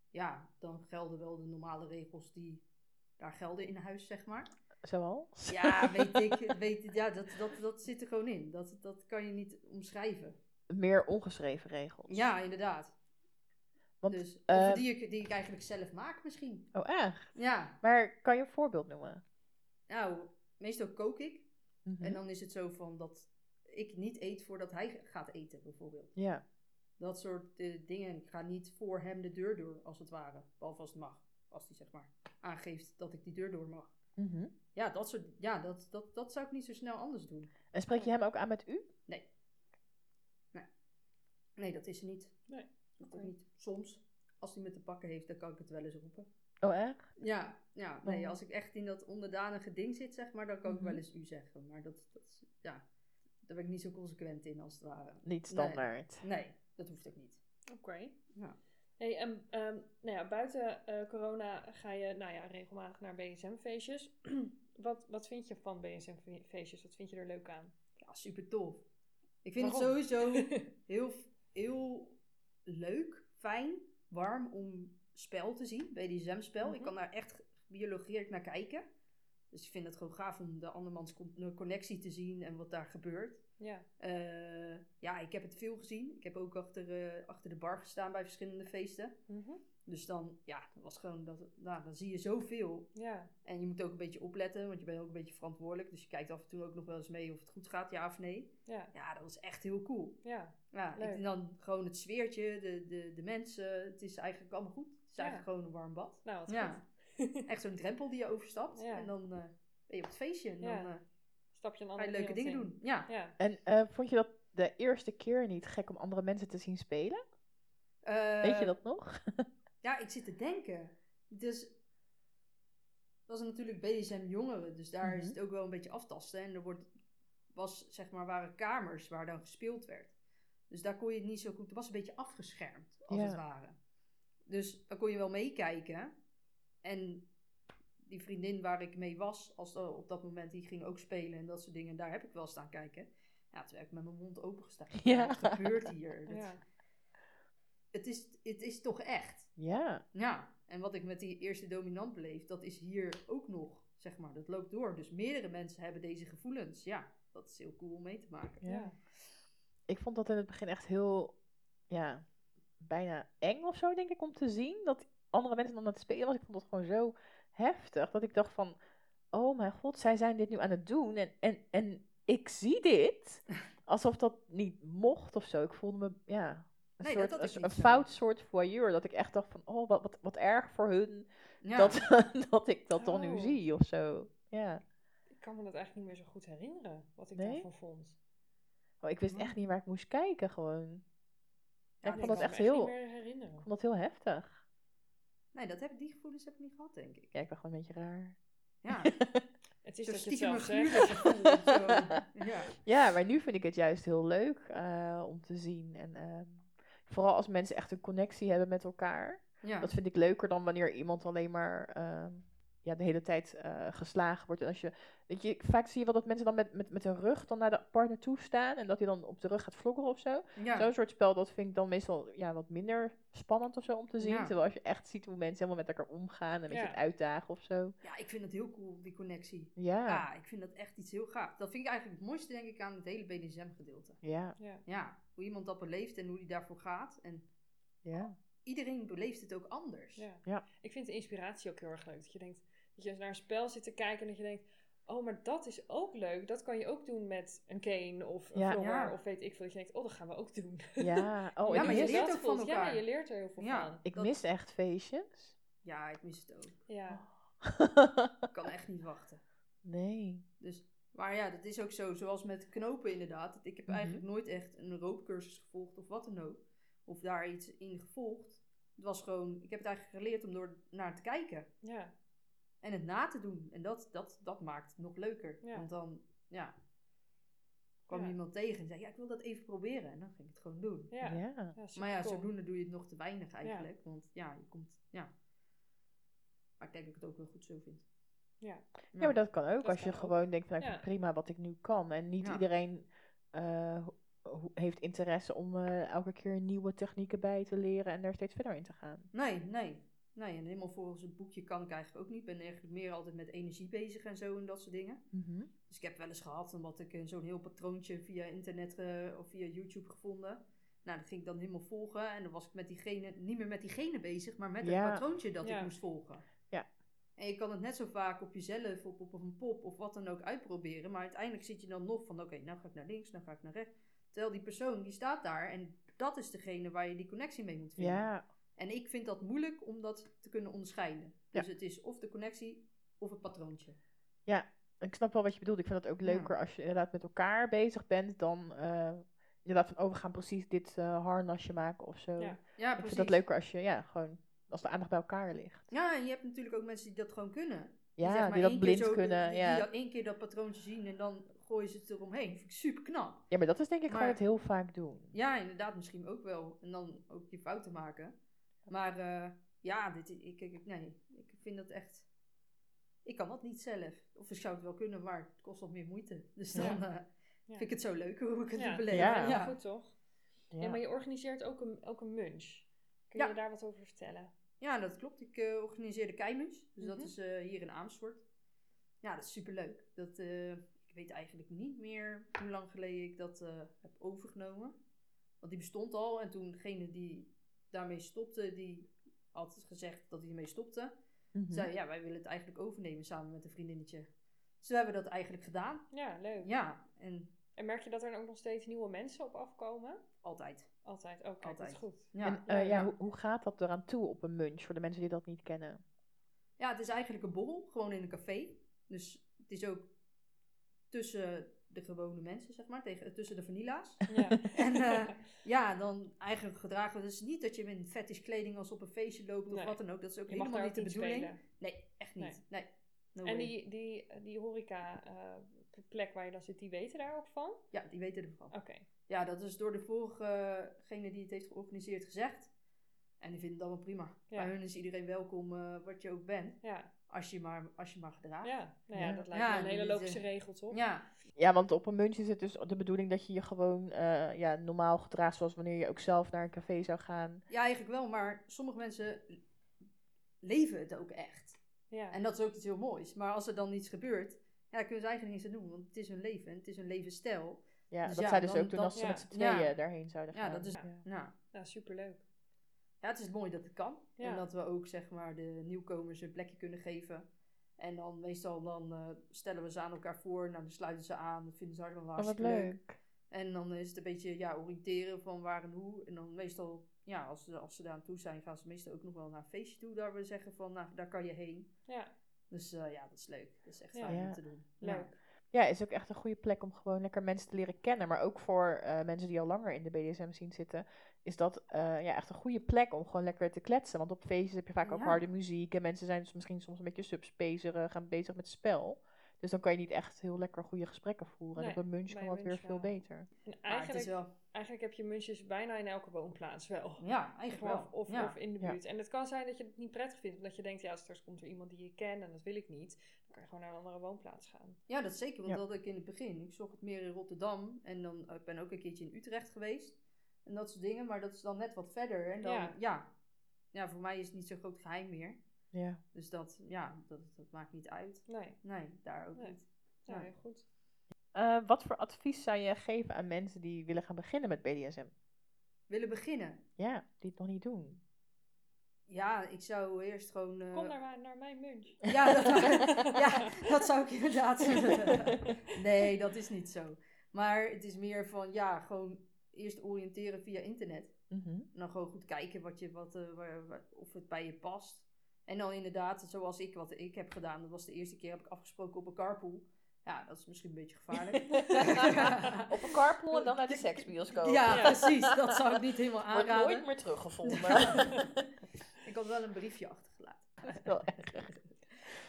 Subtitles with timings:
[0.09, 2.61] Ja, dan gelden wel de normale regels die
[3.15, 4.49] daar gelden in huis, zeg maar.
[4.81, 5.49] Zoals?
[5.49, 6.53] Ja, weet ik.
[6.59, 8.51] Weet, ja, dat, dat, dat zit er gewoon in.
[8.51, 10.35] Dat, dat kan je niet omschrijven.
[10.67, 12.15] Meer ongeschreven regels.
[12.15, 12.93] Ja, inderdaad.
[13.99, 16.69] Want, dus, eh, of die ik, die ik eigenlijk zelf maak misschien.
[16.73, 17.31] Oh, echt?
[17.33, 19.23] Ja, Maar kan je een voorbeeld noemen?
[19.87, 20.19] nou,
[20.57, 21.41] meestal kook ik.
[21.81, 22.03] Mhm.
[22.03, 23.29] En dan is het zo van dat
[23.61, 26.11] ik niet eet voordat hij gaat eten, bijvoorbeeld.
[26.13, 26.47] Ja.
[26.97, 28.15] Dat soort eh, dingen.
[28.15, 30.43] Ik ga niet voor hem de deur door, als het ware.
[30.57, 31.23] Behalve als het mag.
[31.47, 32.05] Als hij zeg maar
[32.39, 33.93] aangeeft dat ik die deur door mag.
[34.13, 34.47] Mhm.
[34.73, 37.51] Ja, dat, soort, ja dat, dat, dat zou ik niet zo snel anders doen.
[37.71, 38.79] En spreek je hem ook aan met u?
[39.05, 39.27] Nee,
[41.55, 42.29] dat is er niet.
[42.45, 42.65] Nee.
[42.97, 43.45] Dat niet.
[43.55, 44.03] Soms,
[44.39, 46.25] als hij me te pakken heeft, dan kan ik het wel eens roepen.
[46.59, 47.13] Oh, echt?
[47.21, 48.29] Ja, ja nee, Oh.
[48.29, 50.85] als ik echt in dat onderdanige ding zit, zeg maar, dan kan ik Mhm.
[50.89, 51.67] wel eens u zeggen.
[51.67, 52.85] Maar dat, dat is- ja,
[53.39, 55.11] daar ben ik niet zo consequent in, als het ware.
[55.23, 56.23] Niet standaard.
[56.23, 57.35] Nee, dat hoeft ook niet.
[57.71, 58.09] Oké.
[58.33, 58.57] Ja.
[58.97, 64.11] Hey, en ehm, nou ja, buiten eh, corona ga je nou ja, regelmatig naar BSM-feestjes.
[64.75, 66.81] wat, wat vind je van BSM-feestjes?
[66.81, 67.73] Wat vind je er leuk aan?
[67.95, 68.75] Ja, super tof.
[69.41, 69.95] Ik vind Waarom?
[69.95, 70.47] het sowieso
[70.85, 71.13] heel,
[71.55, 72.13] heel
[72.63, 73.73] leuk, fijn,
[74.07, 76.67] warm om spel te zien, BDSM-spel.
[76.67, 76.83] Ik Mhm.
[76.83, 78.83] kan daar echt biologeerd naar kijken.
[79.49, 82.69] Dus ik vind het gewoon gaaf om de andermans con- connectie te zien en wat
[82.69, 83.43] daar gebeurt.
[83.57, 83.85] Ja.
[83.97, 86.15] Eh, ja, ik heb het veel gezien.
[86.15, 89.15] Ik heb ook achter, eh, achter de bar gestaan bij verschillende feesten.
[89.25, 89.51] Mhm.
[89.87, 92.89] Dus dan, ja, dat was gewoon, dat, nou, dan zie je zoveel.
[92.93, 93.29] Ja.
[93.43, 95.89] En je moet ook een beetje opletten, want je bent ook een beetje verantwoordelijk.
[95.89, 97.91] Dus je kijkt af en toe ook nog wel eens mee of het goed gaat,
[97.91, 98.51] ja of nee.
[98.63, 98.89] Ja.
[98.93, 100.19] Ja, dat was echt heel cool.
[100.23, 100.55] Ja.
[100.71, 101.09] Ja, Leuk.
[101.11, 103.83] vind dan gewoon het sfeertje, de, de, de mensen.
[103.83, 104.87] Het is eigenlijk allemaal goed.
[104.87, 105.23] Het is Ja.
[105.23, 106.19] eigenlijk gewoon een warm bad.
[106.23, 106.87] Nou, wat Ja.
[107.15, 107.45] goed.
[107.47, 108.81] Echt zo'n drempel die je overstapt.
[108.81, 108.97] Ja.
[108.97, 109.29] En dan eh,
[109.87, 110.49] ben je op het feestje.
[110.49, 110.81] En Ja.
[110.83, 110.97] dan eh,
[111.57, 112.57] Stap je een ga andere je leuke dingen in.
[112.57, 112.79] doen.
[112.81, 113.05] Ja.
[113.09, 113.33] Ja.
[113.37, 116.77] En eh, vond je dat de eerste keer niet gek om andere mensen te zien
[116.77, 117.23] spelen?
[117.99, 119.23] Eh, Weet je dat nog?
[119.85, 120.89] Ja, ik zit te denken.
[121.27, 121.67] Dus
[123.25, 125.27] dat is natuurlijk BDSM jongeren, dus daar is Mhm.
[125.33, 126.43] het ook wel een beetje aftasten.
[126.43, 126.81] En er wordt,
[127.53, 130.15] was, zeg maar, waren kamers waar dan gespeeld werd.
[130.67, 133.25] Dus daar kon je het niet zo goed, het was een beetje afgeschermd, als Ja.
[133.25, 133.67] het ware.
[134.43, 136.13] Dus dan kon je wel meekijken.
[136.81, 137.29] En
[138.07, 141.45] die vriendin waar ik mee was, als op dat moment, die ging ook spelen en
[141.45, 141.95] dat soort dingen.
[141.95, 143.07] Daar heb ik wel staan kijken.
[143.51, 144.87] Ja, toen heb ik met mijn mond open gestaan.
[145.03, 145.27] Ja.
[145.41, 146.25] Wat gebeurt hier?
[146.27, 146.57] Dat- Ja.
[147.95, 149.47] Het, is, het is toch echt?
[149.53, 150.07] Ja.
[150.11, 154.17] Ja, en wat ik met die eerste dominant beleef, dat is hier ook nog, zeg
[154.17, 154.95] maar, dat loopt door.
[154.95, 156.83] Dus meerdere mensen hebben deze gevoelens.
[156.83, 158.69] Ja, dat is heel cool om mee te maken.
[158.69, 158.93] ja.
[159.85, 161.37] Ik vond dat in het begin echt heel,
[161.87, 162.25] ja,
[162.77, 164.81] bijna eng of zo, denk ik, om te zien.
[164.83, 166.35] Dat andere mensen dan aan het spelen was.
[166.35, 167.15] Ik vond dat gewoon zo
[167.51, 168.11] heftig.
[168.11, 168.77] Dat ik dacht van,
[169.29, 171.15] oh mijn god, zij zijn dit nu aan het doen.
[171.15, 173.45] En, en, en ik zie dit.
[173.83, 175.63] Alsof dat niet mocht of zo.
[175.63, 176.65] Ik voelde me, ja,
[176.97, 178.91] een, Nee, soort, dat een, een fout soort voyeur.
[178.91, 181.27] Dat ik echt dacht van, oh, wat, wat, wat erg voor hun.
[181.61, 182.01] Ja, Dat,
[182.49, 183.39] dat ik dat dan nu Oh.
[183.41, 184.27] zie of zo.
[184.49, 184.83] Ja.
[185.27, 187.51] Ik kan me dat eigenlijk niet meer zo goed herinneren, wat ik Nee?
[187.51, 188.07] daarvan vond.
[188.99, 191.03] Oh, ik wist echt niet waar ik moest kijken gewoon.
[192.01, 194.63] Ja, ik nee, vond dat echt me heel, ik vond dat heel heftig.
[195.51, 197.27] nee, dat heb, die gevoelens heb ik niet gehad, denk ik.
[197.31, 198.33] Ja, ik ben gewoon een beetje raar.
[198.81, 199.01] Ja,
[199.81, 200.95] Het is zo dat je het zelf zegt.
[201.09, 201.41] gevoel.
[202.51, 202.61] Ja.
[202.83, 205.95] Ja, maar nu vind ik het juist heel leuk eh, om te zien.
[205.95, 206.45] En ehm,
[207.09, 209.39] vooral als mensen echt een connectie hebben met elkaar.
[209.59, 209.79] Ja.
[209.79, 212.31] Dat vind ik leuker dan wanneer iemand alleen maar ehm,
[212.85, 214.61] ja, de hele tijd eh, geslagen wordt.
[214.61, 214.91] En als je,
[215.25, 217.57] weet je, vaak zie je wel dat mensen dan met, met, met hun rug dan
[217.57, 218.77] naar de partner toe staan.
[218.77, 220.43] En dat hij dan op de rug gaat vloggeren of zo.
[220.63, 220.79] ja.
[220.81, 224.07] Zo'n soort spel, dat vind ik dan meestal ja, wat minder spannend of zo om
[224.07, 224.33] te zien.
[224.33, 224.37] Ja.
[224.45, 226.89] Terwijl als je echt ziet hoe mensen helemaal met elkaar omgaan en een beetje Ja.
[226.89, 227.93] het uitdagen of zo.
[228.03, 229.71] ja, ik vind het heel cool, die connectie.
[229.73, 231.55] Ja, Ja, ik vind dat echt iets heel gaaf.
[231.57, 234.13] Dat vind ik eigenlijk het mooiste, denk ik, aan het hele BDSM-gedeelte.
[234.19, 234.79] ja, Ja.
[234.85, 237.19] Ja, hoe iemand dat beleeft en hoe die daarvoor gaat.
[237.21, 237.43] En
[238.01, 238.35] ja.
[238.63, 240.15] iedereen beleeft het ook anders.
[240.15, 240.39] Ja.
[240.43, 240.63] Ja.
[240.81, 242.15] Ik vind de inspiratie ook heel erg leuk.
[242.23, 242.61] Dat je denkt,
[242.95, 244.63] dat je naar een spel zit te kijken en dat je denkt,
[245.05, 246.47] oh, maar dat is ook leuk.
[246.47, 248.71] Dat kan je ook doen met een cane of een Ja.
[248.71, 249.13] vlogger Ja.
[249.13, 249.65] of weet ik veel.
[249.65, 250.79] Dat je denkt, oh, dat gaan we ook doen.
[250.95, 252.85] Ja, oh, Ja, maar je leert van elkaar.
[252.85, 253.87] Ja, je leert er heel veel Ja.
[253.87, 253.99] van.
[254.03, 255.57] ik dat- mis echt feestjes.
[255.81, 256.71] Ja, ik mis het ook.
[256.85, 257.27] Ja.
[258.41, 259.41] Ik kan echt niet wachten.
[259.81, 260.45] nee.
[260.57, 263.59] Dus, maar ja, dat is ook zo, zoals met knopen inderdaad.
[263.63, 263.95] Ik heb Mhm.
[263.95, 266.65] eigenlijk nooit echt een roopcursus gevolgd of wat dan ook.
[267.03, 268.63] Of daar iets in gevolgd.
[268.95, 271.65] Het was gewoon, ik heb het eigenlijk geleerd om door naar te kijken.
[271.79, 272.13] Ja.
[272.85, 273.69] En het na te doen.
[273.71, 275.57] En dat, dat, dat maakt het nog leuker.
[275.61, 275.75] Ja.
[275.75, 276.73] Want dan, ja,
[278.05, 278.27] kwam Ja.
[278.27, 280.11] iemand tegen en zei, ja, ik wil dat even proberen.
[280.11, 281.07] En dan ging ik het gewoon doen.
[281.11, 281.31] Ja.
[281.31, 281.53] Ja.
[281.55, 284.03] Ja, Maar ja, zodoende doe je het nog te weinig eigenlijk.
[284.03, 285.29] Want ja, je komt, ja.
[286.77, 288.01] Maar ik denk dat ik het ook wel goed zo vind.
[288.57, 288.79] Ja.
[289.11, 289.75] Ja, maar dat kan ook.
[289.81, 290.15] Dat als je ook.
[290.15, 292.11] gewoon denkt, van, nou, prima wat ik nu kan.
[292.11, 292.53] En niet Ja.
[292.53, 293.05] iedereen
[293.49, 294.07] eh,
[294.73, 298.75] heeft interesse om eh, elke keer nieuwe technieken bij te leren en daar steeds verder
[298.75, 299.21] in te gaan.
[299.31, 300.03] Nee, nee.
[300.35, 302.39] Nee, en helemaal volgens het boekje kan ik eigenlijk ook niet.
[302.39, 305.21] Ik ben eigenlijk meer altijd met energie bezig en zo en dat soort dingen.
[305.87, 309.37] Dus ik heb wel eens gehad, omdat ik eh, zo'n heel patroontje via internet eh,
[309.37, 310.65] of via YouTube gevonden.
[311.03, 312.31] Nou, dat ging ik dan helemaal volgen.
[312.31, 315.03] En dan was ik met diegene, niet meer met diegene bezig, maar met Ja.
[315.03, 315.77] het patroontje dat Ja.
[315.77, 316.43] ik moest volgen.
[316.69, 316.89] Ja.
[317.35, 320.13] En je kan het net zo vaak op jezelf, op, op een pop of wat
[320.13, 321.11] dan ook uitproberen.
[321.11, 323.51] Maar uiteindelijk zit je dan nog van, oké, nou ga ik naar links, nou ga
[323.51, 323.97] ik naar rechts.
[324.31, 327.77] Terwijl die persoon, die staat daar en dat is degene waar je die connectie mee
[327.77, 328.13] moet vinden.
[328.13, 328.45] Ja,
[328.75, 331.33] En ik vind dat moeilijk om dat te kunnen onderscheiden.
[331.49, 331.59] Ja.
[331.61, 333.93] Dus het is of de connectie of het patroontje.
[334.99, 335.79] ik snap wel wat je bedoelt.
[335.79, 336.25] Ik vind het ook Ja.
[336.25, 339.11] leuker als je inderdaad met elkaar bezig bent dan eh,
[339.61, 342.31] inderdaad van, oh, we gaan precies dit eh, harnasje maken of zo.
[342.31, 342.57] Ja.
[342.77, 343.01] Ja, ik precies.
[343.03, 344.37] vind dat leuker als je, ja, gewoon,
[344.69, 345.85] als de aandacht bij elkaar ligt.
[345.89, 347.89] Ja, en je hebt natuurlijk ook mensen die dat gewoon kunnen.
[348.13, 349.75] Ja, zeg maar die dat blind zo- kunnen, Die, ja.
[349.75, 352.47] die dat één keer dat patroontje zien en dan gooien ze het eromheen.
[352.49, 353.43] Dat vind ik super knap.
[353.47, 355.19] Ja, maar dat is denk ik gewoon het heel vaak doen.
[355.31, 356.77] Ja, inderdaad, misschien ook wel.
[356.81, 358.33] En dan ook je fouten maken.
[358.89, 362.23] Maar eh, ja, dit, ik, ik, nee, ik vind dat echt...
[363.23, 364.13] Ik kan dat niet zelf.
[364.33, 366.43] Of ik zou het wel kunnen, maar het kost wat meer moeite.
[366.53, 367.15] Dus dan eh,
[367.65, 368.95] vind ik het zo leuk hoe ik het Ja.
[368.95, 369.15] beleef.
[369.15, 369.47] Ja.
[369.49, 370.13] Ja, goed toch?
[370.69, 370.81] Ja.
[370.81, 370.89] Ja.
[370.89, 372.83] maar je organiseert ook een, ook een munch.
[373.27, 373.47] Kun Ja.
[373.47, 374.53] je daar wat over vertellen?
[374.77, 375.41] Ja, dat klopt.
[375.41, 376.75] Ik eh, organiseer de Keimunch.
[376.93, 377.25] Dus dat Mhm.
[377.25, 378.45] is eh, hier in Amersfoort.
[379.19, 380.07] Ja, dat is superleuk.
[380.13, 384.93] Dat, eh, ik weet eigenlijk niet meer hoe lang geleden ik dat eh, heb overgenomen.
[385.59, 386.41] Want die bestond al.
[386.41, 387.53] En toen degene die
[387.95, 389.09] daarmee stopte, die
[389.51, 391.11] had gezegd dat hij ermee stopte.
[391.51, 391.71] Mhm.
[391.71, 394.25] Zei, ja, wij willen het eigenlijk overnemen samen met een vriendinnetje.
[394.79, 396.01] Dus we hebben dat eigenlijk gedaan.
[396.11, 396.65] Ja, leuk.
[396.65, 400.17] Ja, en En merk je dat er dan ook nog steeds nieuwe mensen op afkomen?
[400.41, 400.87] altijd.
[401.01, 401.39] Altijd.
[401.39, 401.91] Oké, dat Altijd.
[401.91, 402.25] is goed.
[402.31, 403.03] Ja, en ja, eh, ja, ja.
[403.03, 405.61] Hoe, hoe gaat dat eraan toe op een munch, voor de mensen die dat niet
[405.63, 406.05] kennen?
[406.75, 408.67] Ja, het is eigenlijk een borrel, gewoon in een café.
[409.07, 409.99] Dus het is ook
[411.07, 414.15] tussen de gewone mensen, zeg maar, tegen, tussen de vanilla's.
[414.35, 414.49] Ja.
[414.75, 415.27] En eh,
[415.73, 419.07] ja, dan eigenlijk gedragen we dus niet dat je in fetish kleding als op een
[419.07, 419.85] feestje loopt of Nee.
[419.85, 420.21] wat dan ook.
[420.21, 421.35] Dat is ook je helemaal niet de bedoeling.
[421.35, 421.59] spelen.
[421.77, 422.61] Nee, echt niet.
[422.69, 422.85] Nee.
[423.31, 425.55] No En die, die, die horeca eh,
[426.07, 427.71] plek waar je dan zit, die weten daar ook van?
[427.91, 428.73] Ja, die weten ervan.
[428.73, 428.93] Oké.
[429.27, 432.73] Ja, dat is door de vorigegene die het heeft georganiseerd gezegd.
[433.39, 434.35] En die vinden dat wel prima.
[434.47, 434.57] Ja.
[434.57, 436.79] Bij hun is iedereen welkom, eh, wat je ook bent.
[436.81, 437.13] Ja.
[437.27, 438.67] Als je maar, als je maar gedraagt.
[438.67, 438.93] Ja.
[439.05, 439.33] Nou ja, Ja.
[439.35, 440.95] dat lijkt Ja, me een hele die- logische regel, toch?
[440.95, 444.11] Ja, Ja, want op een munch is het dus de bedoeling dat je je gewoon
[444.11, 447.63] eh, ja, normaal gedraagt zoals wanneer je ook zelf naar een café zou gaan.
[447.69, 449.41] Ja, eigenlijk wel, maar sommige mensen
[450.59, 451.79] leven het ook echt.
[452.07, 452.31] Ja.
[452.31, 453.33] En dat is ook iets heel moois.
[453.33, 454.51] Maar als er dan iets gebeurt,
[454.89, 455.89] ja, dan kunnen ze eigenlijk niks aan doen.
[455.89, 457.83] Want het is hun leven en het is hun levensstijl.
[458.07, 459.27] Ja, Dus dat ja, zei dus dan- ook toen dan- als ze ja.
[459.27, 459.93] met z'n tweeën Ja.
[459.93, 460.71] daarheen zouden Ja, gaan.
[460.71, 461.19] dat is- Ja.
[461.23, 462.37] Nou, ja, superleuk.
[463.25, 464.17] Ja, het is mooi dat het kan.
[464.35, 464.49] Ja.
[464.49, 467.49] En dat we ook, zeg maar, de nieuwkomers een plekje kunnen geven.
[467.95, 470.69] En dan meestal dan eh, stellen we ze aan elkaar voor.
[470.69, 471.65] Nou, dan sluiten ze aan.
[471.65, 472.83] Dat vinden ze allemaal Oh, wat hartstikke leuk.
[472.83, 473.19] leuk.
[473.49, 476.23] En dan is het een beetje ja, oriënteren van waar en hoe.
[476.25, 479.13] En dan meestal, ja, als ze, als ze daar aan toe zijn, gaan ze meestal
[479.13, 480.13] ook nog wel naar een feestje toe.
[480.13, 481.91] Daar we zeggen van, nou, daar kan je heen.
[482.05, 482.27] Ja,
[482.67, 483.71] Dus eh, ja, dat is leuk.
[483.83, 484.45] Dat is echt fijn Ja.
[484.47, 484.85] om te doen.
[484.97, 485.37] leuk.
[485.69, 488.27] Ja, is ook echt een goede plek om gewoon lekker mensen te leren kennen.
[488.27, 491.05] Maar ook voor eh, mensen die al langer in de BDSM zien zitten,
[491.45, 494.19] is dat eh, ja, echt een goede plek om gewoon lekker te kletsen.
[494.19, 496.97] Want op feestjes heb je vaak ook harde muziek en mensen zijn dus misschien soms
[496.97, 499.21] een beetje subspacerig, gaan bezig met spel.
[499.59, 501.83] Dus dan kan je niet echt heel lekker goede gesprekken voeren.
[501.83, 503.47] Nee, en op een munch kan dat weer veel beter.
[503.63, 507.15] En eigenlijk, wel, eigenlijk heb je munches bijna in elke woonplaats wel.
[507.21, 508.07] ja, eigenlijk Of, wel.
[508.21, 508.43] of, ja.
[508.45, 508.89] of in de Ja.
[508.91, 509.05] buurt.
[509.05, 511.43] En het kan zijn dat je het niet prettig vindt, omdat je denkt, ja, straks
[511.43, 513.17] komt er iemand die je kent en dat wil ik niet.
[513.19, 514.95] Dan kan je gewoon naar een andere woonplaats gaan.
[515.05, 515.57] ja, dat zeker.
[515.57, 515.77] Want Ja.
[515.77, 516.61] dat had ik in het begin.
[516.67, 517.99] Ik zocht het meer in Rotterdam.
[518.03, 520.13] En dan, ik ben ook een keertje in Utrecht geweest.
[520.65, 521.25] En dat soort dingen.
[521.25, 522.51] Maar dat is dan net wat verder.
[522.51, 522.93] En dan, Ja.
[522.99, 523.31] ja.
[523.91, 524.09] ja.
[524.09, 525.55] voor mij is het niet zo'n groot geheim meer.
[525.89, 526.19] Ja.
[526.31, 528.43] Dus dat, ja, dat, dat maakt niet uit.
[528.47, 529.69] Nee, Nee, daar ook Nee.
[529.71, 529.85] niet.
[530.25, 530.39] ja, Ja.
[530.39, 530.85] heel goed.
[531.51, 535.25] Eh, wat voor advies zou je geven aan mensen die willen gaan beginnen met BDSM?
[536.05, 536.79] Willen beginnen?
[536.95, 538.21] Ja, die het nog niet doen.
[539.25, 540.81] Ja, ik zou eerst gewoon...
[540.81, 542.15] eh, Kom naar, naar mijn munch.
[542.19, 542.65] Ja dat,
[543.45, 544.87] ja, dat zou ik inderdaad.
[546.03, 547.15] nee, dat is niet zo.
[547.51, 549.39] Maar het is meer van, ja, gewoon
[549.75, 551.33] eerst oriënteren via internet.
[551.47, 551.69] Mhm.
[551.69, 554.73] En dan gewoon goed kijken wat je, wat, eh, waar- waar- of het bij je
[554.73, 555.23] past.
[555.65, 557.81] En dan inderdaad, zoals ik, wat ik heb gedaan.
[557.81, 559.83] Dat was de eerste keer, heb ik afgesproken op een carpool.
[560.25, 561.55] Ja, dat is misschien een beetje gevaarlijk.
[562.95, 564.65] Op een carpool en dan naar de seksbioscoop.
[564.69, 565.01] ja, Ja.
[565.01, 565.55] precies.
[565.55, 566.87] Dat zou ik niet helemaal Wordt aanraden.
[566.91, 567.77] nooit meer teruggevonden.
[569.25, 571.01] Ik had wel een briefje achtergelaten.
[571.03, 571.53] Wel echt.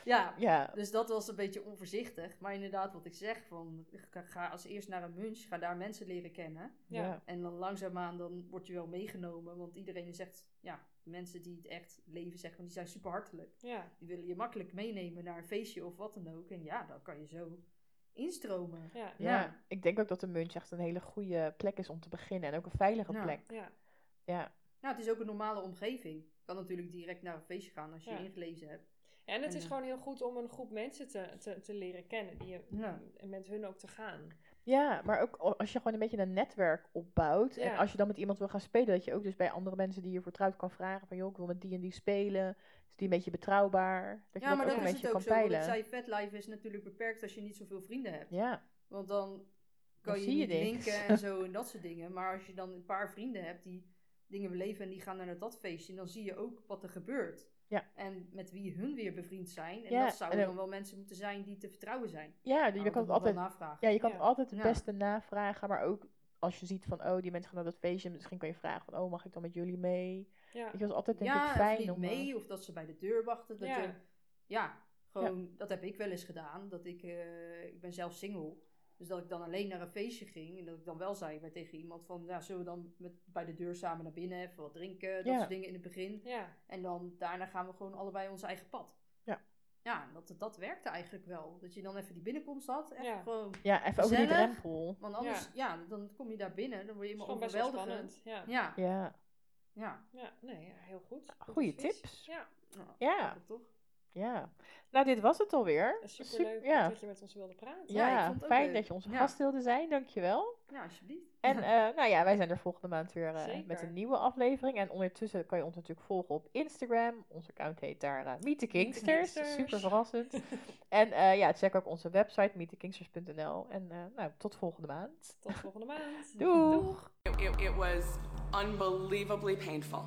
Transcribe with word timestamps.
Ja, 0.06 0.34
ja, 0.38 0.70
Dus 0.74 0.90
dat 0.90 1.08
was 1.08 1.28
een 1.28 1.36
beetje 1.36 1.64
onvoorzichtig. 1.64 2.38
Maar 2.38 2.54
inderdaad, 2.54 2.92
wat 2.92 3.06
ik 3.06 3.14
zeg, 3.14 3.44
van, 3.46 3.86
ga- 3.92 4.22
ga 4.22 4.48
als 4.48 4.64
eerst 4.64 4.88
naar 4.88 5.02
een 5.02 5.14
munch, 5.14 5.38
ga 5.48 5.58
daar 5.58 5.76
mensen 5.76 6.06
leren 6.06 6.32
kennen. 6.32 6.74
Ja. 6.86 7.22
En 7.24 7.40
dan 7.42 7.52
langzaamaan, 7.52 8.18
dan 8.18 8.46
word 8.48 8.66
je 8.66 8.72
wel 8.72 8.86
meegenomen. 8.86 9.56
Want 9.56 9.74
iedereen 9.74 10.14
zegt, 10.14 10.46
ja, 10.60 10.86
mensen 11.02 11.42
die 11.42 11.56
het 11.56 11.66
echt 11.66 12.00
leven, 12.04 12.38
zeg 12.38 12.50
maar, 12.50 12.60
die 12.66 12.70
zijn 12.74 12.88
super 12.88 13.10
hartelijk. 13.10 13.54
Ja, 13.58 13.92
Die 13.98 14.08
willen 14.08 14.26
je 14.26 14.36
makkelijk 14.36 14.72
meenemen 14.72 15.24
naar 15.24 15.36
een 15.38 15.44
feestje 15.46 15.84
of 15.84 15.96
wat 15.96 16.14
dan 16.14 16.28
ook. 16.34 16.50
En 16.50 16.62
ja, 16.62 16.84
dan 16.84 17.02
kan 17.02 17.20
je 17.20 17.26
zo 17.26 17.58
instromen. 18.12 18.90
ja, 18.94 19.12
Ja, 19.18 19.40
Ja. 19.40 19.62
ik 19.68 19.82
denk 19.82 19.98
ook 19.98 20.08
dat 20.08 20.20
de 20.20 20.26
munch 20.26 20.54
echt 20.54 20.70
een 20.70 20.78
hele 20.78 21.00
goede 21.00 21.54
plek 21.56 21.78
is 21.78 21.88
om 21.90 22.00
te 22.00 22.08
beginnen. 22.08 22.50
En 22.52 22.58
ook 22.58 22.64
een 22.66 22.70
veilige 22.76 23.12
Ja. 23.12 23.22
plek. 23.22 23.40
ja. 23.48 23.70
Ja, 24.24 24.52
Ja, 24.80 24.88
het 24.88 24.98
is 24.98 25.10
ook 25.10 25.20
een 25.20 25.26
normale 25.26 25.60
omgeving. 25.60 26.22
Je 26.24 26.44
kan 26.44 26.56
natuurlijk 26.56 26.92
direct 26.92 27.22
naar 27.22 27.34
een 27.34 27.42
feestje 27.42 27.70
gaan 27.72 27.92
als 27.92 28.04
je 28.04 28.10
Ja. 28.10 28.18
je 28.18 28.24
ingelezen 28.24 28.68
hebt. 28.68 28.94
En 29.26 29.42
het 29.42 29.52
En, 29.52 29.58
is 29.58 29.64
gewoon 29.66 29.82
heel 29.82 29.98
goed 29.98 30.22
om 30.22 30.36
een 30.36 30.48
groep 30.48 30.70
mensen 30.70 31.08
te, 31.08 31.36
te, 31.38 31.60
te 31.60 31.74
leren 31.74 32.06
kennen. 32.06 32.38
Die 32.38 32.48
je, 32.48 32.60
Ja. 32.68 33.00
En 33.16 33.28
met 33.28 33.46
hun 33.46 33.66
ook 33.66 33.78
te 33.78 33.88
gaan. 33.88 34.20
ja 34.62 35.02
maar 35.04 35.20
ook 35.20 35.36
als 35.36 35.72
je 35.72 35.78
gewoon 35.78 35.92
een 35.92 35.98
beetje 35.98 36.18
een 36.18 36.32
netwerk 36.32 36.88
opbouwt. 36.92 37.56
En 37.56 37.76
als 37.76 37.90
je 37.90 37.96
dan 37.96 38.06
met 38.06 38.16
iemand 38.16 38.38
wil 38.38 38.48
gaan 38.48 38.60
spelen, 38.60 38.86
dat 38.94 39.04
je 39.04 39.14
ook 39.14 39.22
dus 39.22 39.36
bij 39.36 39.50
andere 39.50 39.76
mensen 39.76 40.02
die 40.02 40.12
je 40.12 40.20
vertrouwt 40.22 40.56
kan 40.56 40.70
vragen. 40.70 41.06
Van 41.08 41.16
joh, 41.16 41.30
ik 41.30 41.36
wil 41.36 41.46
met 41.46 41.60
die 41.60 41.74
en 41.74 41.80
die 41.80 41.92
spelen. 41.92 42.56
Is 42.90 42.96
die 42.96 43.08
een 43.10 43.14
beetje 43.16 43.30
betrouwbaar? 43.30 44.24
Dat 44.30 44.42
je 44.42 44.48
Ja, 44.48 44.48
dat 44.48 44.56
maar 44.56 44.66
ook 44.66 44.80
dat 44.80 44.80
een 44.80 44.94
is 44.94 45.02
het 45.02 45.12
ook 45.14 45.20
zo. 45.20 45.34
Wat 45.34 45.44
ik 45.44 45.48
peilen. 45.48 45.64
zei, 45.64 45.84
Fatlife 45.84 46.36
is 46.36 46.46
natuurlijk 46.46 46.84
beperkt 46.84 47.22
als 47.22 47.34
je 47.34 47.40
niet 47.42 47.56
zoveel 47.56 47.82
vrienden 47.82 48.12
hebt. 48.12 48.30
Ja, 48.30 48.62
Want 48.88 49.08
dan 49.08 49.46
kan 50.00 50.14
Dan 50.14 50.22
je 50.22 50.30
zie 50.30 50.36
je 50.36 50.46
niet 50.46 50.56
linken 50.62 51.06
en 51.06 51.18
zo 51.18 51.42
en 51.42 51.52
dat 51.52 51.68
soort 51.68 51.82
dingen. 51.82 52.12
Maar 52.12 52.32
als 52.32 52.46
je 52.46 52.54
dan 52.54 52.72
een 52.72 52.84
paar 52.84 53.10
vrienden 53.10 53.44
hebt 53.44 53.62
die 53.62 53.86
dingen 54.26 54.50
beleven 54.50 54.84
en 54.84 54.90
die 54.90 55.00
gaan 55.00 55.16
naar 55.16 55.38
dat 55.38 55.58
feestje, 55.58 55.94
dan 55.94 56.08
zie 56.08 56.24
je 56.24 56.36
ook 56.36 56.62
wat 56.66 56.82
er 56.82 56.88
gebeurt. 56.88 57.48
Ja. 57.66 57.84
En 57.94 58.28
met 58.32 58.50
wie 58.52 58.74
hun 58.74 58.94
weer 58.94 59.14
bevriend 59.14 59.48
zijn. 59.50 59.84
En 59.84 59.92
Ja, 59.92 60.04
dat 60.04 60.14
zouden 60.16 60.40
en 60.40 60.46
dan 60.46 60.56
wel 60.56 60.68
mensen 60.68 60.96
moeten 60.96 61.16
zijn 61.16 61.42
die 61.42 61.56
te 61.56 61.68
vertrouwen 61.68 62.08
zijn. 62.08 62.34
Ja, 62.42 62.66
je 62.66 62.72
Nou, 62.72 62.90
kan 62.90 63.02
het 63.02 63.10
altijd, 63.10 63.34
navragen. 63.34 63.78
ja, 63.80 63.88
je 63.88 63.98
kan 63.98 64.10
Ja. 64.10 64.16
altijd 64.18 64.50
het 64.50 64.58
Ja. 64.58 64.64
beste 64.64 64.92
navragen. 64.92 65.68
Maar 65.68 65.82
ook 65.82 66.06
als 66.38 66.60
je 66.60 66.66
ziet 66.66 66.84
van, 66.84 67.02
oh, 67.04 67.20
die 67.20 67.30
mensen 67.30 67.50
gaan 67.52 67.62
naar 67.62 67.72
dat 67.72 67.80
feestje. 67.80 68.10
Misschien 68.10 68.38
kan 68.38 68.48
je 68.48 68.54
vragen 68.54 68.84
van, 68.84 69.00
oh, 69.00 69.10
mag 69.10 69.24
ik 69.24 69.32
dan 69.32 69.42
met 69.42 69.54
jullie 69.54 69.78
mee? 69.78 70.28
Ja. 70.52 70.70
Dat 70.70 70.80
is 70.80 70.90
altijd 70.90 71.18
denk 71.18 71.30
ja, 71.30 71.48
ik 71.50 71.56
fijn 71.56 71.78
niet 71.80 71.90
om... 71.90 72.02
eh, 72.04 72.10
mee, 72.10 72.36
of 72.36 72.46
dat 72.46 72.64
ze 72.64 72.72
bij 72.72 72.86
de 72.86 72.96
deur 72.96 73.24
wachten. 73.24 73.58
Dat 73.58 73.68
Ja. 73.68 73.82
je- 73.82 73.92
ja, 74.46 74.82
gewoon, 75.10 75.50
dat 75.56 75.68
heb 75.68 75.82
ik 75.82 75.96
wel 75.96 76.10
eens 76.10 76.24
gedaan. 76.24 76.68
Dat 76.68 76.84
ik, 76.86 77.02
eh, 77.02 77.64
ik 77.64 77.80
ben 77.80 77.92
zelf 77.92 78.12
single. 78.12 78.56
Dus 78.96 79.08
dat 79.08 79.18
ik 79.18 79.28
dan 79.28 79.42
alleen 79.42 79.68
naar 79.68 79.80
een 79.80 79.88
feestje 79.90 80.24
ging. 80.26 80.58
En 80.58 80.64
dat 80.64 80.76
ik 80.78 80.84
dan 80.84 80.98
wel 80.98 81.14
zei 81.14 81.40
bij 81.40 81.50
tegen 81.50 81.78
iemand 81.78 82.04
van, 82.06 82.24
ja, 82.26 82.40
zullen 82.40 82.64
we 82.64 82.70
dan 82.70 82.94
met, 82.96 83.12
bij 83.24 83.44
de 83.44 83.54
deur 83.54 83.74
samen 83.74 84.04
naar 84.04 84.12
binnen 84.12 84.40
even 84.40 84.62
wat 84.62 84.72
drinken. 84.72 85.14
Dat 85.16 85.24
Ja. 85.24 85.36
soort 85.38 85.48
dingen 85.48 85.66
in 85.66 85.72
het 85.72 85.82
begin. 85.82 86.20
Ja. 86.24 86.56
En 86.66 86.82
dan 86.82 87.14
daarna 87.18 87.46
gaan 87.46 87.66
we 87.66 87.72
gewoon 87.72 87.94
allebei 87.94 88.28
ons 88.28 88.42
eigen 88.42 88.68
pad. 88.68 88.96
Ja. 89.24 89.40
Ja, 89.82 90.08
dat, 90.12 90.34
dat 90.38 90.56
werkte 90.56 90.88
eigenlijk 90.88 91.26
wel. 91.26 91.58
Dat 91.60 91.74
je 91.74 91.82
dan 91.82 91.96
even 91.96 92.14
die 92.14 92.22
binnenkomst 92.22 92.66
had. 92.66 92.90
Even 92.92 93.04
Ja. 93.04 93.22
gewoon, 93.22 93.54
Ja, 93.62 93.86
even 93.86 94.04
over 94.04 94.16
die 94.16 94.26
drempel. 94.26 94.96
want 95.00 95.14
anders, 95.14 95.48
ja. 95.54 95.78
dan 95.88 96.10
kom 96.16 96.30
je 96.30 96.36
daar 96.36 96.54
binnen. 96.54 96.86
Dan 96.86 96.94
word 96.96 97.08
je 97.08 97.12
helemaal 97.14 97.26
gewoon 97.26 97.40
best 97.40 97.54
wel 97.54 97.66
overweldigend. 97.66 98.12
spannend. 98.12 98.46
Ja. 98.48 98.72
Ja, 98.76 98.84
Ja, 98.92 99.14
ja. 99.72 100.04
Ja, 100.10 100.32
nee, 100.40 100.72
heel 100.76 101.00
goed. 101.06 101.32
Goed 101.38 101.52
Goeie 101.54 101.72
advies. 101.74 102.00
tips. 102.00 102.26
Ja, 102.26 102.48
Nou, 102.76 102.88
ja, 102.98 103.36
toch? 103.46 103.60
Ja. 104.16 104.50
Nou, 104.90 105.06
dit 105.08 105.20
was 105.20 105.38
het 105.38 105.52
alweer. 105.52 105.98
superleuk 106.04 106.54
Sup- 106.54 106.64
ja. 106.64 106.88
dat 106.88 107.00
je 107.00 107.06
met 107.06 107.22
ons 107.22 107.34
wilde 107.34 107.54
praten. 107.54 107.94
Ja, 107.94 108.08
Ja, 108.08 108.18
ik 108.18 108.24
vond 108.24 108.34
het 108.34 108.42
ook 108.44 108.50
fijn 108.50 108.64
leuk. 108.66 108.74
dat 108.74 108.86
je 108.86 108.92
onze 108.94 109.10
Ja. 109.10 109.16
gast 109.16 109.38
wilde 109.38 109.60
zijn. 109.60 109.88
Dankjewel. 109.90 110.54
Ja, 110.68 110.82
alsjeblieft. 110.82 111.36
En 111.40 111.56
eh, 111.62 111.96
nou 111.96 112.08
ja, 112.08 112.24
wij 112.24 112.36
zijn 112.36 112.50
er 112.50 112.58
volgende 112.58 112.88
maand 112.88 113.12
weer 113.12 113.34
eh, 113.34 113.66
met 113.66 113.82
een 113.82 113.92
nieuwe 113.92 114.16
aflevering. 114.16 114.78
En 114.78 114.90
ondertussen 114.90 115.46
kan 115.46 115.58
je 115.58 115.64
ons 115.64 115.74
natuurlijk 115.74 116.06
volgen 116.06 116.34
op 116.34 116.48
Instagram. 116.52 117.24
Ons 117.28 117.48
account 117.48 117.80
heet 117.80 118.00
daar 118.00 118.26
eh 118.26 118.34
Meet 118.40 118.58
the 118.58 118.66
Kingsters. 118.66 119.32
Super 119.32 119.80
verrassend. 119.80 120.34
en 120.88 121.12
eh, 121.12 121.36
ja, 121.38 121.52
check 121.52 121.74
ook 121.74 121.86
onze 121.86 122.10
website 122.10 122.50
meetkingsters.nl. 122.54 123.66
En 123.68 123.86
eh, 123.90 123.96
nou, 124.16 124.30
tot 124.36 124.56
volgende 124.56 124.86
maand. 124.88 125.36
Tot 125.40 125.54
volgende 125.54 125.86
maand. 125.86 126.38
Doeg! 126.38 127.10
It, 127.22 127.40
it, 127.40 127.60
it 127.60 127.74
was 127.74 128.04
unbelievably 128.64 129.56
painful. 129.56 130.04